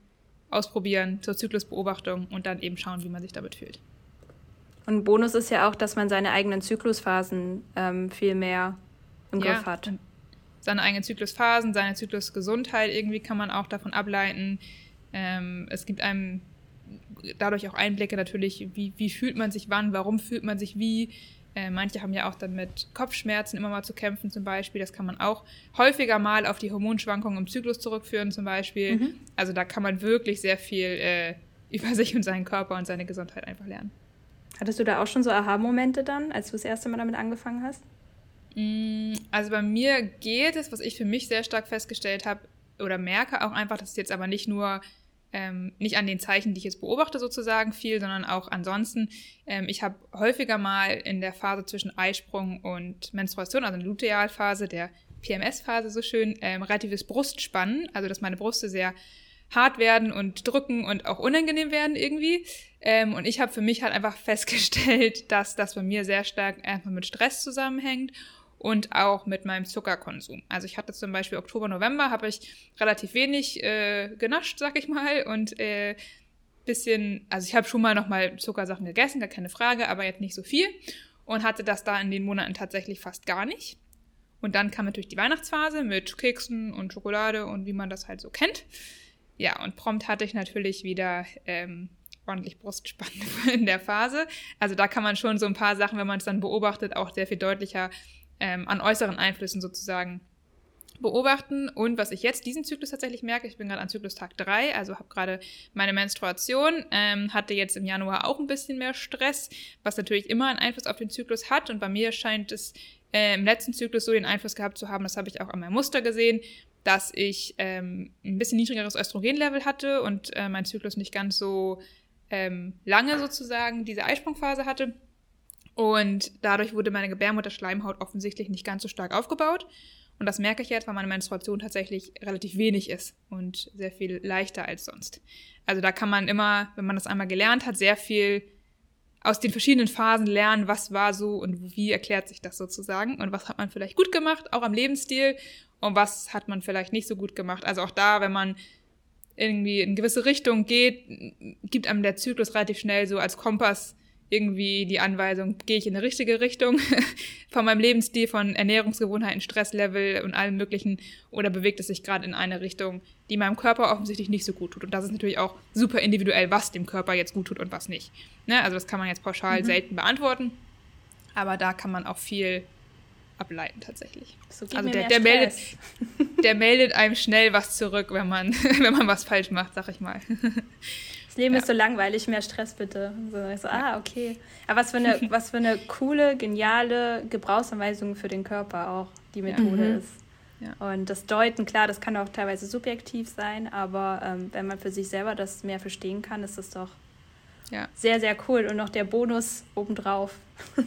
ausprobieren 0.49 1.21
zur 1.21 1.35
Zyklusbeobachtung 1.35 2.27
und 2.27 2.45
dann 2.45 2.59
eben 2.61 2.77
schauen, 2.77 3.03
wie 3.03 3.09
man 3.09 3.21
sich 3.21 3.33
damit 3.33 3.55
fühlt. 3.55 3.79
Und 4.85 5.03
Bonus 5.03 5.33
ist 5.33 5.49
ja 5.49 5.67
auch, 5.67 5.75
dass 5.75 5.95
man 5.95 6.09
seine 6.09 6.31
eigenen 6.31 6.61
Zyklusphasen 6.61 7.63
ähm, 7.75 8.11
viel 8.11 8.35
mehr 8.35 8.77
im 9.31 9.41
ja, 9.41 9.55
Griff 9.55 9.65
hat. 9.65 9.91
Seine 10.65 10.81
eigenen 10.81 11.03
Zyklusphasen, 11.03 11.75
seine 11.75 11.93
Zyklusgesundheit 11.93 12.91
irgendwie 12.91 13.19
kann 13.19 13.37
man 13.37 13.51
auch 13.51 13.67
davon 13.67 13.93
ableiten. 13.93 14.57
Ähm, 15.13 15.67
es 15.69 15.85
gibt 15.85 16.01
einem 16.01 16.41
dadurch 17.37 17.69
auch 17.69 17.75
Einblicke 17.75 18.15
natürlich, 18.15 18.67
wie, 18.73 18.91
wie 18.97 19.11
fühlt 19.11 19.35
man 19.35 19.51
sich 19.51 19.69
wann, 19.69 19.93
warum 19.93 20.17
fühlt 20.17 20.43
man 20.43 20.57
sich 20.57 20.79
wie. 20.79 21.11
Äh, 21.53 21.69
manche 21.69 22.01
haben 22.01 22.13
ja 22.13 22.27
auch 22.27 22.33
dann 22.33 22.55
mit 22.55 22.87
Kopfschmerzen 22.95 23.57
immer 23.57 23.69
mal 23.69 23.83
zu 23.83 23.93
kämpfen 23.93 24.31
zum 24.31 24.43
Beispiel. 24.43 24.81
Das 24.81 24.91
kann 24.91 25.05
man 25.05 25.19
auch 25.19 25.45
häufiger 25.77 26.17
mal 26.17 26.47
auf 26.47 26.57
die 26.57 26.71
Hormonschwankungen 26.71 27.37
im 27.37 27.47
Zyklus 27.47 27.79
zurückführen 27.79 28.31
zum 28.31 28.43
Beispiel. 28.43 28.97
Mhm. 28.97 29.13
Also 29.35 29.53
da 29.53 29.65
kann 29.65 29.83
man 29.83 30.01
wirklich 30.01 30.41
sehr 30.41 30.57
viel 30.57 30.87
äh, 30.87 31.35
über 31.69 31.87
sich 31.93 32.15
und 32.15 32.23
seinen 32.23 32.43
Körper 32.43 32.75
und 32.75 32.87
seine 32.87 33.05
Gesundheit 33.05 33.47
einfach 33.47 33.67
lernen. 33.67 33.91
Hattest 34.59 34.79
du 34.79 34.83
da 34.83 35.03
auch 35.03 35.07
schon 35.07 35.21
so 35.21 35.29
Aha-Momente 35.29 36.03
dann, 36.03 36.31
als 36.31 36.47
du 36.47 36.53
das 36.53 36.65
erste 36.65 36.89
Mal 36.89 36.97
damit 36.97 37.13
angefangen 37.13 37.61
hast? 37.61 37.83
Mm, 38.55 39.13
also 39.31 39.51
bei 39.51 39.61
mir 39.61 40.01
geht 40.01 40.55
es, 40.55 40.71
was 40.71 40.79
ich 40.79 40.97
für 40.97 41.05
mich 41.05 41.27
sehr 41.27 41.43
stark 41.43 41.67
festgestellt 41.67 42.25
habe 42.25 42.41
oder 42.79 42.97
merke 42.97 43.45
auch 43.45 43.51
einfach, 43.51 43.77
dass 43.77 43.91
es 43.91 43.95
jetzt 43.97 44.11
aber 44.11 44.27
nicht 44.27 44.47
nur 44.47 44.81
ähm, 45.33 45.73
nicht 45.79 45.97
an 45.97 46.07
den 46.07 46.19
Zeichen, 46.19 46.53
die 46.53 46.59
ich 46.59 46.63
jetzt 46.63 46.79
beobachte 46.79 47.19
sozusagen 47.19 47.73
viel, 47.73 47.99
sondern 47.99 48.23
auch 48.23 48.49
ansonsten. 48.49 49.09
Ähm, 49.45 49.67
ich 49.67 49.83
habe 49.83 49.95
häufiger 50.13 50.57
mal 50.57 50.91
in 50.91 51.19
der 51.19 51.33
Phase 51.33 51.65
zwischen 51.65 51.95
Eisprung 51.97 52.61
und 52.61 53.13
Menstruation, 53.13 53.65
also 53.65 53.73
in 53.73 53.81
der 53.81 53.89
Lutealphase, 53.89 54.69
der 54.69 54.89
PMS-Phase 55.21 55.89
so 55.89 56.01
schön, 56.01 56.35
ähm, 56.41 56.63
relatives 56.63 57.03
Brustspannen, 57.05 57.89
also 57.93 58.07
dass 58.07 58.21
meine 58.21 58.37
Brüste 58.37 58.69
sehr 58.69 58.93
hart 59.53 59.77
werden 59.77 60.11
und 60.11 60.47
drücken 60.47 60.85
und 60.85 61.05
auch 61.05 61.19
unangenehm 61.19 61.71
werden 61.71 61.97
irgendwie. 61.97 62.45
Ähm, 62.79 63.13
und 63.13 63.25
ich 63.25 63.41
habe 63.41 63.51
für 63.51 63.61
mich 63.61 63.83
halt 63.83 63.93
einfach 63.93 64.15
festgestellt, 64.17 65.31
dass 65.33 65.57
das 65.57 65.75
bei 65.75 65.83
mir 65.83 66.05
sehr 66.05 66.23
stark 66.23 66.65
einfach 66.65 66.91
mit 66.91 67.05
Stress 67.05 67.43
zusammenhängt 67.43 68.13
und 68.57 68.93
auch 68.93 69.25
mit 69.25 69.45
meinem 69.45 69.65
Zuckerkonsum. 69.65 70.43
Also 70.49 70.65
ich 70.65 70.77
hatte 70.77 70.93
zum 70.93 71.11
Beispiel 71.11 71.37
Oktober, 71.37 71.67
November 71.67 72.09
habe 72.09 72.27
ich 72.27 72.71
relativ 72.79 73.13
wenig 73.13 73.63
äh, 73.63 74.15
genascht, 74.17 74.59
sag 74.59 74.77
ich 74.77 74.87
mal, 74.87 75.23
und 75.23 75.59
äh, 75.59 75.95
bisschen, 76.65 77.25
also 77.29 77.47
ich 77.47 77.55
habe 77.55 77.67
schon 77.67 77.81
mal 77.81 77.95
noch 77.95 78.07
mal 78.07 78.37
Zuckersachen 78.37 78.85
gegessen, 78.85 79.19
gar 79.19 79.29
keine 79.29 79.49
Frage, 79.49 79.87
aber 79.87 80.03
jetzt 80.03 80.21
nicht 80.21 80.33
so 80.33 80.43
viel 80.43 80.67
und 81.25 81.43
hatte 81.43 81.63
das 81.63 81.83
da 81.83 81.99
in 81.99 82.11
den 82.11 82.23
Monaten 82.23 82.53
tatsächlich 82.53 82.99
fast 82.99 83.25
gar 83.25 83.45
nicht. 83.45 83.77
Und 84.41 84.55
dann 84.55 84.71
kam 84.71 84.85
natürlich 84.85 85.07
die 85.07 85.17
Weihnachtsphase 85.17 85.83
mit 85.83 86.17
Keksen 86.17 86.73
und 86.73 86.93
Schokolade 86.93 87.45
und 87.45 87.65
wie 87.65 87.73
man 87.73 87.89
das 87.89 88.07
halt 88.07 88.21
so 88.21 88.29
kennt. 88.29 88.65
Ja, 89.37 89.63
und 89.63 89.75
prompt 89.75 90.07
hatte 90.07 90.23
ich 90.23 90.33
natürlich 90.33 90.83
wieder 90.83 91.25
ähm, 91.45 91.89
ordentlich 92.27 92.59
Brustspannen 92.59 93.21
in 93.53 93.65
der 93.65 93.79
Phase. 93.79 94.27
Also 94.59 94.75
da 94.75 94.87
kann 94.87 95.03
man 95.03 95.15
schon 95.15 95.37
so 95.37 95.45
ein 95.45 95.53
paar 95.53 95.75
Sachen, 95.75 95.97
wenn 95.97 96.07
man 96.07 96.17
es 96.17 96.25
dann 96.25 96.39
beobachtet, 96.39 96.95
auch 96.95 97.13
sehr 97.13 97.27
viel 97.27 97.37
deutlicher 97.37 97.89
ähm, 98.39 98.67
an 98.67 98.81
äußeren 98.81 99.17
Einflüssen 99.17 99.61
sozusagen 99.61 100.21
beobachten. 100.99 101.69
Und 101.69 101.97
was 101.97 102.11
ich 102.11 102.23
jetzt 102.23 102.45
diesen 102.45 102.63
Zyklus 102.63 102.91
tatsächlich 102.91 103.23
merke, 103.23 103.47
ich 103.47 103.57
bin 103.57 103.67
gerade 103.67 103.81
an 103.81 103.89
Zyklustag 103.89 104.37
3, 104.37 104.75
also 104.75 104.95
habe 104.95 105.09
gerade 105.09 105.39
meine 105.73 105.93
Menstruation, 105.93 106.85
ähm, 106.91 107.33
hatte 107.33 107.53
jetzt 107.53 107.77
im 107.77 107.85
Januar 107.85 108.25
auch 108.25 108.39
ein 108.39 108.47
bisschen 108.47 108.77
mehr 108.77 108.93
Stress, 108.93 109.49
was 109.83 109.97
natürlich 109.97 110.29
immer 110.29 110.47
einen 110.47 110.59
Einfluss 110.59 110.87
auf 110.87 110.97
den 110.97 111.09
Zyklus 111.09 111.49
hat. 111.49 111.69
Und 111.69 111.79
bei 111.79 111.89
mir 111.89 112.11
scheint 112.11 112.51
es 112.51 112.73
äh, 113.13 113.35
im 113.35 113.45
letzten 113.45 113.73
Zyklus 113.73 114.05
so 114.05 114.11
den 114.11 114.25
Einfluss 114.25 114.55
gehabt 114.55 114.77
zu 114.77 114.89
haben, 114.89 115.03
das 115.03 115.17
habe 115.17 115.29
ich 115.29 115.41
auch 115.41 115.49
an 115.49 115.59
meinem 115.59 115.73
Muster 115.73 116.01
gesehen, 116.01 116.41
dass 116.83 117.11
ich 117.15 117.55
ähm, 117.57 118.13
ein 118.23 118.37
bisschen 118.37 118.57
niedrigeres 118.57 118.95
Östrogenlevel 118.95 119.65
hatte 119.65 120.03
und 120.03 120.35
äh, 120.35 120.49
mein 120.49 120.65
Zyklus 120.65 120.97
nicht 120.97 121.11
ganz 121.11 121.37
so 121.37 121.81
ähm, 122.29 122.73
lange 122.85 123.17
sozusagen 123.17 123.85
diese 123.85 124.03
Eisprungphase 124.03 124.65
hatte. 124.65 124.93
Und 125.75 126.31
dadurch 126.41 126.73
wurde 126.73 126.89
meine 126.89 127.09
Gebärmutterschleimhaut 127.09 128.01
offensichtlich 128.01 128.49
nicht 128.49 128.65
ganz 128.65 128.81
so 128.81 128.87
stark 128.87 129.13
aufgebaut. 129.13 129.67
Und 130.17 130.25
das 130.25 130.39
merke 130.39 130.61
ich 130.61 130.69
jetzt, 130.69 130.87
weil 130.87 130.93
meine 130.93 131.09
Menstruation 131.09 131.59
tatsächlich 131.59 132.13
relativ 132.21 132.55
wenig 132.55 132.89
ist 132.89 133.15
und 133.29 133.69
sehr 133.75 133.91
viel 133.91 134.21
leichter 134.23 134.65
als 134.65 134.85
sonst. 134.85 135.21
Also 135.65 135.81
da 135.81 135.91
kann 135.91 136.09
man 136.09 136.29
immer, 136.29 136.71
wenn 136.75 136.85
man 136.85 136.95
das 136.95 137.07
einmal 137.07 137.27
gelernt 137.27 137.65
hat, 137.65 137.77
sehr 137.77 137.97
viel 137.97 138.43
aus 139.21 139.39
den 139.39 139.51
verschiedenen 139.51 139.87
Phasen 139.87 140.27
lernen, 140.27 140.67
was 140.67 140.93
war 140.93 141.13
so 141.13 141.37
und 141.37 141.75
wie 141.75 141.91
erklärt 141.91 142.29
sich 142.29 142.41
das 142.41 142.57
sozusagen 142.57 143.15
und 143.15 143.31
was 143.31 143.49
hat 143.49 143.57
man 143.57 143.69
vielleicht 143.69 143.95
gut 143.95 144.11
gemacht, 144.11 144.53
auch 144.53 144.61
am 144.61 144.73
Lebensstil 144.73 145.35
und 145.81 145.95
was 145.95 146.33
hat 146.33 146.47
man 146.47 146.61
vielleicht 146.61 146.93
nicht 146.93 147.07
so 147.07 147.15
gut 147.15 147.35
gemacht. 147.35 147.65
Also 147.65 147.81
auch 147.81 147.91
da, 147.91 148.21
wenn 148.21 148.31
man 148.31 148.55
irgendwie 149.35 149.81
in 149.81 149.95
gewisse 149.95 150.25
Richtung 150.25 150.65
geht, 150.65 151.03
gibt 151.63 151.87
einem 151.87 152.03
der 152.03 152.15
Zyklus 152.15 152.53
relativ 152.53 152.77
schnell 152.77 153.07
so 153.07 153.17
als 153.17 153.35
Kompass 153.35 153.95
irgendwie 154.29 154.85
die 154.85 154.99
Anweisung, 154.99 155.55
gehe 155.65 155.77
ich 155.77 155.85
in 155.85 155.95
eine 155.95 156.03
richtige 156.03 156.41
Richtung 156.41 156.79
von 157.49 157.63
meinem 157.63 157.79
Lebensstil, 157.79 158.27
von 158.27 158.55
Ernährungsgewohnheiten, 158.55 159.39
Stresslevel 159.39 160.23
und 160.23 160.33
allem 160.33 160.57
Möglichen 160.57 160.99
oder 161.29 161.49
bewegt 161.49 161.79
es 161.79 161.87
sich 161.87 162.01
gerade 162.01 162.25
in 162.25 162.33
eine 162.33 162.59
Richtung, 162.61 163.01
die 163.29 163.37
meinem 163.37 163.55
Körper 163.55 163.91
offensichtlich 163.91 164.29
nicht 164.29 164.45
so 164.45 164.53
gut 164.53 164.71
tut. 164.71 164.83
Und 164.83 164.93
das 164.93 165.05
ist 165.05 165.11
natürlich 165.11 165.37
auch 165.37 165.55
super 165.73 165.99
individuell, 165.99 166.49
was 166.49 166.71
dem 166.71 166.85
Körper 166.85 167.13
jetzt 167.13 167.33
gut 167.33 167.47
tut 167.47 167.59
und 167.59 167.71
was 167.71 167.87
nicht. 167.87 168.11
Ne? 168.47 168.61
Also 168.61 168.73
das 168.73 168.87
kann 168.87 168.99
man 168.99 169.07
jetzt 169.07 169.23
pauschal 169.23 169.61
mhm. 169.61 169.65
selten 169.65 169.95
beantworten, 169.95 170.51
aber 171.35 171.57
da 171.57 171.73
kann 171.73 171.91
man 171.91 172.07
auch 172.07 172.17
viel 172.17 172.63
ableiten 173.37 173.79
tatsächlich. 173.79 174.37
So 174.49 174.65
also 174.75 174.89
der, 174.89 175.07
der 175.07 175.19
meldet, 175.19 175.53
der 176.43 176.55
meldet 176.55 176.93
einem 176.93 177.15
schnell 177.15 177.53
was 177.53 177.77
zurück, 177.77 178.07
wenn 178.11 178.27
man, 178.27 178.53
wenn 178.79 178.93
man 178.93 179.07
was 179.07 179.23
falsch 179.23 179.51
macht, 179.51 179.75
sag 179.75 179.87
ich 179.89 179.99
mal. 179.99 180.19
Das 181.35 181.41
Leben 181.41 181.53
ja. 181.53 181.59
ist 181.59 181.67
so 181.67 181.73
langweilig, 181.73 182.29
mehr 182.29 182.41
Stress 182.41 182.73
bitte. 182.73 183.13
So, 183.29 183.57
so 183.57 183.67
ah, 183.67 183.97
okay. 183.97 184.37
Aber 184.67 184.79
was 184.79 184.91
für, 184.91 184.97
eine, 184.97 185.19
was 185.29 185.49
für 185.49 185.57
eine 185.57 185.77
coole, 185.79 186.37
geniale 186.37 187.25
Gebrauchsanweisung 187.29 188.15
für 188.15 188.29
den 188.29 188.45
Körper 188.45 188.89
auch 188.89 189.07
die 189.33 189.41
Methode 189.41 189.83
ja. 189.83 189.89
Mhm. 189.89 189.97
ist. 189.97 190.07
Ja. 190.61 190.93
Und 190.93 191.09
das 191.09 191.25
Deuten, 191.25 191.65
klar, 191.65 191.87
das 191.87 191.99
kann 191.99 192.15
auch 192.15 192.29
teilweise 192.29 192.65
subjektiv 192.67 193.27
sein, 193.27 193.67
aber 193.71 194.21
ähm, 194.23 194.49
wenn 194.53 194.65
man 194.65 194.79
für 194.79 194.91
sich 194.91 195.09
selber 195.09 195.35
das 195.35 195.65
mehr 195.65 195.81
verstehen 195.81 196.21
kann, 196.21 196.41
ist 196.41 196.57
das 196.57 196.69
doch 196.69 196.87
sehr, 197.95 198.21
sehr 198.21 198.37
cool. 198.47 198.67
Und 198.67 198.77
noch 198.77 198.87
der 198.87 199.03
Bonus 199.03 199.65
obendrauf. 199.75 200.35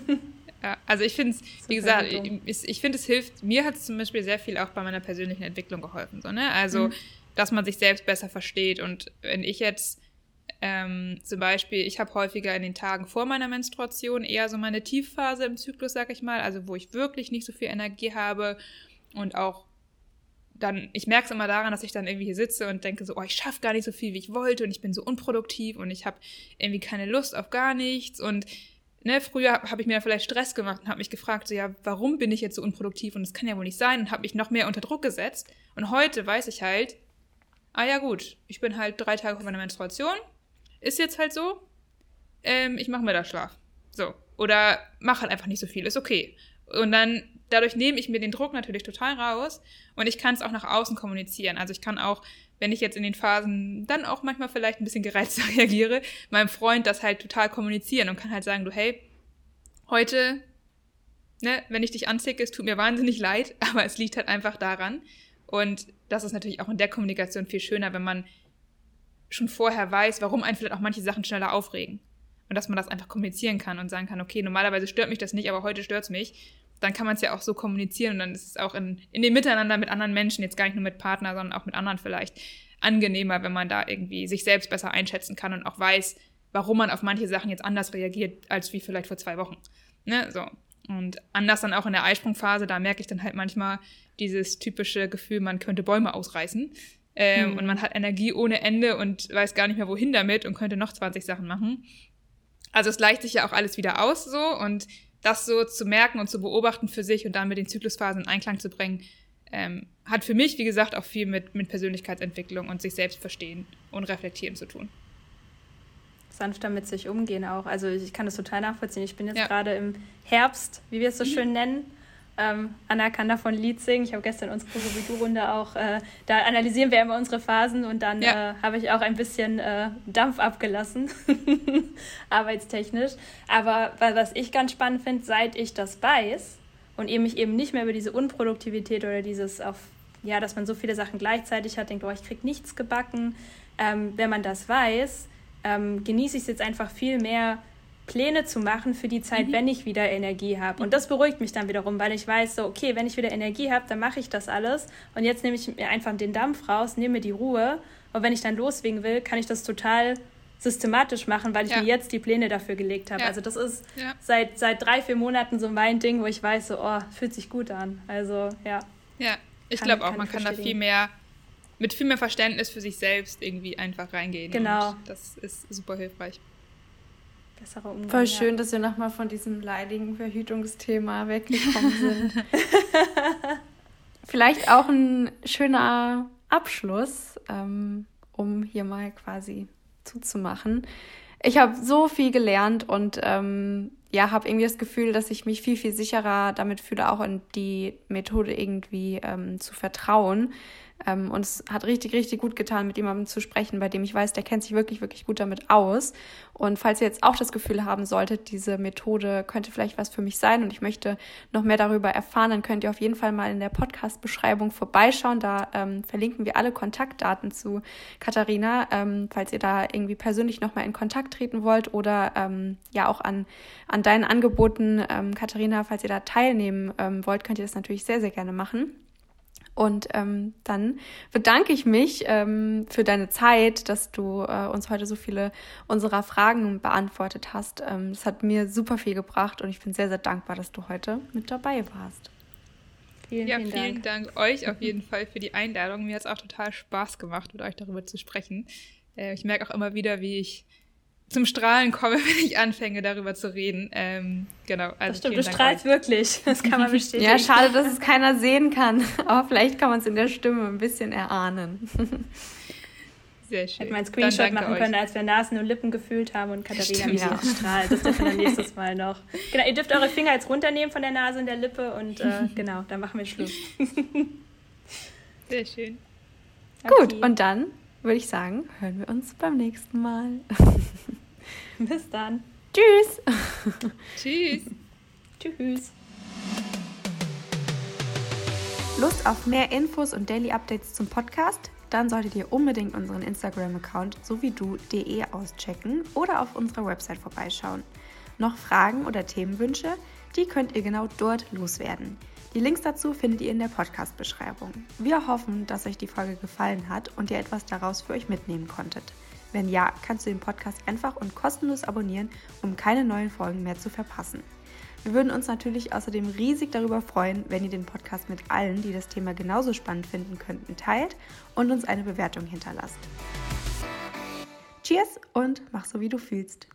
Ja, 0.61 0.77
also 0.87 1.05
ich 1.05 1.15
finde 1.15 1.37
es, 1.37 1.69
wie 1.69 1.77
gesagt, 1.77 2.09
ich, 2.11 2.69
ich 2.69 2.81
finde 2.81 2.99
es 2.99 3.05
hilft, 3.05 3.45
mir 3.45 3.65
hat 3.65 3.77
es 3.77 3.87
zum 3.87 3.97
Beispiel 3.97 4.25
sehr 4.25 4.41
viel 4.41 4.59
auch 4.59 4.71
bei 4.71 4.83
meiner 4.83 4.99
persönlichen 4.99 5.45
Entwicklung 5.45 5.81
geholfen. 5.81 6.21
So, 6.21 6.33
ne? 6.33 6.51
Also, 6.51 6.89
mhm. 6.89 6.93
dass 7.37 7.53
man 7.53 7.65
sich 7.65 7.79
selbst 7.79 8.07
besser 8.07 8.29
versteht. 8.29 8.81
Und 8.81 9.13
wenn 9.23 9.45
ich 9.45 9.61
jetzt 9.61 10.01
ähm, 10.61 11.21
zum 11.23 11.39
Beispiel, 11.39 11.87
ich 11.87 12.01
habe 12.01 12.13
häufiger 12.15 12.55
in 12.55 12.63
den 12.63 12.75
Tagen 12.75 13.07
vor 13.07 13.27
meiner 13.27 13.47
Menstruation 13.47 14.25
eher 14.25 14.49
so 14.49 14.59
meine 14.59 14.83
Tiefphase 14.83 15.45
im 15.45 15.57
Zyklus, 15.57 15.93
sag 15.93 16.11
ich 16.11 16.23
mal, 16.23 16.41
also 16.41 16.67
wo 16.67 16.75
ich 16.75 16.93
wirklich 16.93 17.31
nicht 17.31 17.47
so 17.47 17.53
viel 17.53 17.69
Energie 17.69 18.13
habe 18.13 18.59
und 19.15 19.37
auch 19.37 19.67
dann, 20.55 20.91
ich 20.93 21.07
merke 21.07 21.27
es 21.27 21.31
immer 21.31 21.47
daran, 21.47 21.71
dass 21.71 21.85
ich 21.85 21.93
dann 21.93 22.09
irgendwie 22.09 22.25
hier 22.25 22.35
sitze 22.35 22.69
und 22.69 22.83
denke 22.83 23.05
so, 23.05 23.15
oh, 23.17 23.23
ich 23.23 23.35
schaffe 23.35 23.61
gar 23.61 23.73
nicht 23.73 23.85
so 23.85 23.93
viel, 23.93 24.13
wie 24.15 24.19
ich 24.19 24.35
wollte 24.35 24.65
und 24.65 24.73
ich 24.73 24.81
bin 24.81 24.93
so 24.93 25.05
unproduktiv 25.05 25.77
und 25.77 25.91
ich 25.93 26.05
habe 26.05 26.17
irgendwie 26.59 26.81
keine 26.81 27.07
Lust 27.07 27.37
auf 27.37 27.51
gar 27.51 27.75
nichts 27.75 28.21
und 28.21 28.45
ne, 29.05 29.21
früher 29.21 29.63
habe 29.63 29.81
ich 29.81 29.87
mir 29.87 30.01
vielleicht 30.01 30.25
Stress 30.25 30.57
gemacht 30.57 30.83
und 30.83 30.89
habe 30.89 30.99
mich 30.99 31.11
gefragt, 31.11 31.47
so 31.47 31.55
ja, 31.55 31.73
warum 31.85 32.19
bin 32.19 32.33
ich 32.33 32.41
jetzt 32.41 32.57
so 32.57 32.63
unproduktiv 32.63 33.15
und 33.15 33.23
das 33.23 33.33
kann 33.33 33.49
ja 33.49 33.57
wohl 33.57 33.65
nicht 33.65 33.79
sein 33.79 34.01
und 34.01 34.11
habe 34.11 34.23
mich 34.23 34.35
noch 34.35 34.51
mehr 34.51 34.67
unter 34.67 34.81
Druck 34.81 35.03
gesetzt 35.03 35.49
und 35.77 35.91
heute 35.91 36.27
weiß 36.27 36.49
ich 36.49 36.63
halt, 36.63 36.97
ah 37.73 37.85
ja 37.85 37.99
gut, 37.99 38.37
ich 38.49 38.61
bin 38.61 38.77
halt 38.77 38.97
drei 38.99 39.15
Tage 39.15 39.37
vor 39.37 39.45
meiner 39.45 39.59
Menstruation, 39.59 40.17
ist 40.81 40.99
jetzt 40.99 41.19
halt 41.19 41.33
so, 41.33 41.61
ähm, 42.43 42.79
ich 42.79 42.89
mache 42.89 43.03
mir 43.03 43.13
da 43.13 43.25
Schlaf. 43.25 43.57
So. 43.91 44.15
Oder 44.37 44.79
mach 45.01 45.21
halt 45.21 45.33
einfach 45.33 45.47
nicht 45.47 45.61
so 45.61 45.67
viel, 45.67 45.87
ist 45.87 45.97
okay. 45.97 46.37
Und 46.67 46.93
dann, 46.93 47.23
dadurch 47.51 47.77
nehme 47.77 47.99
ich 47.99 48.09
mir 48.09 48.21
den 48.21 48.31
Druck 48.31 48.53
natürlich 48.53 48.83
total 48.83 49.15
raus 49.15 49.61
und 49.97 50.07
ich 50.07 50.19
kann 50.19 50.35
es 50.35 50.43
auch 50.43 50.53
nach 50.53 50.65
außen 50.65 50.97
kommunizieren. 50.97 51.59
Also 51.59 51.73
ich 51.73 51.81
kann 51.81 51.99
auch, 51.99 52.23
wenn 52.61 52.73
ich 52.73 52.81
jetzt 52.81 52.97
in 52.97 53.03
den 53.03 53.15
Phasen 53.15 53.87
dann 53.87 54.05
auch 54.05 54.23
manchmal 54.23 54.49
vielleicht 54.49 54.81
ein 54.81 54.85
bisschen 54.85 55.03
gereizt 55.03 55.41
reagiere, 55.57 56.03
meinem 56.31 56.49
Freund 56.49 56.87
das 56.87 57.03
halt 57.03 57.21
total 57.21 57.49
kommunizieren 57.49 58.09
und 58.09 58.17
kann 58.17 58.31
halt 58.31 58.45
sagen, 58.45 58.65
du, 58.65 58.71
hey, 58.71 59.01
heute, 59.89 60.43
ne, 61.43 61.63
wenn 61.69 61.83
ich 61.83 61.91
dich 61.91 62.07
anzicke, 62.07 62.43
es 62.43 62.51
tut 62.51 62.65
mir 62.65 62.77
wahnsinnig 62.77 63.19
leid, 63.19 63.55
aber 63.61 63.85
es 63.85 63.99
liegt 63.99 64.17
halt 64.17 64.29
einfach 64.29 64.57
daran. 64.57 65.03
Und 65.47 65.87
das 66.09 66.25
ist 66.25 66.33
natürlich 66.33 66.61
auch 66.61 66.69
in 66.69 66.77
der 66.77 66.89
Kommunikation 66.89 67.47
viel 67.47 67.61
schöner, 67.61 67.93
wenn 67.93 68.03
man 68.03 68.25
schon 69.29 69.49
vorher 69.49 69.91
weiß, 69.91 70.23
warum 70.23 70.43
einen 70.43 70.57
vielleicht 70.57 70.75
auch 70.75 70.81
manche 70.81 71.03
Sachen 71.03 71.25
schneller 71.25 71.53
aufregen. 71.53 72.01
Und 72.49 72.55
dass 72.55 72.69
man 72.69 72.77
das 72.77 72.89
einfach 72.89 73.09
kommunizieren 73.09 73.59
kann 73.59 73.79
und 73.79 73.91
sagen 73.91 74.07
kann, 74.07 74.21
okay, 74.21 74.43
normalerweise 74.43 74.87
stört 74.87 75.11
mich 75.11 75.19
das 75.19 75.35
nicht, 75.35 75.51
aber 75.51 75.63
heute 75.63 75.83
stört 75.83 76.05
es 76.05 76.11
mich. 76.11 76.55
dann 76.81 76.93
kann 76.93 77.07
man 77.07 77.17
es 77.17 77.23
ja 77.23 77.35
auch 77.35 77.41
so 77.41 77.55
kommunizieren 77.55 78.13
und 78.13 78.19
dann 78.21 78.33
ist 78.33 78.47
es 78.47 78.57
auch 78.57 78.73
in, 78.75 79.01
in 79.11 79.21
dem 79.21 79.33
Miteinander 79.33 79.77
mit 79.79 79.89
anderen 79.89 80.15
Menschen, 80.15 80.43
jetzt 80.43 80.57
gar 80.57 80.65
nicht 80.65 80.77
nur 80.77 80.85
mit 80.85 80.99
Partner, 80.99 81.35
sondern 81.35 81.53
auch 81.53 81.67
mit 81.67 81.75
anderen 81.75 81.99
vielleicht, 81.99 82.41
angenehmer, 82.81 83.43
wenn 83.43 83.53
man 83.53 83.69
da 83.69 83.87
irgendwie 83.87 84.29
sich 84.29 84.45
selbst 84.45 84.71
besser 84.71 84.93
einschätzen 84.93 85.37
kann 85.37 85.53
und 85.53 85.65
auch 85.65 85.79
weiß, 85.79 86.17
warum 86.53 86.79
man 86.79 86.91
auf 86.91 87.03
manche 87.03 87.29
Sachen 87.29 87.51
jetzt 87.51 87.65
anders 87.65 87.93
reagiert, 87.95 88.51
als 88.51 88.73
wie 88.73 88.81
vielleicht 88.81 89.09
vor 89.09 89.17
zwei 89.17 89.37
Wochen. 89.37 89.57
Ne? 90.05 90.31
So. 90.31 90.47
Und 90.89 91.19
anders 91.33 91.61
dann 91.61 91.75
auch 91.75 91.87
in 91.87 91.93
der 91.93 92.05
Eisprungphase, 92.05 92.67
da 92.67 92.79
merke 92.79 93.01
ich 93.01 93.07
dann 93.07 93.23
halt 93.23 93.35
manchmal 93.35 93.79
dieses 94.19 94.59
typische 94.59 95.09
Gefühl, 95.09 95.41
man 95.41 95.59
könnte 95.59 95.83
Bäume 95.83 96.15
ausreißen. 96.15 96.73
Ähm, 97.21 97.51
mhm. 97.51 97.59
Und 97.59 97.67
man 97.67 97.83
hat 97.83 97.97
Energie 97.97 98.33
ohne 98.33 98.61
Ende 98.61 98.97
und 98.97 99.29
weiß 99.35 99.55
gar 99.55 99.67
nicht 99.67 99.77
mehr, 99.77 99.89
wohin 99.89 100.13
damit 100.13 100.47
und 100.47 100.55
könnte 100.55 100.77
noch 100.77 100.93
20 100.93 101.25
Sachen 101.25 101.49
machen. 101.49 101.85
Also 102.71 102.91
es 102.91 102.97
gleicht 102.97 103.23
sich 103.23 103.35
ja 103.35 103.47
auch 103.47 103.53
alles 103.53 103.77
wieder 103.77 104.05
aus 104.05 104.25
so 104.25 104.57
und 104.57 104.87
das 105.21 105.45
so 105.45 105.65
zu 105.65 105.85
merken 105.85 106.21
und 106.21 106.31
zu 106.31 106.41
beobachten 106.41 106.87
für 106.87 107.03
sich 107.03 107.27
und 107.27 107.33
dann 107.33 107.49
mit 107.49 107.59
den 107.59 107.67
Zyklusphasen 107.67 108.23
in 108.23 108.29
Einklang 108.29 108.61
zu 108.61 108.71
bringen, 108.71 109.03
ähm, 109.51 109.89
hat 110.05 110.25
für 110.25 110.35
mich, 110.35 110.59
wie 110.59 110.65
gesagt, 110.65 110.95
auch 110.95 111.05
viel 111.05 111.27
mit, 111.27 111.57
mit 111.57 111.69
Persönlichkeitsentwicklung 111.69 112.69
und 112.69 112.81
sich 112.81 112.95
selbst 112.95 113.19
verstehen 113.19 113.67
und 113.91 114.05
reflektieren 114.05 114.55
zu 114.55 114.67
tun. 114.67 114.89
Sanfter 116.31 116.71
mit 116.71 116.87
sich 116.87 117.09
umgehen 117.09 117.45
auch. 117.45 117.67
Also 117.67 117.89
ich 117.89 118.13
kann 118.13 118.27
das 118.27 118.37
total 118.37 118.61
nachvollziehen. 118.61 119.03
Ich 119.03 119.17
bin 119.17 119.27
jetzt 119.27 119.39
ja. 119.39 119.49
gerade 119.49 119.75
im 119.75 119.97
Herbst, 120.23 120.83
wie 120.91 121.01
wir 121.01 121.09
es 121.09 121.19
so 121.19 121.25
mhm. 121.25 121.29
schön 121.29 121.53
nennen, 121.53 121.91
ähm, 122.39 122.77
Anna 122.87 123.11
kann 123.11 123.29
davon 123.29 123.53
Lied 123.53 123.81
singen. 123.81 124.05
Ich 124.05 124.13
habe 124.13 124.23
gestern 124.23 124.51
unsere 124.51 124.71
Prosovidu-Runde 124.71 125.53
auch, 125.53 125.75
äh, 125.75 125.99
da 126.27 126.39
analysieren 126.43 126.93
wir 126.93 127.03
immer 127.03 127.17
unsere 127.17 127.41
Phasen 127.41 127.85
und 127.85 128.01
dann 128.01 128.23
ja. 128.23 128.51
äh, 128.51 128.55
habe 128.63 128.79
ich 128.79 128.93
auch 128.93 129.01
ein 129.01 129.17
bisschen 129.17 129.59
äh, 129.59 129.91
Dampf 130.07 130.39
abgelassen, 130.39 131.11
arbeitstechnisch. 132.31 133.13
Aber 133.49 133.93
was 133.99 134.31
ich 134.35 134.53
ganz 134.53 134.71
spannend 134.71 135.03
finde, 135.03 135.25
seit 135.25 135.57
ich 135.57 135.75
das 135.75 136.01
weiß 136.01 136.59
und 136.97 137.09
eben 137.09 137.25
mich 137.25 137.37
eben 137.37 137.57
nicht 137.57 137.73
mehr 137.73 137.83
über 137.83 137.93
diese 137.93 138.13
Unproduktivität 138.13 139.05
oder 139.05 139.23
dieses 139.23 139.61
auf, 139.61 139.77
ja, 140.23 140.39
dass 140.39 140.55
man 140.55 140.65
so 140.65 140.77
viele 140.77 140.95
Sachen 140.95 141.19
gleichzeitig 141.19 141.77
hat, 141.77 141.91
denkt, 141.91 142.05
oh, 142.05 142.11
ich 142.11 142.23
kriege 142.23 142.41
nichts 142.47 142.77
gebacken. 142.77 143.35
Ähm, 143.79 144.13
wenn 144.17 144.31
man 144.31 144.45
das 144.45 144.69
weiß, 144.69 145.27
ähm, 145.65 146.05
genieße 146.05 146.37
ich 146.37 146.43
es 146.43 146.47
jetzt 146.47 146.63
einfach 146.63 146.91
viel 146.91 147.19
mehr, 147.19 147.59
Pläne 148.09 148.45
zu 148.45 148.59
machen 148.59 148.95
für 148.95 149.07
die 149.07 149.23
Zeit, 149.23 149.49
mhm. 149.49 149.53
wenn 149.53 149.69
ich 149.69 149.85
wieder 149.85 150.11
Energie 150.11 150.59
habe. 150.59 150.83
Und 150.83 150.93
das 150.93 151.07
beruhigt 151.07 151.41
mich 151.41 151.53
dann 151.53 151.69
wiederum, 151.69 152.01
weil 152.01 152.11
ich 152.13 152.27
weiß, 152.27 152.57
so, 152.57 152.65
okay, 152.65 152.97
wenn 152.97 153.07
ich 153.07 153.17
wieder 153.17 153.31
Energie 153.31 153.71
habe, 153.71 153.85
dann 153.89 154.01
mache 154.01 154.19
ich 154.19 154.29
das 154.29 154.49
alles. 154.49 154.87
Und 155.15 155.23
jetzt 155.23 155.45
nehme 155.45 155.55
ich 155.55 155.77
mir 155.77 155.89
einfach 155.89 156.17
den 156.17 156.33
Dampf 156.33 156.69
raus, 156.69 156.97
nehme 156.97 157.15
mir 157.15 157.21
die 157.21 157.31
Ruhe. 157.31 157.81
Und 158.13 158.25
wenn 158.25 158.33
ich 158.33 158.41
dann 158.41 158.57
loslegen 158.57 159.05
will, 159.05 159.21
kann 159.21 159.39
ich 159.39 159.47
das 159.47 159.63
total 159.63 160.15
systematisch 160.59 161.29
machen, 161.29 161.55
weil 161.55 161.67
ich 161.67 161.73
ja. 161.73 161.83
mir 161.83 161.87
jetzt 161.87 162.11
die 162.11 162.19
Pläne 162.19 162.49
dafür 162.49 162.75
gelegt 162.75 163.13
habe. 163.13 163.23
Ja. 163.23 163.29
Also 163.29 163.41
das 163.41 163.55
ist 163.55 163.85
ja. 163.95 164.15
seit, 164.19 164.59
seit 164.59 164.83
drei, 164.83 165.03
vier 165.03 165.15
Monaten 165.15 165.61
so 165.61 165.69
mein 165.69 166.01
Ding, 166.01 166.21
wo 166.21 166.27
ich 166.27 166.43
weiß, 166.43 166.69
so, 166.69 166.81
oh, 166.81 166.99
fühlt 167.17 167.33
sich 167.33 167.49
gut 167.49 167.71
an. 167.71 168.03
Also 168.09 168.49
ja. 168.65 168.81
Ja, 169.19 169.37
ich 169.69 169.81
glaube 169.81 170.05
auch, 170.05 170.17
man 170.17 170.29
kann 170.29 170.43
da 170.43 170.53
viel 170.53 170.75
mehr, 170.75 171.11
mit 171.79 171.93
viel 171.95 172.07
mehr 172.07 172.19
Verständnis 172.19 172.71
für 172.71 172.81
sich 172.81 172.97
selbst 172.97 173.41
irgendwie 173.41 173.79
einfach 173.79 174.13
reingehen. 174.13 174.51
Genau. 174.51 174.97
das 175.07 175.37
ist 175.37 175.73
super 175.73 175.97
hilfreich 175.97 176.41
bessere 177.59 177.89
Umgang. 177.89 178.11
Voll 178.11 178.27
schön, 178.27 178.57
dass 178.57 178.73
wir 178.73 178.79
nochmal 178.79 179.11
von 179.11 179.29
diesem 179.29 179.61
leidigen 179.61 180.17
Verhütungsthema 180.17 181.29
weggekommen 181.29 181.93
sind. 182.01 182.45
Vielleicht 184.27 184.71
auch 184.71 184.89
ein 184.89 185.31
schöner 185.45 186.29
Abschluss, 186.49 187.41
ähm, 187.49 188.07
um 188.33 188.63
hier 188.63 188.85
mal 188.85 189.11
quasi 189.11 189.69
zuzumachen. 190.05 190.87
Ich 191.43 191.59
habe 191.59 191.77
so 191.77 192.09
viel 192.09 192.31
gelernt 192.31 192.89
und 192.89 193.21
ähm, 193.23 193.93
ja, 194.11 194.31
habe 194.31 194.49
irgendwie 194.49 194.65
das 194.65 194.79
Gefühl, 194.79 195.13
dass 195.13 195.31
ich 195.31 195.47
mich 195.47 195.63
viel, 195.63 195.77
viel 195.77 195.93
sicherer 195.93 196.53
damit 196.53 196.81
fühle, 196.81 197.11
auch 197.11 197.21
in 197.21 197.43
die 197.55 197.95
Methode 198.09 198.55
irgendwie 198.55 199.21
ähm, 199.23 199.61
zu 199.61 199.75
vertrauen. 199.75 200.53
Ähm, 201.07 201.31
und 201.31 201.41
es 201.41 201.65
hat 201.71 201.85
richtig, 201.85 202.13
richtig 202.13 202.41
gut 202.41 202.57
getan, 202.57 202.87
mit 202.87 202.97
jemandem 202.97 203.27
zu 203.27 203.41
sprechen, 203.41 203.79
bei 203.79 203.89
dem 203.89 204.03
ich 204.03 204.15
weiß, 204.15 204.33
der 204.33 204.43
kennt 204.43 204.63
sich 204.63 204.73
wirklich, 204.73 205.01
wirklich 205.01 205.27
gut 205.27 205.41
damit 205.41 205.71
aus. 205.71 206.13
Und 206.53 206.79
falls 206.79 207.01
ihr 207.01 207.07
jetzt 207.07 207.23
auch 207.23 207.37
das 207.37 207.53
Gefühl 207.53 207.85
haben 207.85 208.05
solltet, 208.05 208.51
diese 208.51 208.79
Methode 208.79 209.45
könnte 209.45 209.71
vielleicht 209.71 209.97
was 209.97 210.09
für 210.09 210.23
mich 210.23 210.39
sein 210.39 210.63
und 210.63 210.73
ich 210.73 210.81
möchte 210.81 211.17
noch 211.53 211.63
mehr 211.63 211.77
darüber 211.77 212.11
erfahren, 212.11 212.51
dann 212.51 212.63
könnt 212.63 212.83
ihr 212.83 212.91
auf 212.91 213.01
jeden 213.01 213.15
Fall 213.15 213.33
mal 213.33 213.51
in 213.51 213.61
der 213.61 213.69
Podcast-Beschreibung 213.69 214.71
vorbeischauen. 214.71 215.39
Da 215.39 215.69
ähm, 215.73 216.03
verlinken 216.03 216.45
wir 216.45 216.57
alle 216.57 216.73
Kontaktdaten 216.73 217.53
zu 217.53 217.81
Katharina, 218.19 218.89
ähm, 218.91 219.29
falls 219.33 219.53
ihr 219.53 219.61
da 219.61 219.85
irgendwie 219.85 220.17
persönlich 220.17 220.61
nochmal 220.61 220.85
in 220.85 220.93
Kontakt 220.93 221.35
treten 221.35 221.63
wollt 221.63 221.95
oder 221.95 222.33
ähm, 222.35 222.77
ja 222.91 223.07
auch 223.09 223.21
an, 223.21 223.47
an 223.87 224.03
deinen 224.03 224.25
Angeboten, 224.25 225.03
ähm, 225.09 225.35
Katharina, 225.35 225.85
falls 225.85 226.03
ihr 226.03 226.09
da 226.09 226.21
teilnehmen 226.21 226.93
ähm, 226.99 227.25
wollt, 227.25 227.45
könnt 227.45 227.61
ihr 227.61 227.65
das 227.65 227.77
natürlich 227.77 228.05
sehr, 228.05 228.21
sehr 228.21 228.31
gerne 228.31 228.53
machen. 228.53 228.95
Und 229.79 230.09
ähm, 230.13 230.55
dann 230.65 230.99
bedanke 231.31 231.73
ich 231.73 231.87
mich 231.87 232.25
ähm, 232.27 232.87
für 232.91 233.05
deine 233.05 233.29
Zeit, 233.29 233.89
dass 233.89 234.11
du 234.11 234.43
äh, 234.43 234.67
uns 234.67 234.91
heute 234.91 235.07
so 235.07 235.15
viele 235.15 235.53
unserer 235.87 236.25
Fragen 236.25 236.81
beantwortet 236.81 237.55
hast. 237.55 237.85
Ähm, 237.89 238.11
das 238.11 238.27
hat 238.27 238.43
mir 238.43 238.69
super 238.69 238.99
viel 238.99 239.15
gebracht 239.15 239.63
und 239.63 239.69
ich 239.69 239.79
bin 239.79 239.95
sehr, 239.95 240.09
sehr 240.09 240.19
dankbar, 240.19 240.57
dass 240.57 240.73
du 240.73 240.89
heute 240.89 241.21
mit 241.33 241.53
dabei 241.53 241.85
warst. 241.95 242.29
Vielen, 243.29 243.47
ja, 243.47 243.59
vielen, 243.59 243.71
vielen 243.71 244.03
Dank. 244.03 244.35
Dank. 244.35 244.37
euch 244.37 244.69
auf 244.69 244.83
jeden 244.83 245.01
Fall 245.01 245.27
für 245.27 245.39
die 245.39 245.55
Einladung. 245.55 246.07
Mir 246.07 246.17
hat 246.17 246.23
es 246.23 246.27
auch 246.27 246.39
total 246.39 246.73
Spaß 246.73 247.21
gemacht, 247.21 247.53
mit 247.53 247.63
euch 247.63 247.77
darüber 247.77 248.05
zu 248.05 248.19
sprechen. 248.19 248.67
Äh, 249.17 249.35
ich 249.35 249.45
merke 249.45 249.65
auch 249.65 249.73
immer 249.73 249.95
wieder, 249.95 250.21
wie 250.21 250.41
ich 250.41 250.65
zum 251.29 251.47
Strahlen 251.47 251.93
komme, 251.93 252.17
wenn 252.17 252.47
ich 252.47 252.59
anfange, 252.59 253.03
darüber 253.03 253.35
zu 253.35 253.53
reden. 253.55 253.91
Ähm, 253.93 254.47
genau. 254.67 254.93
Also 254.99 255.13
das 255.13 255.19
stimmt, 255.19 255.37
du 255.37 255.43
Dank 255.43 255.55
strahlst 255.55 255.87
euch. 255.87 255.93
wirklich. 255.93 256.41
Das 256.45 256.63
kann 256.63 256.81
man 256.81 256.91
bestätigen. 256.91 257.31
ja, 257.31 257.39
schade, 257.39 257.73
dass 257.73 257.87
es 257.87 258.01
keiner 258.01 258.39
sehen 258.39 258.71
kann. 258.71 259.05
Aber 259.27 259.47
vielleicht 259.47 259.79
kann 259.79 259.91
man 259.91 260.01
es 260.01 260.07
in 260.07 260.15
der 260.15 260.29
Stimme 260.29 260.67
ein 260.67 260.79
bisschen 260.79 261.13
erahnen. 261.13 261.89
Sehr 263.49 263.67
schön. 263.67 263.79
Hätte 263.79 263.91
man 263.93 263.99
einen 263.99 264.07
Screenshot 264.07 264.53
machen 264.53 264.73
euch. 264.73 264.79
können, 264.79 264.95
als 264.95 265.15
wir 265.15 265.23
Nasen 265.23 265.59
und 265.59 265.67
Lippen 265.67 265.91
gefühlt 265.91 266.35
haben 266.35 266.53
und 266.53 266.65
Katharina 266.65 267.07
mich 267.07 267.21
ja. 267.21 267.39
strahlt. 267.39 267.91
Das 267.91 268.03
dürfen 268.03 268.27
wir 268.27 268.35
nächstes 268.35 268.75
Mal 268.77 268.95
noch. 268.95 269.21
Genau, 269.53 269.67
ihr 269.67 269.75
dürft 269.75 269.95
eure 269.95 270.09
Finger 270.09 270.35
jetzt 270.35 270.49
runternehmen 270.51 270.91
von 270.91 271.01
der 271.01 271.13
Nase 271.13 271.39
und 271.39 271.47
der 271.47 271.57
Lippe 271.57 271.95
und 271.95 272.21
äh, 272.21 272.49
genau, 272.55 272.85
dann 272.89 273.01
machen 273.01 273.19
wir 273.19 273.25
Schluss. 273.25 273.53
Sehr 275.49 275.65
schön. 275.65 275.99
Okay. 276.85 276.95
Gut, 276.95 277.13
und 277.25 277.41
dann 277.41 277.67
würde 278.03 278.17
ich 278.17 278.29
sagen, 278.29 278.69
hören 278.81 279.01
wir 279.01 279.09
uns 279.09 279.35
beim 279.35 279.57
nächsten 279.57 280.01
Mal. 280.01 280.41
Bis 281.79 282.09
dann. 282.11 282.43
Tschüss. 282.73 283.21
Tschüss. 284.17 284.63
Tschüss. 285.41 285.93
Lust 289.01 289.27
auf 289.27 289.47
mehr 289.47 289.71
Infos 289.71 290.13
und 290.13 290.29
Daily 290.29 290.51
Updates 290.51 290.93
zum 290.95 291.07
Podcast? 291.07 291.71
Dann 291.91 292.11
solltet 292.11 292.35
ihr 292.35 292.53
unbedingt 292.53 292.95
unseren 292.95 293.23
Instagram-Account 293.23 294.19
sowie 294.25 294.51
du.de 294.51 295.25
auschecken 295.31 296.03
oder 296.15 296.43
auf 296.43 296.55
unserer 296.57 296.85
Website 296.87 297.19
vorbeischauen. 297.19 297.83
Noch 298.39 298.57
Fragen 298.57 299.07
oder 299.07 299.27
Themenwünsche? 299.27 299.89
Die 300.37 300.47
könnt 300.47 300.77
ihr 300.77 300.83
genau 300.83 301.09
dort 301.17 301.47
loswerden. 301.53 302.19
Die 302.55 302.61
Links 302.61 302.81
dazu 302.81 303.13
findet 303.13 303.43
ihr 303.43 303.51
in 303.51 303.59
der 303.59 303.69
Podcast-Beschreibung. 303.69 304.73
Wir 304.99 305.27
hoffen, 305.27 305.67
dass 305.67 305.87
euch 305.87 305.99
die 305.99 306.07
Folge 306.07 306.37
gefallen 306.37 306.89
hat 306.89 307.11
und 307.19 307.31
ihr 307.31 307.39
etwas 307.39 307.67
daraus 307.67 308.01
für 308.01 308.15
euch 308.15 308.31
mitnehmen 308.31 308.67
konntet. 308.67 309.03
Wenn 309.53 309.69
ja, 309.69 309.93
kannst 310.07 310.25
du 310.25 310.31
den 310.31 310.41
Podcast 310.41 310.79
einfach 310.87 311.17
und 311.17 311.35
kostenlos 311.35 311.85
abonnieren, 311.85 312.31
um 312.63 312.75
keine 312.75 313.05
neuen 313.05 313.31
Folgen 313.31 313.63
mehr 313.63 313.79
zu 313.79 313.91
verpassen. 313.91 314.43
Wir 315.05 315.13
würden 315.13 315.31
uns 315.31 315.47
natürlich 315.47 315.93
außerdem 315.93 316.27
riesig 316.31 316.73
darüber 316.73 317.03
freuen, 317.03 317.45
wenn 317.49 317.65
ihr 317.65 317.71
den 317.71 317.85
Podcast 317.85 318.31
mit 318.31 318.51
allen, 318.51 318.81
die 318.81 318.95
das 318.95 319.09
Thema 319.09 319.35
genauso 319.35 319.75
spannend 319.75 320.07
finden 320.07 320.39
könnten, 320.39 320.75
teilt 320.75 321.17
und 321.55 321.71
uns 321.71 321.85
eine 321.85 322.03
Bewertung 322.03 322.47
hinterlasst. 322.47 322.99
Cheers 324.83 325.21
und 325.35 325.61
mach 325.71 325.85
so, 325.85 326.01
wie 326.01 326.09
du 326.09 326.17
fühlst. 326.17 326.67